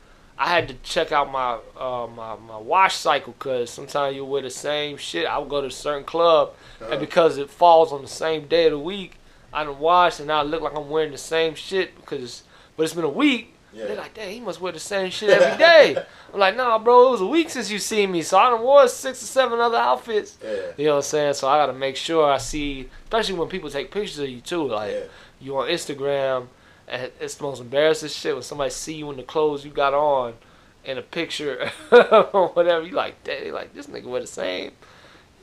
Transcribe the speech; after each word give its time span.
I 0.42 0.48
had 0.48 0.68
to 0.68 0.74
check 0.82 1.12
out 1.12 1.30
my 1.30 1.58
uh, 1.78 2.06
my, 2.16 2.34
my 2.36 2.56
wash 2.56 2.96
cycle 2.96 3.34
because 3.38 3.68
sometimes 3.68 4.16
you 4.16 4.24
wear 4.24 4.40
the 4.40 4.48
same 4.50 4.96
shit. 4.96 5.26
I 5.26 5.36
would 5.38 5.50
go 5.50 5.60
to 5.60 5.66
a 5.66 5.70
certain 5.70 6.04
club, 6.04 6.54
Uh-huh. 6.80 6.92
and 6.92 7.00
because 7.00 7.36
it 7.36 7.50
falls 7.50 7.92
on 7.92 8.00
the 8.00 8.08
same 8.08 8.46
day 8.46 8.64
of 8.66 8.72
the 8.72 8.78
week, 8.78 9.16
I 9.52 9.64
don't 9.64 9.78
wash 9.78 10.18
and 10.18 10.32
I 10.32 10.40
look 10.42 10.62
like 10.62 10.74
I'm 10.74 10.88
wearing 10.88 11.12
the 11.12 11.18
same 11.18 11.54
shit 11.54 11.94
because, 11.96 12.44
but 12.76 12.84
it's 12.84 12.94
been 12.94 13.04
a 13.04 13.08
week. 13.08 13.54
Yeah. 13.74 13.86
They're 13.86 13.96
like, 13.96 14.14
dang, 14.14 14.32
he 14.32 14.40
must 14.40 14.60
wear 14.62 14.72
the 14.72 14.80
same 14.80 15.10
shit 15.10 15.30
every 15.30 15.56
day. 15.58 15.96
I'm 16.34 16.40
like, 16.40 16.56
nah, 16.56 16.76
bro, 16.78 17.08
it 17.08 17.10
was 17.12 17.20
a 17.20 17.26
week 17.26 17.50
since 17.50 17.70
you 17.70 17.78
seen 17.78 18.10
me, 18.10 18.22
so 18.22 18.38
I 18.38 18.48
done 18.50 18.62
wore 18.62 18.88
six 18.88 19.22
or 19.22 19.26
seven 19.26 19.60
other 19.60 19.76
outfits. 19.76 20.38
Yeah. 20.42 20.50
You 20.78 20.84
know 20.86 20.90
what 20.92 20.96
I'm 20.96 21.02
saying? 21.02 21.34
So 21.34 21.46
I 21.48 21.58
gotta 21.58 21.74
make 21.74 21.96
sure 21.96 22.24
I 22.32 22.38
see, 22.38 22.88
especially 23.04 23.34
when 23.38 23.48
people 23.48 23.68
take 23.70 23.90
pictures 23.92 24.18
of 24.18 24.28
you 24.30 24.40
too. 24.40 24.66
Like 24.66 24.92
Yeah. 24.92 25.00
you 25.40 25.56
on 25.58 25.68
Instagram, 25.68 26.48
it's 26.88 27.34
the 27.36 27.42
most 27.44 27.60
embarrassing 27.60 28.08
shit 28.08 28.34
when 28.34 28.42
somebody 28.42 28.70
see 28.70 28.94
you 28.94 29.10
in 29.10 29.16
the 29.16 29.22
clothes 29.22 29.64
you 29.64 29.70
got 29.70 29.94
on, 29.94 30.34
in 30.84 30.98
a 30.98 31.02
picture 31.02 31.70
or 31.92 32.48
whatever. 32.54 32.84
You 32.86 32.92
like, 32.94 33.22
they 33.24 33.50
like 33.50 33.74
this 33.74 33.86
nigga 33.86 34.04
wear 34.06 34.20
the 34.20 34.26
same. 34.26 34.72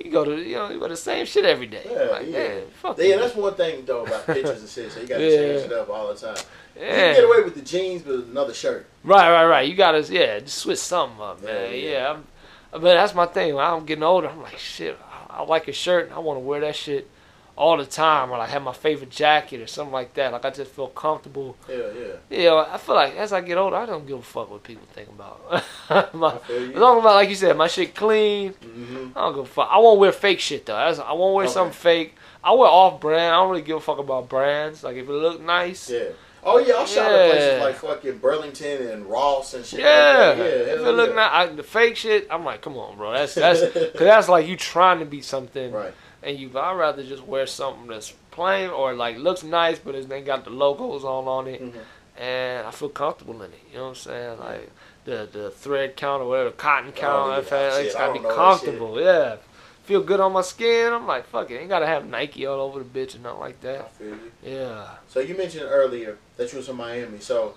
You 0.03 0.11
go 0.11 0.23
to, 0.25 0.35
you 0.35 0.55
know, 0.55 0.69
you 0.69 0.79
wear 0.79 0.89
the 0.89 0.95
same 0.97 1.25
shit 1.25 1.43
every 1.45 1.65
day. 1.65 1.81
Yeah, 1.89 2.03
like, 2.11 2.27
yeah. 2.27 2.59
fuck 2.81 2.97
Yeah, 2.99 3.05
you. 3.05 3.19
that's 3.19 3.35
one 3.35 3.55
thing 3.55 3.83
though 3.85 4.05
about 4.05 4.25
pictures 4.27 4.59
and 4.61 4.69
shit. 4.69 4.91
So 4.91 4.99
you 5.01 5.07
gotta 5.07 5.23
Yeah. 5.23 5.37
change 5.37 5.71
it 5.71 5.73
up 5.73 5.89
all 5.89 6.13
the 6.13 6.19
time. 6.19 6.37
You 6.75 6.81
yeah. 6.83 7.13
can 7.13 7.15
get 7.15 7.23
away 7.23 7.43
with 7.43 7.55
the 7.55 7.61
jeans 7.61 8.05
with 8.05 8.29
another 8.29 8.53
shirt. 8.53 8.85
Right, 9.03 9.31
right, 9.31 9.45
right. 9.45 9.67
You 9.67 9.75
gotta, 9.75 10.01
yeah, 10.13 10.39
just 10.39 10.59
switch 10.59 10.77
something 10.77 11.19
up, 11.21 11.41
man. 11.43 11.71
yeah. 11.71 11.77
Yeah, 11.77 12.11
I'm, 12.13 12.25
but 12.71 12.81
that's 12.81 13.15
my 13.15 13.25
thing. 13.25 13.55
When 13.55 13.65
I'm 13.65 13.85
getting 13.85 14.03
older, 14.03 14.27
I'm 14.29 14.41
like, 14.43 14.59
shit, 14.59 14.97
I, 15.29 15.37
I 15.39 15.43
like 15.43 15.67
a 15.67 15.71
shirt 15.73 16.05
and 16.07 16.13
I 16.13 16.19
want 16.19 16.37
to 16.37 16.41
wear 16.41 16.59
that 16.61 16.75
shit 16.75 17.09
all 17.57 17.75
the 17.77 17.85
time, 17.85 18.29
or 18.31 18.37
like 18.37 18.49
have 18.49 18.61
my 18.61 18.71
favorite 18.73 19.09
jacket 19.09 19.59
or 19.61 19.67
something 19.67 19.91
like 19.91 20.13
that. 20.13 20.31
Like 20.31 20.45
I 20.45 20.51
just 20.51 20.71
feel 20.71 20.87
comfortable. 20.87 21.57
Yeah, 21.67 21.75
yeah. 22.29 22.37
You 22.37 22.43
know, 22.49 22.57
I 22.71 22.77
feel 22.77 22.95
like 22.95 23.15
as 23.15 23.33
I 23.33 23.41
get 23.41 23.57
older, 23.57 23.75
I 23.75 23.85
don't 23.87 24.05
give 24.05 24.19
a 24.19 24.21
fuck 24.21 24.51
what 24.51 24.63
people 24.63 24.87
think 24.93 25.09
about. 25.09 25.41
my, 26.13 26.33
I 26.35 26.37
feel 26.37 26.61
you. 26.61 26.69
as 26.73 26.75
long 26.77 26.99
as, 26.99 27.03
like 27.05 27.29
you 27.29 27.35
said, 27.35 27.57
my 27.57 27.67
shit 27.67 27.95
clean, 27.95 28.53
hmm 28.53 29.07
I 29.15 29.21
don't 29.21 29.35
give 29.35 29.43
a 29.45 29.47
fuck. 29.47 29.69
I 29.71 29.77
won't 29.79 29.99
wear 29.99 30.11
fake 30.11 30.39
shit 30.39 30.65
though. 30.67 30.75
That's, 30.75 30.99
I 30.99 31.13
won't 31.13 31.33
wear 31.35 31.45
Okay. 31.45 31.53
something 31.53 31.73
fake. 31.73 32.15
I 32.43 32.53
wear 32.53 32.69
off 32.69 33.01
brand. 33.01 33.33
I 33.33 33.37
don't 33.37 33.49
really 33.49 33.63
give 33.63 33.77
a 33.77 33.81
fuck 33.81 33.97
about 33.97 34.29
brands. 34.29 34.83
Like 34.83 34.95
if 34.95 35.07
it 35.09 35.11
look 35.11 35.41
nice, 35.41 35.89
Yeah. 35.89 36.03
Oh 36.49 36.59
yeah, 36.59 36.75
I'll 36.75 36.85
shop 36.85 37.07
at 37.11 37.31
places 37.31 37.59
like 37.61 37.75
fucking 37.75 38.17
Burlington 38.19 38.87
and 38.89 39.05
Ross 39.07 39.53
and 39.55 39.65
shit. 39.65 39.79
Yeah, 39.81 40.27
Like 40.29 40.37
yeah. 40.37 40.43
if 40.45 40.79
it 40.79 40.91
look 40.91 41.09
yeah. 41.09 41.15
nice, 41.15 41.49
I, 41.49 41.53
the 41.53 41.63
fake 41.63 41.97
shit, 41.97 42.27
I'm 42.29 42.45
like, 42.45 42.61
come 42.61 42.77
on, 42.77 42.95
bro. 42.95 43.11
That's 43.13 43.33
that's 43.35 43.59
because 43.61 43.91
that's 43.99 44.29
like 44.29 44.47
you 44.47 44.55
trying 44.55 44.99
to 44.99 45.05
be 45.05 45.21
something, 45.21 45.71
Right. 45.73 45.93
And 46.27 46.37
you. 46.37 46.51
I'd 46.59 46.73
rather 46.77 47.03
just 47.03 47.23
wear 47.23 47.47
something 47.47 47.87
that's 47.87 48.11
plain 48.31 48.69
or 48.69 48.93
like 48.93 49.17
looks 49.17 49.43
nice, 49.43 49.79
but 49.79 49.95
it's 49.95 50.11
ain't 50.11 50.25
got 50.25 50.43
the 50.43 50.51
logos 50.51 51.03
on 51.03 51.27
on 51.27 51.47
it, 51.47 51.61
Mhm. 51.61 51.73
and 52.21 52.67
I 52.67 52.71
feel 52.71 52.89
comfortable 52.89 53.41
in 53.41 53.51
it. 53.51 53.59
You 53.71 53.77
know 53.77 53.83
what 53.83 53.89
I'm 53.89 53.95
saying? 53.95 54.39
Like 54.39 54.69
the 55.05 55.27
the 55.31 55.49
thread 55.51 55.95
count 55.95 56.21
or 56.21 56.27
whatever, 56.27 56.51
cotton 56.51 56.91
count. 56.91 57.29
yeah, 57.49 57.57
had- 57.57 57.73
shit, 57.73 57.85
it's 57.87 57.95
gotta 57.95 58.13
be 58.13 58.19
comfortable. 58.19 58.99
Yeah, 59.01 59.37
feel 59.85 60.01
good 60.01 60.19
on 60.19 60.33
my 60.33 60.41
skin. 60.41 60.91
I'm 60.93 61.07
like, 61.07 61.25
fuck 61.27 61.49
it, 61.49 61.55
ain't 61.57 61.69
gotta 61.69 61.87
have 61.87 62.05
Nike 62.05 62.45
all 62.45 62.59
over 62.59 62.79
the 62.79 62.85
bitch 62.85 63.13
and 63.15 63.23
nothing 63.23 63.39
like 63.39 63.55
I 63.63 63.67
that. 63.67 63.91
feel 63.93 64.07
you. 64.09 64.31
Yeah. 64.43 64.85
So 65.07 65.19
you 65.21 65.35
mentioned 65.35 65.65
earlier 65.67 66.17
that 66.35 66.51
you 66.51 66.57
was 66.57 66.67
from 66.67 66.77
Miami. 66.77 67.19
So 67.19 67.53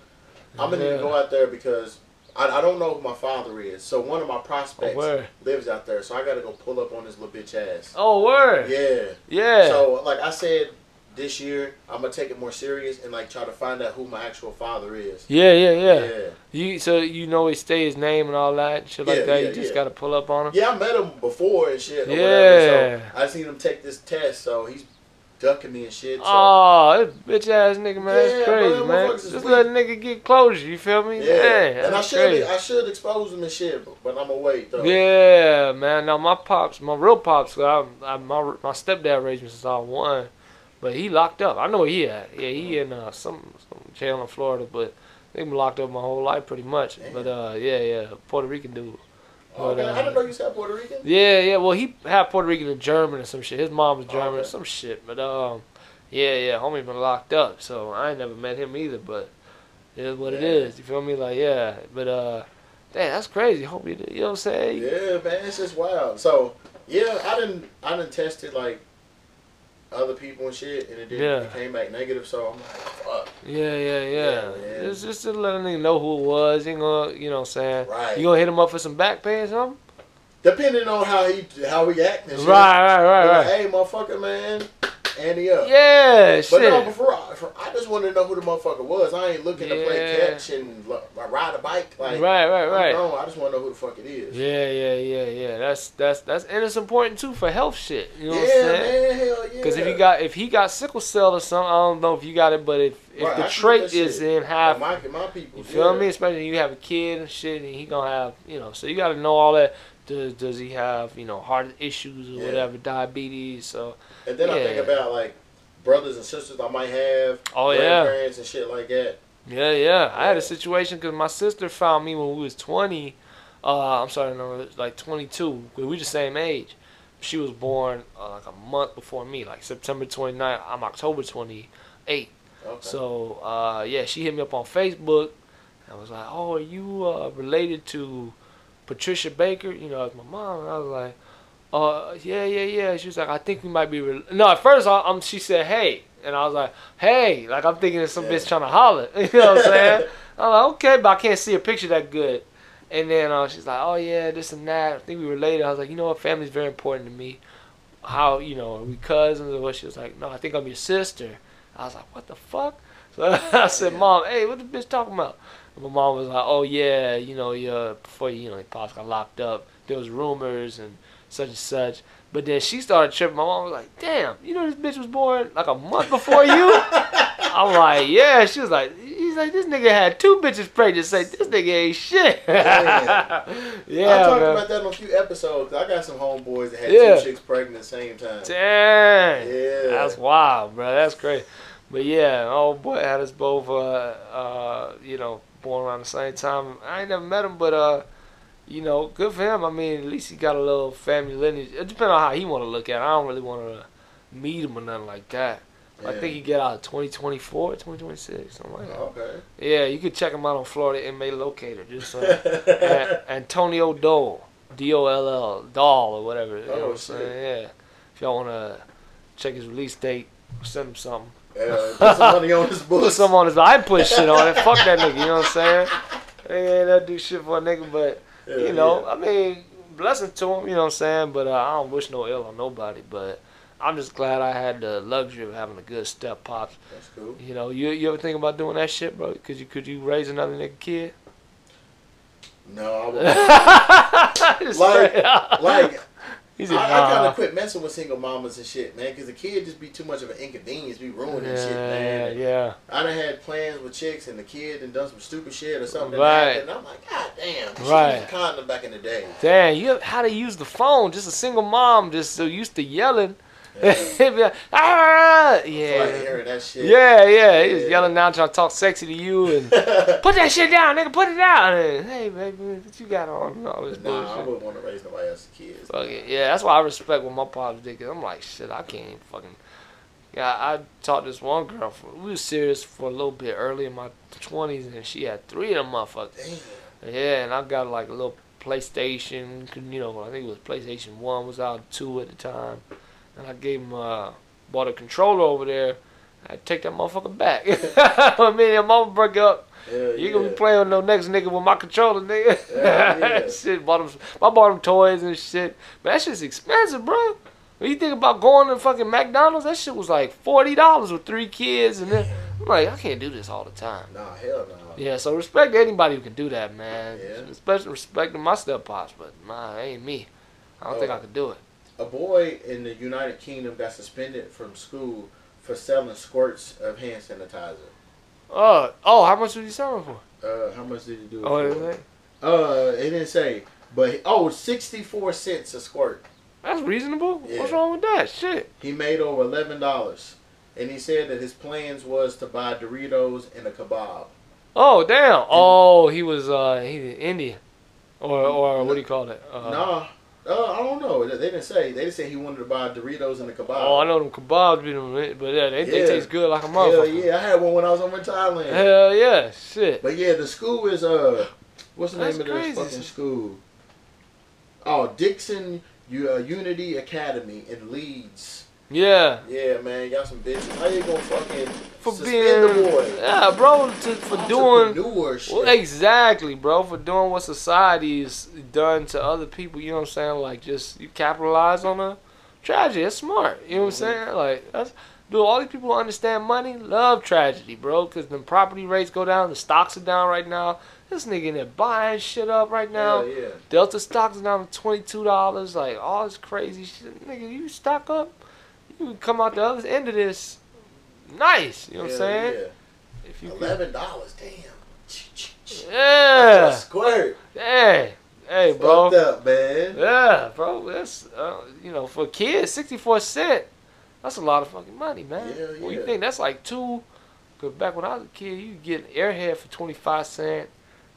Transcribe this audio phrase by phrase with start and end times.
[0.58, 0.96] I'm gonna need Yeah.
[0.98, 1.98] to go out there because
[2.36, 3.82] I, I don't know who my father is.
[3.82, 5.26] So one of my Oh, prospects word.
[5.44, 6.02] lives out there.
[6.02, 7.94] So I gotta go pull up on his little bitch ass.
[7.96, 8.70] Oh, word.
[8.70, 9.14] Yeah.
[9.28, 9.68] Yeah.
[9.68, 10.70] So like I said
[11.16, 14.06] this year I'm gonna take it more serious and like try to find out who
[14.06, 15.24] my actual father is.
[15.28, 16.04] Yeah, yeah, yeah.
[16.04, 16.20] Yeah.
[16.52, 19.42] You so you know he stay his name and all that shit like Yeah, that.
[19.42, 20.52] yeah, you just gotta pull up on him.
[20.54, 22.06] Yeah, I met him before and shit.
[22.08, 22.22] Or Yeah.
[22.22, 24.84] Whatever, so I seen him take this test, so he's
[25.40, 26.20] ducking me and shit.
[26.20, 26.24] So.
[26.26, 29.10] Oh, this bitch ass nigga, man, Yeah, that's crazy, bro, man.
[29.10, 29.44] Just weak.
[29.44, 30.68] let a nigga get closure.
[30.68, 31.26] You feel me?
[31.26, 32.42] yeah, Man, and I should.
[32.44, 34.84] I should expose him and shit, but, but I'm wait though.
[34.84, 36.06] Yeah, man.
[36.06, 39.76] Now my pops, my real pops, I, I, my my stepdad raised me since I
[39.78, 40.28] was one,
[40.80, 41.56] but he locked up.
[41.56, 42.30] I know where he at.
[42.38, 44.94] Yeah, he in uh, some, some jail in Florida, but
[45.32, 46.98] they been locked up my whole life pretty much.
[46.98, 47.12] Damn.
[47.12, 48.98] But uh, yeah, yeah, Puerto Rican dude.
[49.58, 50.98] Okay, But, uh, I didn't know you said Puerto Rican.
[51.04, 51.56] Yeah, yeah.
[51.56, 53.58] Well, he had Puerto Rican and German or some shit.
[53.58, 54.48] His mom was German or Okay.
[54.48, 55.06] some shit.
[55.06, 55.62] But um,
[56.10, 56.58] yeah, yeah.
[56.58, 58.98] Homie been locked up, so I ain't never met him either.
[58.98, 59.28] But
[59.96, 60.48] it is what it Yeah.
[60.48, 60.78] is.
[60.78, 61.16] You feel me?
[61.16, 61.76] Like yeah.
[61.94, 62.44] But uh,
[62.92, 63.64] damn, that's crazy.
[63.64, 64.78] Homie, you, you know what I'm saying?
[64.82, 66.20] Yeah, man, it's just wild.
[66.20, 66.54] So
[66.86, 68.80] yeah, I didn't I didn't test it like
[69.92, 71.24] other people and shit, and it didn't.
[71.24, 71.40] Yeah.
[71.48, 72.26] It came back negative.
[72.26, 73.28] So I'm like, fuck.
[73.44, 74.52] Yeah, yeah, yeah.
[74.56, 74.88] Yeah.
[74.88, 76.66] It's just to let a nigga know who it was.
[76.66, 77.88] You gonna, you know what I'm saying?
[77.88, 78.16] Right.
[78.18, 79.78] You gonna hit him up for some back pay or something?
[80.42, 82.30] Depending on how he how he acting.
[82.32, 82.48] and shit.
[82.48, 83.56] Right, right, right, Like, right.
[83.60, 84.62] Hey, motherfucker, man,
[85.20, 85.68] Andy up.
[85.68, 86.62] Yeah, But shit.
[86.62, 89.12] no, before I, for, I just wanted to know who the motherfucker was.
[89.14, 91.94] I ain't looking to play catch and lo- ride a bike.
[91.98, 92.94] Like, right, right, right.
[92.94, 94.36] I just want to know who the fuck it is.
[94.36, 95.58] Yeah, yeah, yeah, yeah.
[95.58, 98.10] That's that's that's and it's important too for health shit.
[98.18, 99.08] You know yeah, what I'm saying?
[99.08, 99.56] man, hell yeah.
[99.56, 102.24] Because if you got if he got sickle cell or something, I don't know if
[102.24, 104.22] you got it, but if if Right, the get trait is shit.
[104.22, 106.00] in half, my, my people, you feel yeah.
[106.00, 106.06] me?
[106.06, 108.72] Especially you have a kid and shit, and he gonna have you know.
[108.72, 109.74] So you got to know all that.
[110.10, 112.46] Does does he have you know heart issues or Yeah.
[112.46, 113.64] whatever, diabetes?
[113.66, 113.94] So
[114.26, 115.34] And then I think about like
[115.84, 119.18] brothers and sisters I might have, oh yeah, grandparents and shit like that.
[119.46, 120.12] yeah, yeah.
[120.14, 123.14] I had a situation because my sister found me when we was twenty.
[123.62, 125.64] Uh, I'm sorry, no, like 22.
[125.76, 126.74] we were the same age.
[127.20, 130.62] She was born uh, like a month before me, like September 29th.
[130.66, 131.66] I'm October 28th.
[132.08, 132.28] Okay.
[132.80, 135.30] So uh, yeah, she hit me up on Facebook.
[135.86, 138.32] and was like, "Oh, are you uh, related to
[138.90, 140.60] Patricia Baker?" You know, as my mom.
[140.60, 141.14] And I was like,
[141.72, 144.24] "Uh, yeah, yeah, yeah." She was like, "I think we might be." Re-.
[144.32, 147.76] No, at first, I, um, she said, "Hey," and I was like, "Hey," like I'm
[147.76, 148.32] thinking it's some Yeah.
[148.32, 149.08] bitch trying to holler.
[149.16, 150.08] You know what I'm saying?
[150.38, 152.42] I'm like, "Okay," but I can't see a picture that good.
[152.90, 154.94] And then uh, she's like, "Oh yeah, this and that.
[154.94, 156.18] I think we related." I was like, "You know what?
[156.18, 157.38] Family's very important to me.
[158.02, 160.66] How you know are we cousins or what?" She was like, "No, I think I'm
[160.66, 161.38] your sister."
[161.76, 162.80] I was like, "What the fuck?"
[163.14, 163.22] So
[163.52, 163.92] I said.
[163.94, 165.38] "Mom, hey, what the bitch talking about?"
[165.82, 169.06] My mom was like, "Oh yeah, you know, yeah, before you know, your pops got
[169.08, 170.96] locked up, there was rumors and
[171.28, 172.02] such and such."
[172.32, 173.36] But then she started tripping.
[173.36, 176.44] My mom was like, "Damn, you know this bitch was born like a month before
[176.44, 176.72] you."
[177.52, 181.06] I'm like, "Yeah." She was like, "He's like this nigga had two bitches pregnant.
[181.06, 182.54] Say this nigga ain't shit." Damn.
[183.88, 184.50] yeah, I talked man.
[184.52, 185.72] about that on a few episodes.
[185.72, 187.16] I got some homeboys that had Yeah.
[187.16, 188.42] two chicks pregnant at the same time.
[188.44, 189.48] Dang.
[189.48, 189.82] Yeah.
[189.88, 190.86] That's wild, bro.
[190.94, 191.44] That's crazy.
[191.90, 196.34] But yeah, oh boy, had us both, uh, uh, you know, born around the same
[196.34, 196.76] time.
[196.86, 198.02] I ain't never met him, but uh,
[198.66, 199.64] you know, good for him.
[199.64, 201.70] I mean, at least he got a little family lineage.
[201.72, 203.04] It depends on how he want to look at it.
[203.04, 203.84] I don't really want to
[204.32, 205.60] meet him or nothing like that.
[206.06, 208.96] I think he get out of 2024, 2026, something like that.
[208.98, 209.40] Okay.
[209.60, 211.84] Yeah, you could check him out on Florida Inmate Locator.
[211.84, 212.20] Just uh,
[213.28, 214.42] An- Antonio Dole,
[214.78, 216.58] D O L L, Doll or whatever.
[216.58, 217.20] You know Oh, what I'm saying?
[217.62, 217.68] Yeah.
[218.14, 218.78] If y'all wanna
[219.36, 220.28] check his release date,
[220.62, 221.32] send him something.
[221.58, 223.58] Uh, put some money on his Put some on his.
[223.58, 224.54] I put shit on it.
[224.58, 225.14] Fuck that nigga.
[225.18, 225.88] You know what I'm saying?
[226.48, 229.12] Ain't that do shit for a nigga, but Yeah, you know, yeah.
[229.12, 229.64] I mean,
[229.96, 230.68] blessing to him.
[230.68, 231.32] You know what I'm saying?
[231.32, 233.02] But uh, I don't wish no ill on nobody.
[233.08, 233.40] But
[233.80, 236.76] I'm just glad I had the luxury of having a good step pops.
[236.92, 237.36] That's cool.
[237.40, 239.34] You know, you you ever think about doing that shit, bro?
[239.34, 241.14] Could you could you raise another nigga kid?
[242.72, 244.76] No, I would.
[244.78, 246.00] Like- like
[246.68, 249.32] He I, I kind of quit messing with single mamas and shit, man, because the
[249.32, 252.38] kid just be too much of an inconvenience, be ruining shit, man.
[252.38, 252.74] yeah.
[252.88, 255.86] I done had plans with chicks and the kid and done some stupid shit or
[255.86, 256.18] something.
[256.18, 256.58] Right.
[256.58, 257.74] And I'm like, God damn.
[257.88, 258.28] Right.
[258.28, 259.26] condom back in the day.
[259.40, 261.12] Damn, you how to use the phone?
[261.12, 263.36] Just a single mom, just so used to yelling.
[264.20, 264.28] Yeah.
[264.30, 266.04] Like, ah, yeah,
[266.76, 267.64] yeah, yeah.
[267.64, 267.88] He was Yeah.
[267.88, 271.28] yelling down, trying to talk sexy to you, and put that shit down, nigga, put
[271.28, 271.74] it down.
[271.74, 273.66] And, hey, baby, what you got on?
[273.66, 275.88] All this nah, I wouldn't want to raise nobody else's kids.
[275.88, 276.26] Fuck it.
[276.28, 277.98] Yeah, that's why I respect what my pops did.
[277.98, 279.56] Cause I'm like, shit, I can't even fucking.
[280.34, 281.90] Yeah, I taught this one girl.
[281.90, 284.10] For, we was serious for a little bit early in my
[284.40, 286.60] twenties, and she had three of them motherfuckers.
[287.02, 287.14] Damn.
[287.14, 289.74] Yeah, and I got like a little PlayStation.
[289.92, 292.80] You know, I think it was PlayStation One was out, two at the time,
[293.40, 294.32] and I gave him uh,
[294.70, 295.96] bought a controller over there.
[296.48, 297.64] I take that motherfucker back.
[297.96, 300.32] I mean, your mama break up, Hell you yeah.
[300.32, 302.58] gonna be playing with no next nigga with my controller, nigga.
[302.76, 304.20] Yeah, shit, bought him.
[304.40, 305.76] I bought him toys and shit.
[306.02, 307.36] But that shit's expensive, bro.
[307.78, 311.24] When you think about going to fucking McDonald's, that shit was like forty dollars with
[311.24, 312.26] three kids, and then
[312.60, 314.06] I'm like, I can't do this all the time.
[314.14, 314.76] Nah, hell no.
[314.96, 317.18] Yeah, so respect anybody who can do that, man.
[317.18, 317.50] Yeah.
[317.50, 320.26] Especially respect to my step pops, but nah, ain't me.
[320.80, 321.14] I don't think Oh.
[321.16, 321.58] I could do it.
[322.00, 325.28] A boy in the United Kingdom got suspended from school
[325.60, 327.76] for selling squirts of hand sanitizer.
[328.50, 330.18] Oh, oh, how much was he selling for?
[330.42, 331.90] Uh, how much did he do it Oh, for?
[331.90, 332.00] it?
[332.42, 333.64] Uh, it didn't say,
[333.94, 336.24] but oh, 64 cents a squirt.
[336.62, 337.38] that's reasonable.
[337.40, 338.30] What's wrong with that?
[338.30, 338.70] Shit.
[338.80, 340.36] He made over eleven dollars,
[340.76, 344.26] and he said that his plans was to buy Doritos and a kebab.
[344.74, 345.44] Oh, damn.
[345.50, 347.58] Oh, he was uh he Indian,
[348.20, 349.42] or or what do you call it?
[349.52, 350.06] Uh, nah,
[350.46, 351.22] uh, I don't know.
[351.40, 351.92] They didn't say.
[351.92, 353.66] They just said he wanted to buy Doritos and a kebab.
[353.70, 356.68] Oh, I know them kebabs, be them, but yeah, they, they taste good like a
[356.68, 357.24] Hell motherfucker.
[357.24, 358.72] yeah, I had one when I was over in Thailand.
[358.72, 360.02] Hell yeah, shit.
[360.02, 361.46] But yeah, the school is uh,
[361.96, 362.72] what's the That's name of crazy.
[362.72, 363.58] this fucking school?
[364.86, 368.66] Oh, Dixon uh, Unity Academy in Leeds.
[368.90, 370.76] Yeah, Yeah, man, y'all some bitches.
[370.78, 371.68] How you gonna fucking
[372.00, 378.46] for suspend being yeah, bro, to, for doing well, exactly, bro, for doing what society's
[378.72, 379.80] done to other people.
[379.80, 380.38] You know what I'm saying?
[380.38, 382.16] Like just you capitalize on a
[382.62, 383.02] tragedy.
[383.02, 383.60] It's smart.
[383.68, 384.26] You know what I'm Mhm.
[384.26, 384.36] saying?
[384.36, 384.92] Like that's.
[385.30, 388.04] Dude, all these people who understand money love tragedy, bro.
[388.06, 390.80] Cause the property rates go down, the stocks are down right now.
[391.08, 393.22] This nigga in there buying shit up right now.
[393.22, 393.50] Yeah.
[393.68, 395.76] Delta stocks is down to twenty two dollars.
[395.76, 397.48] Like all this crazy shit, nigga.
[397.48, 398.32] You stock up,
[398.98, 400.58] you can come out the other end of this
[401.38, 401.88] nice.
[401.88, 402.54] You know what I'm saying?
[402.54, 403.30] Yeah.
[403.30, 405.90] If you Eleven dollars, damn.
[405.90, 407.36] yeah, Squirt.
[407.54, 408.14] hey,
[408.48, 409.96] hey, bro, Fucked up, man.
[409.98, 410.90] yeah, bro.
[410.92, 413.64] That's uh, you know for kids, sixty four cent.
[414.22, 415.54] That's a lot of fucking money, man.
[415.58, 416.20] Yeah, What you think?
[416.20, 417.02] That's like two.
[417.60, 420.68] Cause back when I was a kid, you get Airhead for twenty five cent.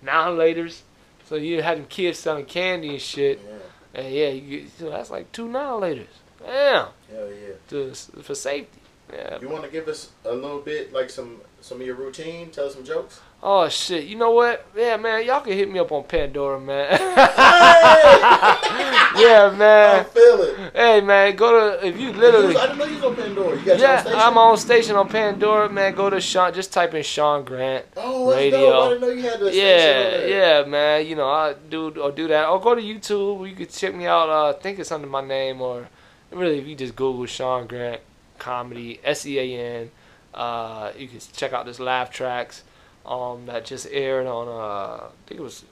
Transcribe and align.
Now 0.02 0.30
laters, 0.32 0.82
so 1.26 1.36
you 1.36 1.62
had 1.62 1.78
them 1.78 1.86
kids 1.86 2.20
selling 2.20 2.46
candy 2.46 2.90
and 2.90 3.02
shit. 3.02 3.40
Yeah. 3.44 4.02
And 4.02 4.14
yeah, 4.14 4.30
you 4.30 4.60
get, 4.62 4.72
so 4.78 4.90
that's 4.90 5.10
like 5.10 5.32
two 5.32 5.48
now 5.48 5.80
laters. 5.80 6.08
Damn, 6.40 6.88
Hell 7.10 7.30
yeah. 7.32 7.54
to, 7.70 7.94
for 7.94 8.36
safety. 8.36 8.80
Yeah. 9.12 9.40
You 9.42 9.50
want 9.50 9.64
to 9.64 9.70
give 9.70 9.88
us 9.88 10.12
a 10.26 10.34
little 10.34 10.60
bit, 10.60 10.94
like 10.94 11.10
some 11.10 11.42
some 11.62 11.80
of 11.82 11.86
your 11.88 11.96
routine? 11.96 12.50
Tell 12.52 12.66
us 12.66 12.74
some 12.76 12.84
jokes. 12.84 13.20
Oh 13.42 13.68
shit. 13.70 14.06
You 14.06 14.16
know 14.16 14.32
what? 14.32 14.66
Yeah, 14.76 14.98
man. 14.98 15.26
Y'all 15.26 15.42
can 15.42 15.54
hit 15.54 15.70
me 15.70 15.78
up 15.80 15.92
on 15.92 16.04
Pandora, 16.06 16.60
man. 16.60 16.88
yeah, 19.18 19.54
man. 19.56 20.00
I 20.00 20.04
feel 20.04 20.42
it. 20.42 20.72
Hey, 20.74 21.02
man. 21.02 21.36
Go 21.36 21.78
to 21.80 21.86
if 21.86 22.00
you 22.00 22.14
literally. 22.14 22.56
I 22.56 22.68
didn't 22.68 22.78
know 22.78 22.86
you 22.86 22.96
was 22.96 23.04
on 23.04 23.16
Pandora. 23.16 23.60
You 23.60 23.66
got 23.66 23.66
your 23.66 23.74
own 23.76 23.80
Yeah, 23.82 24.02
station? 24.02 24.20
I'm 24.20 24.38
on 24.38 24.58
station 24.58 24.96
on 24.96 25.10
Pandora, 25.10 25.70
man. 25.70 25.94
Go 25.94 26.10
to 26.10 26.22
Sean. 26.22 26.54
Just 26.54 26.72
type 26.74 26.94
in 26.94 27.04
Sean 27.04 27.44
Grant. 27.44 27.86
Oh, 27.98 28.30
that's 28.30 28.38
radio. 28.42 28.60
dope. 28.60 28.86
I 28.86 28.90
didn't 28.90 29.02
know 29.02 29.10
you 29.10 29.22
had 29.30 29.40
the 29.40 29.54
Yeah, 29.54 30.26
yeah, 30.26 30.64
man. 30.66 31.06
You 31.06 31.16
know, 31.16 31.30
I 31.30 31.54
do 31.70 31.92
or 32.02 32.12
do 32.12 32.28
that. 32.30 32.48
Or 32.48 32.60
go 32.62 32.76
to 32.76 32.82
YouTube. 32.82 33.48
You 33.50 33.56
could 33.56 33.70
check 33.70 33.94
me 33.94 34.08
out. 34.08 34.30
Uh, 34.30 34.50
I 34.50 34.54
think 34.54 34.80
it's 34.80 34.92
under 34.92 35.08
my 35.08 35.22
name, 35.22 35.62
or 35.62 35.88
really, 36.32 36.60
if 36.60 36.66
you 36.68 36.76
just 36.76 36.96
Google 36.96 37.26
Sean 37.26 37.68
Grant 37.68 38.02
comedy, 38.44 39.00
S 39.04 39.26
E 39.26 39.40
A 39.40 39.60
N. 39.82 39.92
Uh, 40.34 40.92
you 40.98 41.08
can 41.08 41.20
check 41.34 41.54
out 41.54 41.66
this 41.66 41.80
laugh 41.80 42.12
tracks. 42.12 42.64
Um, 43.06 43.46
that 43.48 43.66
just 43.66 43.88
aired 43.92 44.28
on. 44.28 44.48
Uh, 44.48 45.06
I 45.06 45.10
think 45.26 45.40
it 45.40 45.44
was 45.44 45.64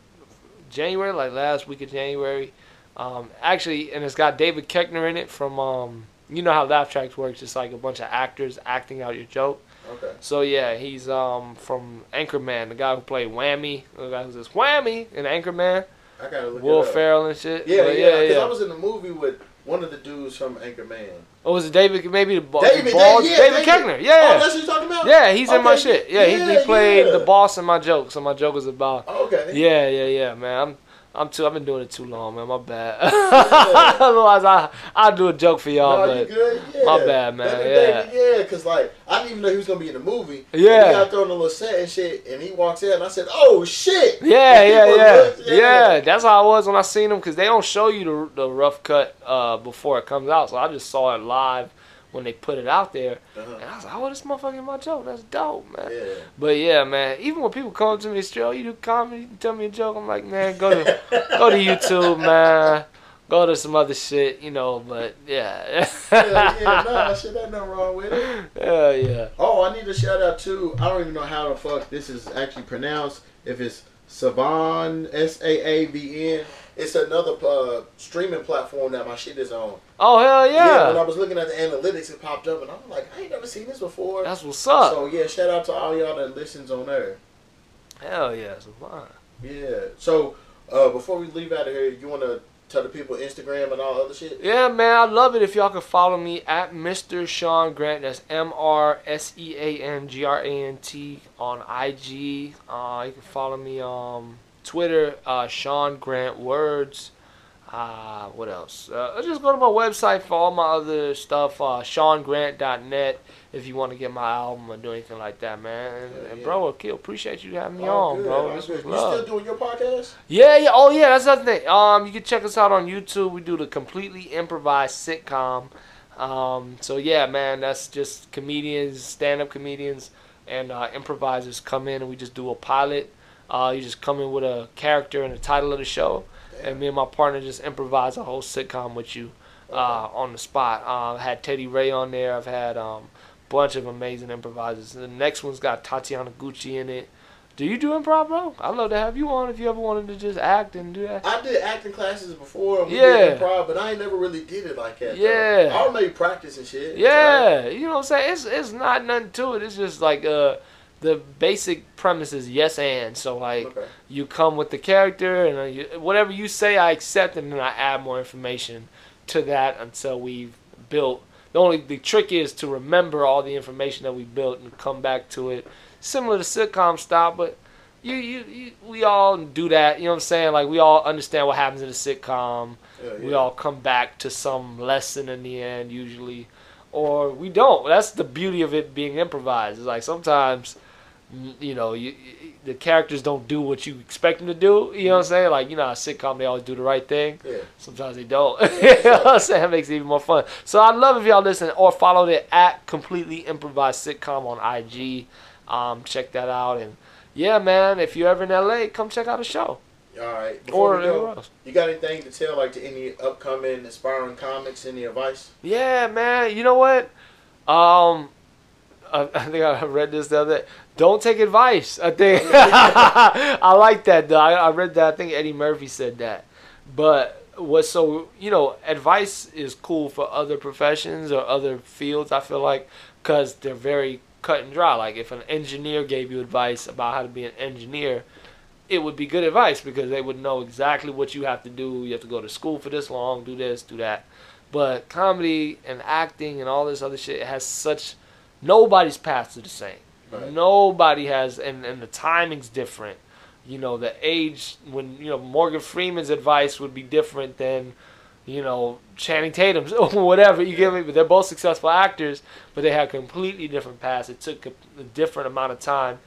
January, 0.69 1.11
like 1.13 1.31
last 1.31 1.67
week 1.67 1.81
of 1.81 1.91
January. 1.91 2.53
Um, 2.97 3.29
actually, 3.41 3.93
and 3.93 4.03
it's 4.03 4.15
got 4.15 4.37
David 4.37 4.67
Koechner 4.69 5.09
in 5.09 5.17
it 5.17 5.29
from. 5.29 5.59
Um, 5.59 6.05
you 6.29 6.41
know 6.41 6.53
how 6.53 6.63
laugh 6.65 6.89
tracks 6.89 7.17
works. 7.17 7.41
It's 7.43 7.57
like 7.57 7.73
a 7.73 7.77
bunch 7.77 7.99
of 7.99 8.07
actors 8.09 8.57
acting 8.65 9.01
out 9.01 9.15
your 9.17 9.25
joke. 9.25 9.61
Okay. 9.91 10.13
So 10.21 10.41
yeah, 10.41 10.75
he's 10.77 11.09
um 11.09 11.55
from 11.55 12.05
Anchorman, 12.13 12.69
the 12.69 12.75
guy 12.75 12.95
who 12.95 13.01
played 13.01 13.27
Whammy, 13.29 13.83
the 13.97 14.09
guy 14.09 14.23
who 14.23 14.31
says 14.31 14.47
Whammy 14.49 15.11
in 15.11 15.25
Anchorman, 15.25 15.83
I 16.21 16.29
gotta 16.29 16.47
look 16.47 16.63
Will 16.63 16.83
it 16.83 16.87
up. 16.87 16.93
Ferrell 16.93 17.25
and 17.25 17.37
shit. 17.37 17.67
Yeah, 17.67 17.83
But 17.83 17.97
yeah. 17.97 18.21
Because 18.21 18.35
yeah. 18.37 18.41
I 18.43 18.45
was 18.45 18.61
in 18.61 18.69
the 18.69 18.77
movie 18.77 19.11
with 19.11 19.41
one 19.65 19.83
of 19.83 19.91
the 19.91 19.97
dudes 19.97 20.37
from 20.37 20.55
Anchorman. 20.55 21.09
Oh, 21.43 21.53
was 21.53 21.65
it 21.65 21.73
David? 21.73 22.09
Maybe 22.11 22.37
the 22.37 22.41
David, 22.59 22.85
the 22.85 22.91
boss, 22.91 23.25
yeah, 23.25 23.37
David, 23.37 23.65
David. 23.65 23.67
Koechner. 23.67 23.93
Oh, 23.95 23.97
Yeah, 23.97 24.37
that's 24.37 24.53
what 24.53 24.57
you're 24.57 24.65
talking 24.67 24.87
about. 24.87 25.07
yeah, 25.07 25.31
he's 25.31 25.51
in 25.51 25.63
my 25.63 25.75
shit. 25.75 26.07
Yeah, 26.09 26.25
he, 26.25 26.37
yeah, 26.37 26.59
he 26.59 26.65
played 26.65 27.05
yeah. 27.07 27.11
the 27.13 27.19
boss 27.25 27.57
in 27.57 27.65
my 27.65 27.79
joke. 27.79 28.11
So 28.11 28.21
my 28.21 28.33
joke 28.33 28.55
is 28.57 28.67
about. 28.67 29.07
Okay. 29.07 29.51
Yeah, 29.55 29.89
yeah, 29.89 30.05
yeah, 30.05 30.35
man. 30.35 30.59
I'm. 30.61 30.77
I'm 31.13 31.29
too. 31.29 31.45
I've 31.45 31.53
been 31.53 31.65
doing 31.65 31.83
it 31.83 31.91
too 31.91 32.05
long, 32.05 32.35
man. 32.35 32.47
My 32.47 32.57
bad. 32.57 32.97
Otherwise, 33.99 34.45
I 34.45 34.69
I 34.95 35.11
do 35.11 35.27
a 35.27 35.33
joke 35.33 35.59
for 35.59 35.69
y'all, 35.69 36.07
no, 36.07 36.25
but? 36.25 36.29
Yeah. 36.29 36.83
my 36.85 37.05
bad, 37.05 37.35
man. 37.35 37.57
Baby 37.57 37.69
Yeah. 37.69 38.11
Yeah, 38.13 38.37
because 38.43 38.65
like 38.65 38.93
I 39.07 39.17
didn't 39.17 39.31
even 39.31 39.41
know 39.41 39.49
he 39.49 39.57
was 39.57 39.67
gonna 39.67 39.79
be 39.79 39.89
in 39.89 39.93
the 39.93 39.99
movie. 39.99 40.45
Yeah. 40.53 40.87
We 40.87 40.93
got 40.93 41.09
thrown 41.09 41.29
a 41.29 41.33
little 41.33 41.49
set 41.49 41.79
and 41.79 41.89
shit, 41.89 42.25
and 42.27 42.41
he 42.41 42.51
walks 42.51 42.83
in, 42.83 42.93
and 42.93 43.03
I 43.03 43.09
said, 43.09 43.27
"Oh 43.29 43.65
shit!" 43.65 44.21
Yeah, 44.21 44.63
yeah, 44.63 45.29
People 45.35 45.53
yeah, 45.53 45.93
yeah. 45.95 45.99
That's 45.99 46.23
how 46.23 46.43
I 46.43 46.45
was 46.45 46.65
when 46.65 46.77
I 46.77 46.81
seen 46.81 47.09
them 47.09 47.19
because 47.19 47.35
they 47.35 47.45
don't 47.45 47.65
show 47.65 47.89
you 47.89 48.05
the, 48.05 48.43
the 48.43 48.49
rough 48.49 48.81
cut 48.81 49.15
uh, 49.25 49.57
before 49.57 49.99
it 49.99 50.05
comes 50.05 50.29
out. 50.29 50.49
So 50.49 50.57
I 50.57 50.71
just 50.71 50.89
saw 50.89 51.13
it 51.15 51.19
live 51.19 51.71
when 52.11 52.23
they 52.23 52.33
put 52.33 52.57
it 52.57 52.67
out 52.67 52.91
there, 52.93 53.19
Uh-huh. 53.37 53.55
and 53.55 53.63
I 53.63 53.75
was 53.75 53.85
like, 53.85 53.95
"Oh, 53.95 54.09
this 54.09 54.21
motherfucking 54.21 54.63
my 54.63 54.77
joke. 54.77 55.05
That's 55.05 55.23
dope, 55.23 55.65
man." 55.77 55.89
Yeah. 55.91 56.13
But 56.37 56.57
yeah, 56.57 56.83
man. 56.83 57.17
Even 57.19 57.41
when 57.41 57.51
people 57.51 57.71
come 57.71 57.97
to 57.99 58.09
me, 58.09 58.21
straight, 58.21 58.43
"Oh, 58.43 58.51
you 58.51 58.63
do 58.63 58.73
comedy? 58.73 59.21
You 59.23 59.37
tell 59.39 59.53
me 59.55 59.65
a 59.65 59.69
joke." 59.69 59.95
I'm 59.97 60.07
like, 60.07 60.25
"Man, 60.25 60.57
go 60.57 60.69
to 60.71 60.99
go 61.37 61.49
to 61.49 61.55
YouTube, 61.57 62.19
man. 62.19 62.85
Go 63.29 63.45
to 63.45 63.55
some 63.55 63.75
other 63.77 63.93
shit, 63.93 64.41
you 64.41 64.51
know." 64.51 64.79
But 64.79 65.15
yeah, 65.25 65.87
yeah, 66.11 66.59
yeah, 66.59 66.83
no, 66.85 67.15
shit, 67.15 67.35
ain't 67.35 67.51
nothing 67.51 67.69
wrong 67.69 67.95
with 67.95 68.11
it. 68.11 68.45
Hell 68.61 68.95
yeah. 68.97 69.27
Oh, 69.39 69.63
I 69.63 69.73
need 69.73 69.87
a 69.87 69.93
shout 69.93 70.21
out 70.21 70.37
too. 70.39 70.75
I 70.79 70.89
don't 70.89 71.01
even 71.01 71.13
know 71.13 71.21
how 71.21 71.47
the 71.49 71.55
fuck 71.55 71.89
this 71.89 72.09
is 72.09 72.27
actually 72.27 72.63
pronounced. 72.63 73.21
If 73.45 73.61
it's 73.61 73.83
Savan 74.07 75.07
S 75.13 75.41
A 75.41 75.65
A 75.65 75.85
V 75.85 76.33
N, 76.33 76.45
it's 76.81 76.95
another 76.95 77.35
uh, 77.45 77.83
streaming 77.97 78.43
platform 78.43 78.91
that 78.93 79.07
my 79.07 79.15
shit 79.15 79.37
is 79.37 79.51
on. 79.51 79.75
Oh 79.99 80.19
hell 80.19 80.47
yeah. 80.47 80.65
yeah! 80.65 80.87
when 80.87 80.97
I 80.97 81.03
was 81.03 81.15
looking 81.15 81.37
at 81.37 81.47
the 81.47 81.53
analytics, 81.53 82.11
it 82.11 82.21
popped 82.21 82.47
up, 82.47 82.61
and 82.61 82.71
I'm 82.71 82.89
like, 82.89 83.07
I 83.15 83.21
ain't 83.21 83.31
never 83.31 83.45
seen 83.45 83.67
this 83.67 83.79
before. 83.79 84.23
That's 84.23 84.43
what's 84.43 84.65
up. 84.67 84.91
So 84.91 85.05
yeah, 85.05 85.27
shout 85.27 85.49
out 85.49 85.65
to 85.65 85.73
all 85.73 85.97
y'all 85.97 86.15
that 86.15 86.35
listens 86.35 86.71
on 86.71 86.87
there. 86.87 87.17
Hell 87.99 88.35
yeah. 88.35 88.57
So 88.59 88.71
fine. 88.79 89.03
Yeah. 89.43 89.79
So 89.97 90.35
uh, 90.71 90.89
before 90.89 91.19
we 91.19 91.27
leave 91.27 91.51
out 91.51 91.67
of 91.67 91.73
here, 91.73 91.89
you 91.89 92.07
want 92.07 92.23
to 92.23 92.41
tell 92.69 92.83
the 92.83 92.89
people 92.89 93.15
Instagram 93.17 93.71
and 93.71 93.81
all 93.81 94.01
other 94.01 94.13
shit? 94.13 94.39
Yeah, 94.41 94.69
man, 94.69 94.95
I 94.95 95.05
love 95.05 95.35
it 95.35 95.41
if 95.41 95.53
y'all 95.55 95.69
could 95.69 95.83
follow 95.83 96.17
me 96.17 96.41
at 96.47 96.73
Mr. 96.73 97.27
Sean 97.27 97.73
Grant. 97.73 98.01
That's 98.01 98.21
M 98.29 98.53
R 98.55 98.99
S 99.05 99.33
E 99.37 99.55
A 99.55 99.77
N 99.83 100.07
G 100.07 100.25
R 100.25 100.41
A 100.41 100.67
N 100.67 100.77
T 100.81 101.19
on 101.37 101.59
IG. 101.59 102.55
Uh, 102.67 103.03
you 103.05 103.11
can 103.11 103.21
follow 103.21 103.57
me 103.57 103.81
on 103.81 104.37
Twitter, 104.63 105.15
uh, 105.25 105.47
Sean 105.47 105.97
Grant 105.97 106.39
Words. 106.39 107.11
Uh, 107.71 108.25
what 108.29 108.49
else? 108.49 108.89
Uh, 108.89 109.21
just 109.23 109.41
go 109.41 109.49
to 109.53 109.57
my 109.57 109.65
website 109.65 110.21
for 110.21 110.33
all 110.33 110.51
my 110.51 110.63
other 110.73 111.15
stuff, 111.15 111.61
uh, 111.61 111.81
SeanGrant.net, 111.81 113.19
if 113.53 113.65
you 113.65 113.75
want 113.75 113.93
to 113.93 113.97
get 113.97 114.11
my 114.11 114.29
album 114.29 114.69
or 114.69 114.75
do 114.75 114.91
anything 114.91 115.17
like 115.17 115.39
that, 115.39 115.61
man. 115.61 116.03
And, 116.03 116.11
Yeah, 116.15 116.29
and 116.31 116.39
yeah. 116.39 116.43
bro, 116.43 116.67
Akil, 116.67 116.95
appreciate 116.95 117.45
you 117.45 117.55
having 117.55 117.77
me 117.77 117.85
Oh, 117.85 117.97
on, 117.97 118.17
good, 118.17 118.25
bro. 118.25 118.55
This 118.55 118.67
good. 118.67 118.83
was 118.85 118.93
You 118.93 119.21
still 119.21 119.25
doing 119.25 119.45
your 119.45 119.55
podcast? 119.55 120.13
Yeah, 120.27 120.57
yeah. 120.57 120.71
Oh, 120.73 120.89
yeah. 120.91 121.09
That's 121.09 121.23
the 121.25 121.31
other 121.31 121.45
thing. 121.45 121.65
Um, 121.67 122.05
you 122.05 122.11
can 122.11 122.23
check 122.23 122.43
us 122.43 122.57
out 122.57 122.73
on 122.73 122.87
YouTube. 122.87 123.31
We 123.31 123.39
do 123.39 123.55
the 123.55 123.67
completely 123.67 124.23
improvised 124.23 124.95
sitcom. 124.95 125.69
Um, 126.17 126.75
so 126.81 126.97
yeah, 126.97 127.25
man, 127.25 127.61
that's 127.61 127.87
just 127.87 128.31
comedians, 128.33 129.01
stand-up 129.01 129.49
comedians, 129.49 130.11
and 130.45 130.71
uh, 130.71 130.89
improvisers 130.93 131.61
come 131.61 131.87
in 131.87 132.01
and 132.01 132.09
we 132.09 132.17
just 132.17 132.33
do 132.33 132.49
a 132.49 132.55
pilot. 132.55 133.13
Uh, 133.51 133.73
you 133.75 133.81
just 133.81 134.01
come 134.01 134.21
in 134.21 134.31
with 134.31 134.43
a 134.45 134.69
character 134.75 135.23
and 135.23 135.33
the 135.33 135.37
title 135.37 135.73
of 135.73 135.79
the 135.79 135.85
show, 135.85 136.23
and 136.63 136.79
me 136.79 136.87
and 136.87 136.95
my 136.95 137.05
partner 137.05 137.41
just 137.41 137.59
improvise 137.61 138.15
a 138.17 138.23
whole 138.23 138.41
sitcom 138.41 138.93
with 138.95 139.15
you. 139.15 139.31
uh, 139.71 140.09
on 140.13 140.31
the 140.33 140.37
spot. 140.37 140.83
Uh, 140.85 141.15
I 141.15 141.19
had 141.19 141.43
Teddy 141.43 141.65
Ray 141.67 141.91
on 141.91 142.11
there. 142.11 142.35
I've 142.35 142.45
had 142.45 142.77
um, 142.77 143.03
bunch 143.47 143.75
of 143.77 143.85
amazing 143.87 144.29
improvisers. 144.29 144.91
The 144.91 145.07
next 145.07 145.43
one's 145.45 145.59
got 145.61 145.83
Tatiana 145.83 146.31
Gucci 146.31 146.73
in 146.73 146.89
it. 146.89 147.07
Do 147.55 147.65
you 147.65 147.77
do 147.77 147.91
improv, 147.91 148.27
bro? 148.27 148.53
I'd 148.59 148.75
love 148.75 148.89
to 148.89 148.97
have 148.97 149.15
you 149.15 149.29
on 149.29 149.49
if 149.49 149.59
you 149.59 149.69
ever 149.69 149.79
wanted 149.79 150.07
to 150.07 150.15
just 150.17 150.37
act 150.39 150.75
and 150.75 150.93
do 150.93 151.03
that. 151.07 151.25
I 151.25 151.41
did 151.41 151.61
acting 151.61 151.91
classes 151.93 152.33
before. 152.33 152.85
Yeah. 152.89 153.37
improv, 153.37 153.67
but 153.67 153.77
I 153.77 153.91
ain't 153.91 153.99
never 153.99 154.15
really 154.17 154.43
did 154.43 154.65
it 154.65 154.77
like 154.77 154.99
that. 154.99 155.17
though. 155.17 155.21
Yeah. 155.23 155.73
I 155.73 155.91
maybe 155.93 156.09
practice 156.09 156.57
and 156.57 156.65
shit. 156.67 156.97
Yeah, 156.97 157.67
you 157.67 157.81
know 157.81 157.91
what 157.91 157.97
I'm 157.97 158.03
saying? 158.03 158.33
It's 158.33 158.45
it's 158.45 158.71
not 158.73 159.05
nothing 159.05 159.31
to 159.31 159.53
it. 159.53 159.63
It's 159.63 159.75
just 159.77 160.01
like 160.01 160.25
uh 160.25 160.55
the 161.01 161.15
basic 161.39 161.95
premise 161.95 162.31
is 162.31 162.49
yes 162.49 162.79
and. 162.79 163.17
So 163.17 163.37
like 163.37 163.65
Okay. 163.67 163.85
you 164.07 164.25
come 164.25 164.55
with 164.55 164.69
the 164.69 164.77
character 164.77 165.45
and 165.45 165.57
uh, 165.57 165.63
you, 165.63 165.99
whatever 165.99 166.31
you 166.31 166.47
say 166.47 166.77
I 166.77 166.91
accept 166.91 167.35
and 167.35 167.51
then 167.51 167.59
I 167.59 167.69
add 167.69 168.01
more 168.03 168.19
information 168.19 168.87
to 169.27 169.41
that 169.43 169.77
until 169.79 170.19
we've 170.19 170.53
built. 170.89 171.23
The 171.53 171.59
only 171.59 171.77
the 171.77 171.97
trick 171.97 172.31
is 172.31 172.53
to 172.53 172.67
remember 172.67 173.25
all 173.25 173.43
the 173.43 173.55
information 173.55 174.03
that 174.03 174.13
we 174.13 174.23
built 174.23 174.59
and 174.59 174.77
come 174.77 175.01
back 175.01 175.27
to 175.31 175.49
it. 175.49 175.67
Similar 175.99 176.37
to 176.37 176.43
sitcom 176.43 176.97
style 176.97 177.33
but 177.33 177.57
you, 178.03 178.15
you, 178.15 178.43
you 178.45 178.71
we 178.85 179.03
all 179.03 179.37
do 179.37 179.69
that 179.69 179.99
you 179.99 180.05
know 180.05 180.11
what 180.11 180.15
I'm 180.15 180.19
saying? 180.21 180.53
Like 180.53 180.67
we 180.67 180.79
all 180.79 181.03
understand 181.03 181.47
what 181.47 181.57
happens 181.57 181.81
in 181.81 181.89
a 181.89 181.91
sitcom. 181.91 182.77
Yeah, 183.03 183.15
we 183.25 183.33
all 183.33 183.51
come 183.51 183.79
back 183.79 184.19
to 184.19 184.29
some 184.29 184.79
lesson 184.79 185.29
in 185.29 185.41
the 185.43 185.61
end 185.61 185.91
usually. 185.91 186.47
Or 186.91 187.31
we 187.31 187.49
don't. 187.49 187.87
That's 187.87 188.11
the 188.11 188.23
beauty 188.25 188.61
of 188.61 188.73
it 188.73 188.93
being 188.93 189.17
improvised. 189.17 189.79
It's 189.79 189.87
like 189.87 190.03
sometimes 190.03 190.75
you 191.59 191.75
know 191.75 191.93
you, 191.93 192.11
you- 192.11 192.51
the 192.63 192.75
characters 192.75 193.23
don't 193.23 193.47
do 193.47 193.59
what 193.59 193.87
you 193.87 193.97
expect 193.99 194.37
them 194.37 194.45
to 194.47 194.53
do 194.53 194.91
you 194.95 195.05
know 195.05 195.13
what 195.13 195.17
i'm 195.19 195.23
saying 195.23 195.49
like 195.49 195.69
you 195.71 195.75
know 195.75 195.89
a 195.89 195.93
sitcom 195.93 196.37
they 196.37 196.45
always 196.45 196.61
do 196.61 196.75
the 196.75 196.81
right 196.81 197.07
thing 197.07 197.39
Yeah. 197.43 197.57
sometimes 197.79 198.15
they 198.17 198.23
don't 198.23 198.61
you 198.61 198.67
know 199.03 199.17
what 199.23 199.27
i'm 199.27 199.39
saying 199.39 199.61
that 199.63 199.71
makes 199.71 199.89
it 199.89 199.95
even 199.95 200.05
more 200.07 200.19
fun 200.19 200.43
so 200.63 200.79
i'd 200.81 200.95
love 200.95 201.17
if 201.19 201.25
y'all 201.25 201.41
listen 201.41 201.71
or 201.75 201.91
follow 201.91 202.25
the 202.27 202.53
at 202.53 202.85
completely 202.85 203.37
improvised 203.37 204.05
sitcom 204.05 204.45
on 204.45 204.59
ig 204.77 205.25
um, 205.67 206.03
check 206.03 206.31
that 206.33 206.49
out 206.49 206.77
and 206.79 206.97
yeah 207.33 207.57
man 207.57 207.99
if 207.99 208.15
you're 208.15 208.29
ever 208.29 208.43
in 208.43 208.49
la 208.49 208.85
come 208.93 209.09
check 209.09 209.25
out 209.27 209.39
a 209.39 209.43
show 209.43 209.79
All 210.19 210.27
right. 210.33 210.63
Before 210.65 210.95
or 210.95 210.99
we 210.99 211.05
go, 211.05 211.43
you 211.65 211.71
got 211.71 211.89
anything 211.89 212.21
to 212.23 212.29
tell 212.29 212.57
like 212.57 212.73
to 212.73 212.81
any 212.85 213.13
upcoming 213.23 213.85
aspiring 213.85 214.35
comics? 214.35 214.85
Any 214.85 215.05
advice? 215.05 215.49
Yeah, 215.63 216.07
man. 216.07 216.55
You 216.55 216.63
know 216.65 216.75
what? 216.75 217.05
Um, 217.67 218.27
I, 219.13 219.29
I 219.33 219.45
think 219.45 219.63
I 219.63 219.85
read 219.85 220.11
this 220.11 220.27
the 220.27 220.41
other. 220.41 220.57
day. 220.59 220.65
Don't 221.01 221.19
take 221.19 221.39
advice. 221.39 221.97
I 221.97 222.11
think 222.11 222.43
I 222.53 223.73
like 223.73 224.03
that. 224.03 224.29
Though. 224.29 224.39
I, 224.39 224.53
I 224.53 224.69
read 224.69 224.93
that. 224.93 225.15
I 225.15 225.17
think 225.17 225.33
Eddie 225.33 225.51
Murphy 225.51 225.87
said 225.87 226.19
that. 226.19 226.45
But 226.95 227.43
what's 227.55 227.89
so 227.89 228.29
you 228.39 228.51
know, 228.51 228.75
advice 228.85 229.51
is 229.51 229.73
cool 229.73 230.09
for 230.09 230.31
other 230.31 230.57
professions 230.57 231.31
or 231.31 231.43
other 231.47 231.79
fields. 231.79 232.31
I 232.31 232.39
feel 232.39 232.61
like 232.61 232.87
because 233.23 233.55
they're 233.55 233.73
very 233.73 234.21
cut 234.43 234.61
and 234.61 234.71
dry. 234.71 234.93
Like 234.93 235.15
if 235.15 235.31
an 235.31 235.41
engineer 235.49 236.03
gave 236.03 236.31
you 236.31 236.39
advice 236.39 236.85
about 236.85 237.15
how 237.15 237.23
to 237.23 237.27
be 237.27 237.45
an 237.45 237.53
engineer. 237.57 238.23
It 238.87 239.01
would 239.01 239.15
be 239.15 239.25
good 239.25 239.43
advice 239.43 239.81
because 239.81 240.11
they 240.11 240.21
would 240.21 240.39
know 240.39 240.61
exactly 240.61 241.09
what 241.09 241.33
you 241.33 241.45
have 241.45 241.63
to 241.63 241.69
do. 241.71 242.05
You 242.05 242.11
have 242.11 242.21
to 242.21 242.27
go 242.27 242.41
to 242.41 242.49
school 242.49 242.77
for 242.77 242.91
this 242.91 243.09
long, 243.09 243.43
do 243.43 243.55
this, 243.55 243.81
do 243.81 243.97
that. 243.97 244.25
But 244.71 245.09
comedy 245.09 245.79
and 245.83 245.99
acting 246.05 246.59
and 246.59 246.69
all 246.69 246.85
this 246.85 247.01
other 247.01 247.17
shit 247.17 247.41
has 247.41 247.65
such 247.65 248.13
nobody's 248.61 249.17
paths 249.17 249.57
are 249.57 249.61
the 249.61 249.69
same. 249.69 249.97
Right. 250.31 250.51
Nobody 250.51 251.25
has 251.25 251.59
and, 251.59 251.85
and 251.85 252.01
the 252.01 252.07
timing's 252.07 252.69
different. 252.69 253.17
You 253.65 253.77
know, 253.77 253.97
the 253.97 254.15
age 254.21 254.77
when 254.89 255.17
you 255.17 255.27
know 255.27 255.37
Morgan 255.37 255.79
Freeman's 255.79 256.29
advice 256.29 256.79
would 256.79 256.93
be 256.93 257.03
different 257.03 257.57
than 257.57 257.93
you 258.45 258.61
know 258.61 258.99
Channing 259.15 259.51
Tatum's 259.51 259.91
or 259.93 260.09
whatever. 260.09 260.63
You 260.63 260.75
get 260.75 260.93
me? 260.93 261.01
But 261.01 261.13
they're 261.13 261.23
both 261.23 261.45
successful 261.45 261.89
actors, 261.89 262.41
but 262.73 262.81
they 262.81 262.91
have 262.91 263.09
completely 263.09 263.67
different 263.67 263.99
paths. 263.99 264.29
It 264.29 264.39
took 264.41 264.65
a, 264.65 264.71
a 264.99 265.03
different 265.03 265.47
amount 265.47 265.73
of 265.73 265.79
time. 265.79 266.19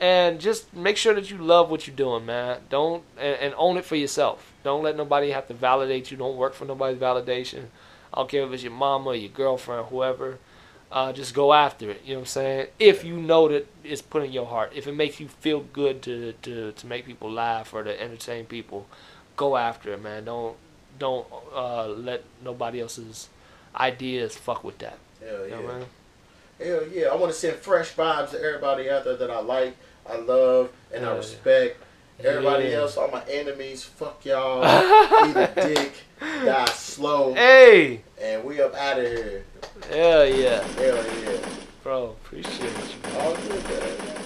And 0.00 0.40
just 0.40 0.74
make 0.74 0.96
sure 0.96 1.14
that 1.14 1.30
you 1.30 1.38
love 1.38 1.70
what 1.70 1.86
you're 1.86 1.96
doing, 1.96 2.26
man. 2.26 2.60
Don't 2.68 3.04
and, 3.16 3.36
and 3.36 3.54
own 3.56 3.76
it 3.76 3.84
for 3.84 3.96
yourself. 3.96 4.52
Don't 4.64 4.82
let 4.82 4.96
nobody 4.96 5.30
have 5.30 5.46
to 5.48 5.54
validate 5.54 6.10
you. 6.10 6.16
Don't 6.16 6.36
work 6.36 6.52
for 6.52 6.64
nobody's 6.64 6.98
validation. 6.98 7.66
I 8.12 8.18
don't 8.18 8.28
care 8.28 8.44
if 8.44 8.52
it's 8.52 8.62
your 8.62 8.72
mama, 8.72 9.10
or 9.10 9.14
your 9.14 9.30
girlfriend, 9.30 9.86
whoever. 9.86 10.38
Uh, 10.94 11.12
just 11.12 11.34
go 11.34 11.52
after 11.52 11.90
it. 11.90 12.02
You 12.04 12.12
know 12.12 12.20
what 12.20 12.22
I'm 12.22 12.26
saying? 12.26 12.66
If 12.78 13.02
you 13.04 13.16
know 13.16 13.48
that 13.48 13.66
it's 13.82 14.00
put 14.00 14.22
in 14.22 14.30
your 14.30 14.46
heart, 14.46 14.72
if 14.76 14.86
it 14.86 14.94
makes 14.94 15.18
you 15.18 15.26
feel 15.26 15.60
good 15.72 16.02
to 16.02 16.34
to 16.42 16.70
to 16.70 16.86
make 16.86 17.04
people 17.04 17.28
laugh 17.32 17.74
or 17.74 17.82
to 17.82 18.00
entertain 18.00 18.46
people, 18.46 18.86
go 19.36 19.56
after 19.56 19.92
it, 19.92 20.00
man. 20.00 20.24
Don't 20.26 20.56
don't 20.98 21.26
uh, 21.52 21.88
let 21.88 22.22
nobody 22.44 22.80
else's 22.80 23.28
ideas 23.74 24.36
fuck 24.36 24.62
with 24.62 24.78
that. 24.78 24.98
Hell 25.20 25.44
You 25.44 25.50
know 25.50 25.62
yeah. 25.62 25.70
I 25.70 25.78
mean? 25.78 25.86
Hell 26.62 26.82
yeah. 26.92 27.06
I 27.08 27.16
want 27.16 27.32
to 27.32 27.38
send 27.38 27.56
fresh 27.56 27.92
vibes 27.94 28.30
to 28.30 28.40
everybody 28.40 28.88
out 28.88 29.02
there 29.04 29.16
that 29.16 29.30
I 29.30 29.40
like, 29.40 29.76
I 30.08 30.16
love, 30.18 30.70
and 30.94 31.04
I 31.04 31.16
respect. 31.16 31.76
yeah. 31.80 31.83
Everybody 32.22 32.66
Yeah. 32.68 32.76
else, 32.76 32.96
all 32.96 33.08
my 33.10 33.22
enemies, 33.28 33.84
fuck 33.84 34.24
y'all. 34.24 34.62
Eat 35.28 35.36
a 35.36 35.50
dick, 35.54 35.92
die 36.20 36.64
slow, 36.66 37.34
Hey, 37.34 38.00
and 38.20 38.44
we 38.44 38.60
up 38.62 38.74
out 38.74 38.98
of 38.98 39.04
here. 39.06 39.44
hell 39.90 40.26
yeah, 40.26 40.62
Hell 40.62 40.96
yeah. 40.96 41.38
bro. 41.82 42.16
Appreciate 42.24 42.62
you. 42.62 43.18
All 43.18 43.34
good, 43.34 43.64
man. 43.68 44.16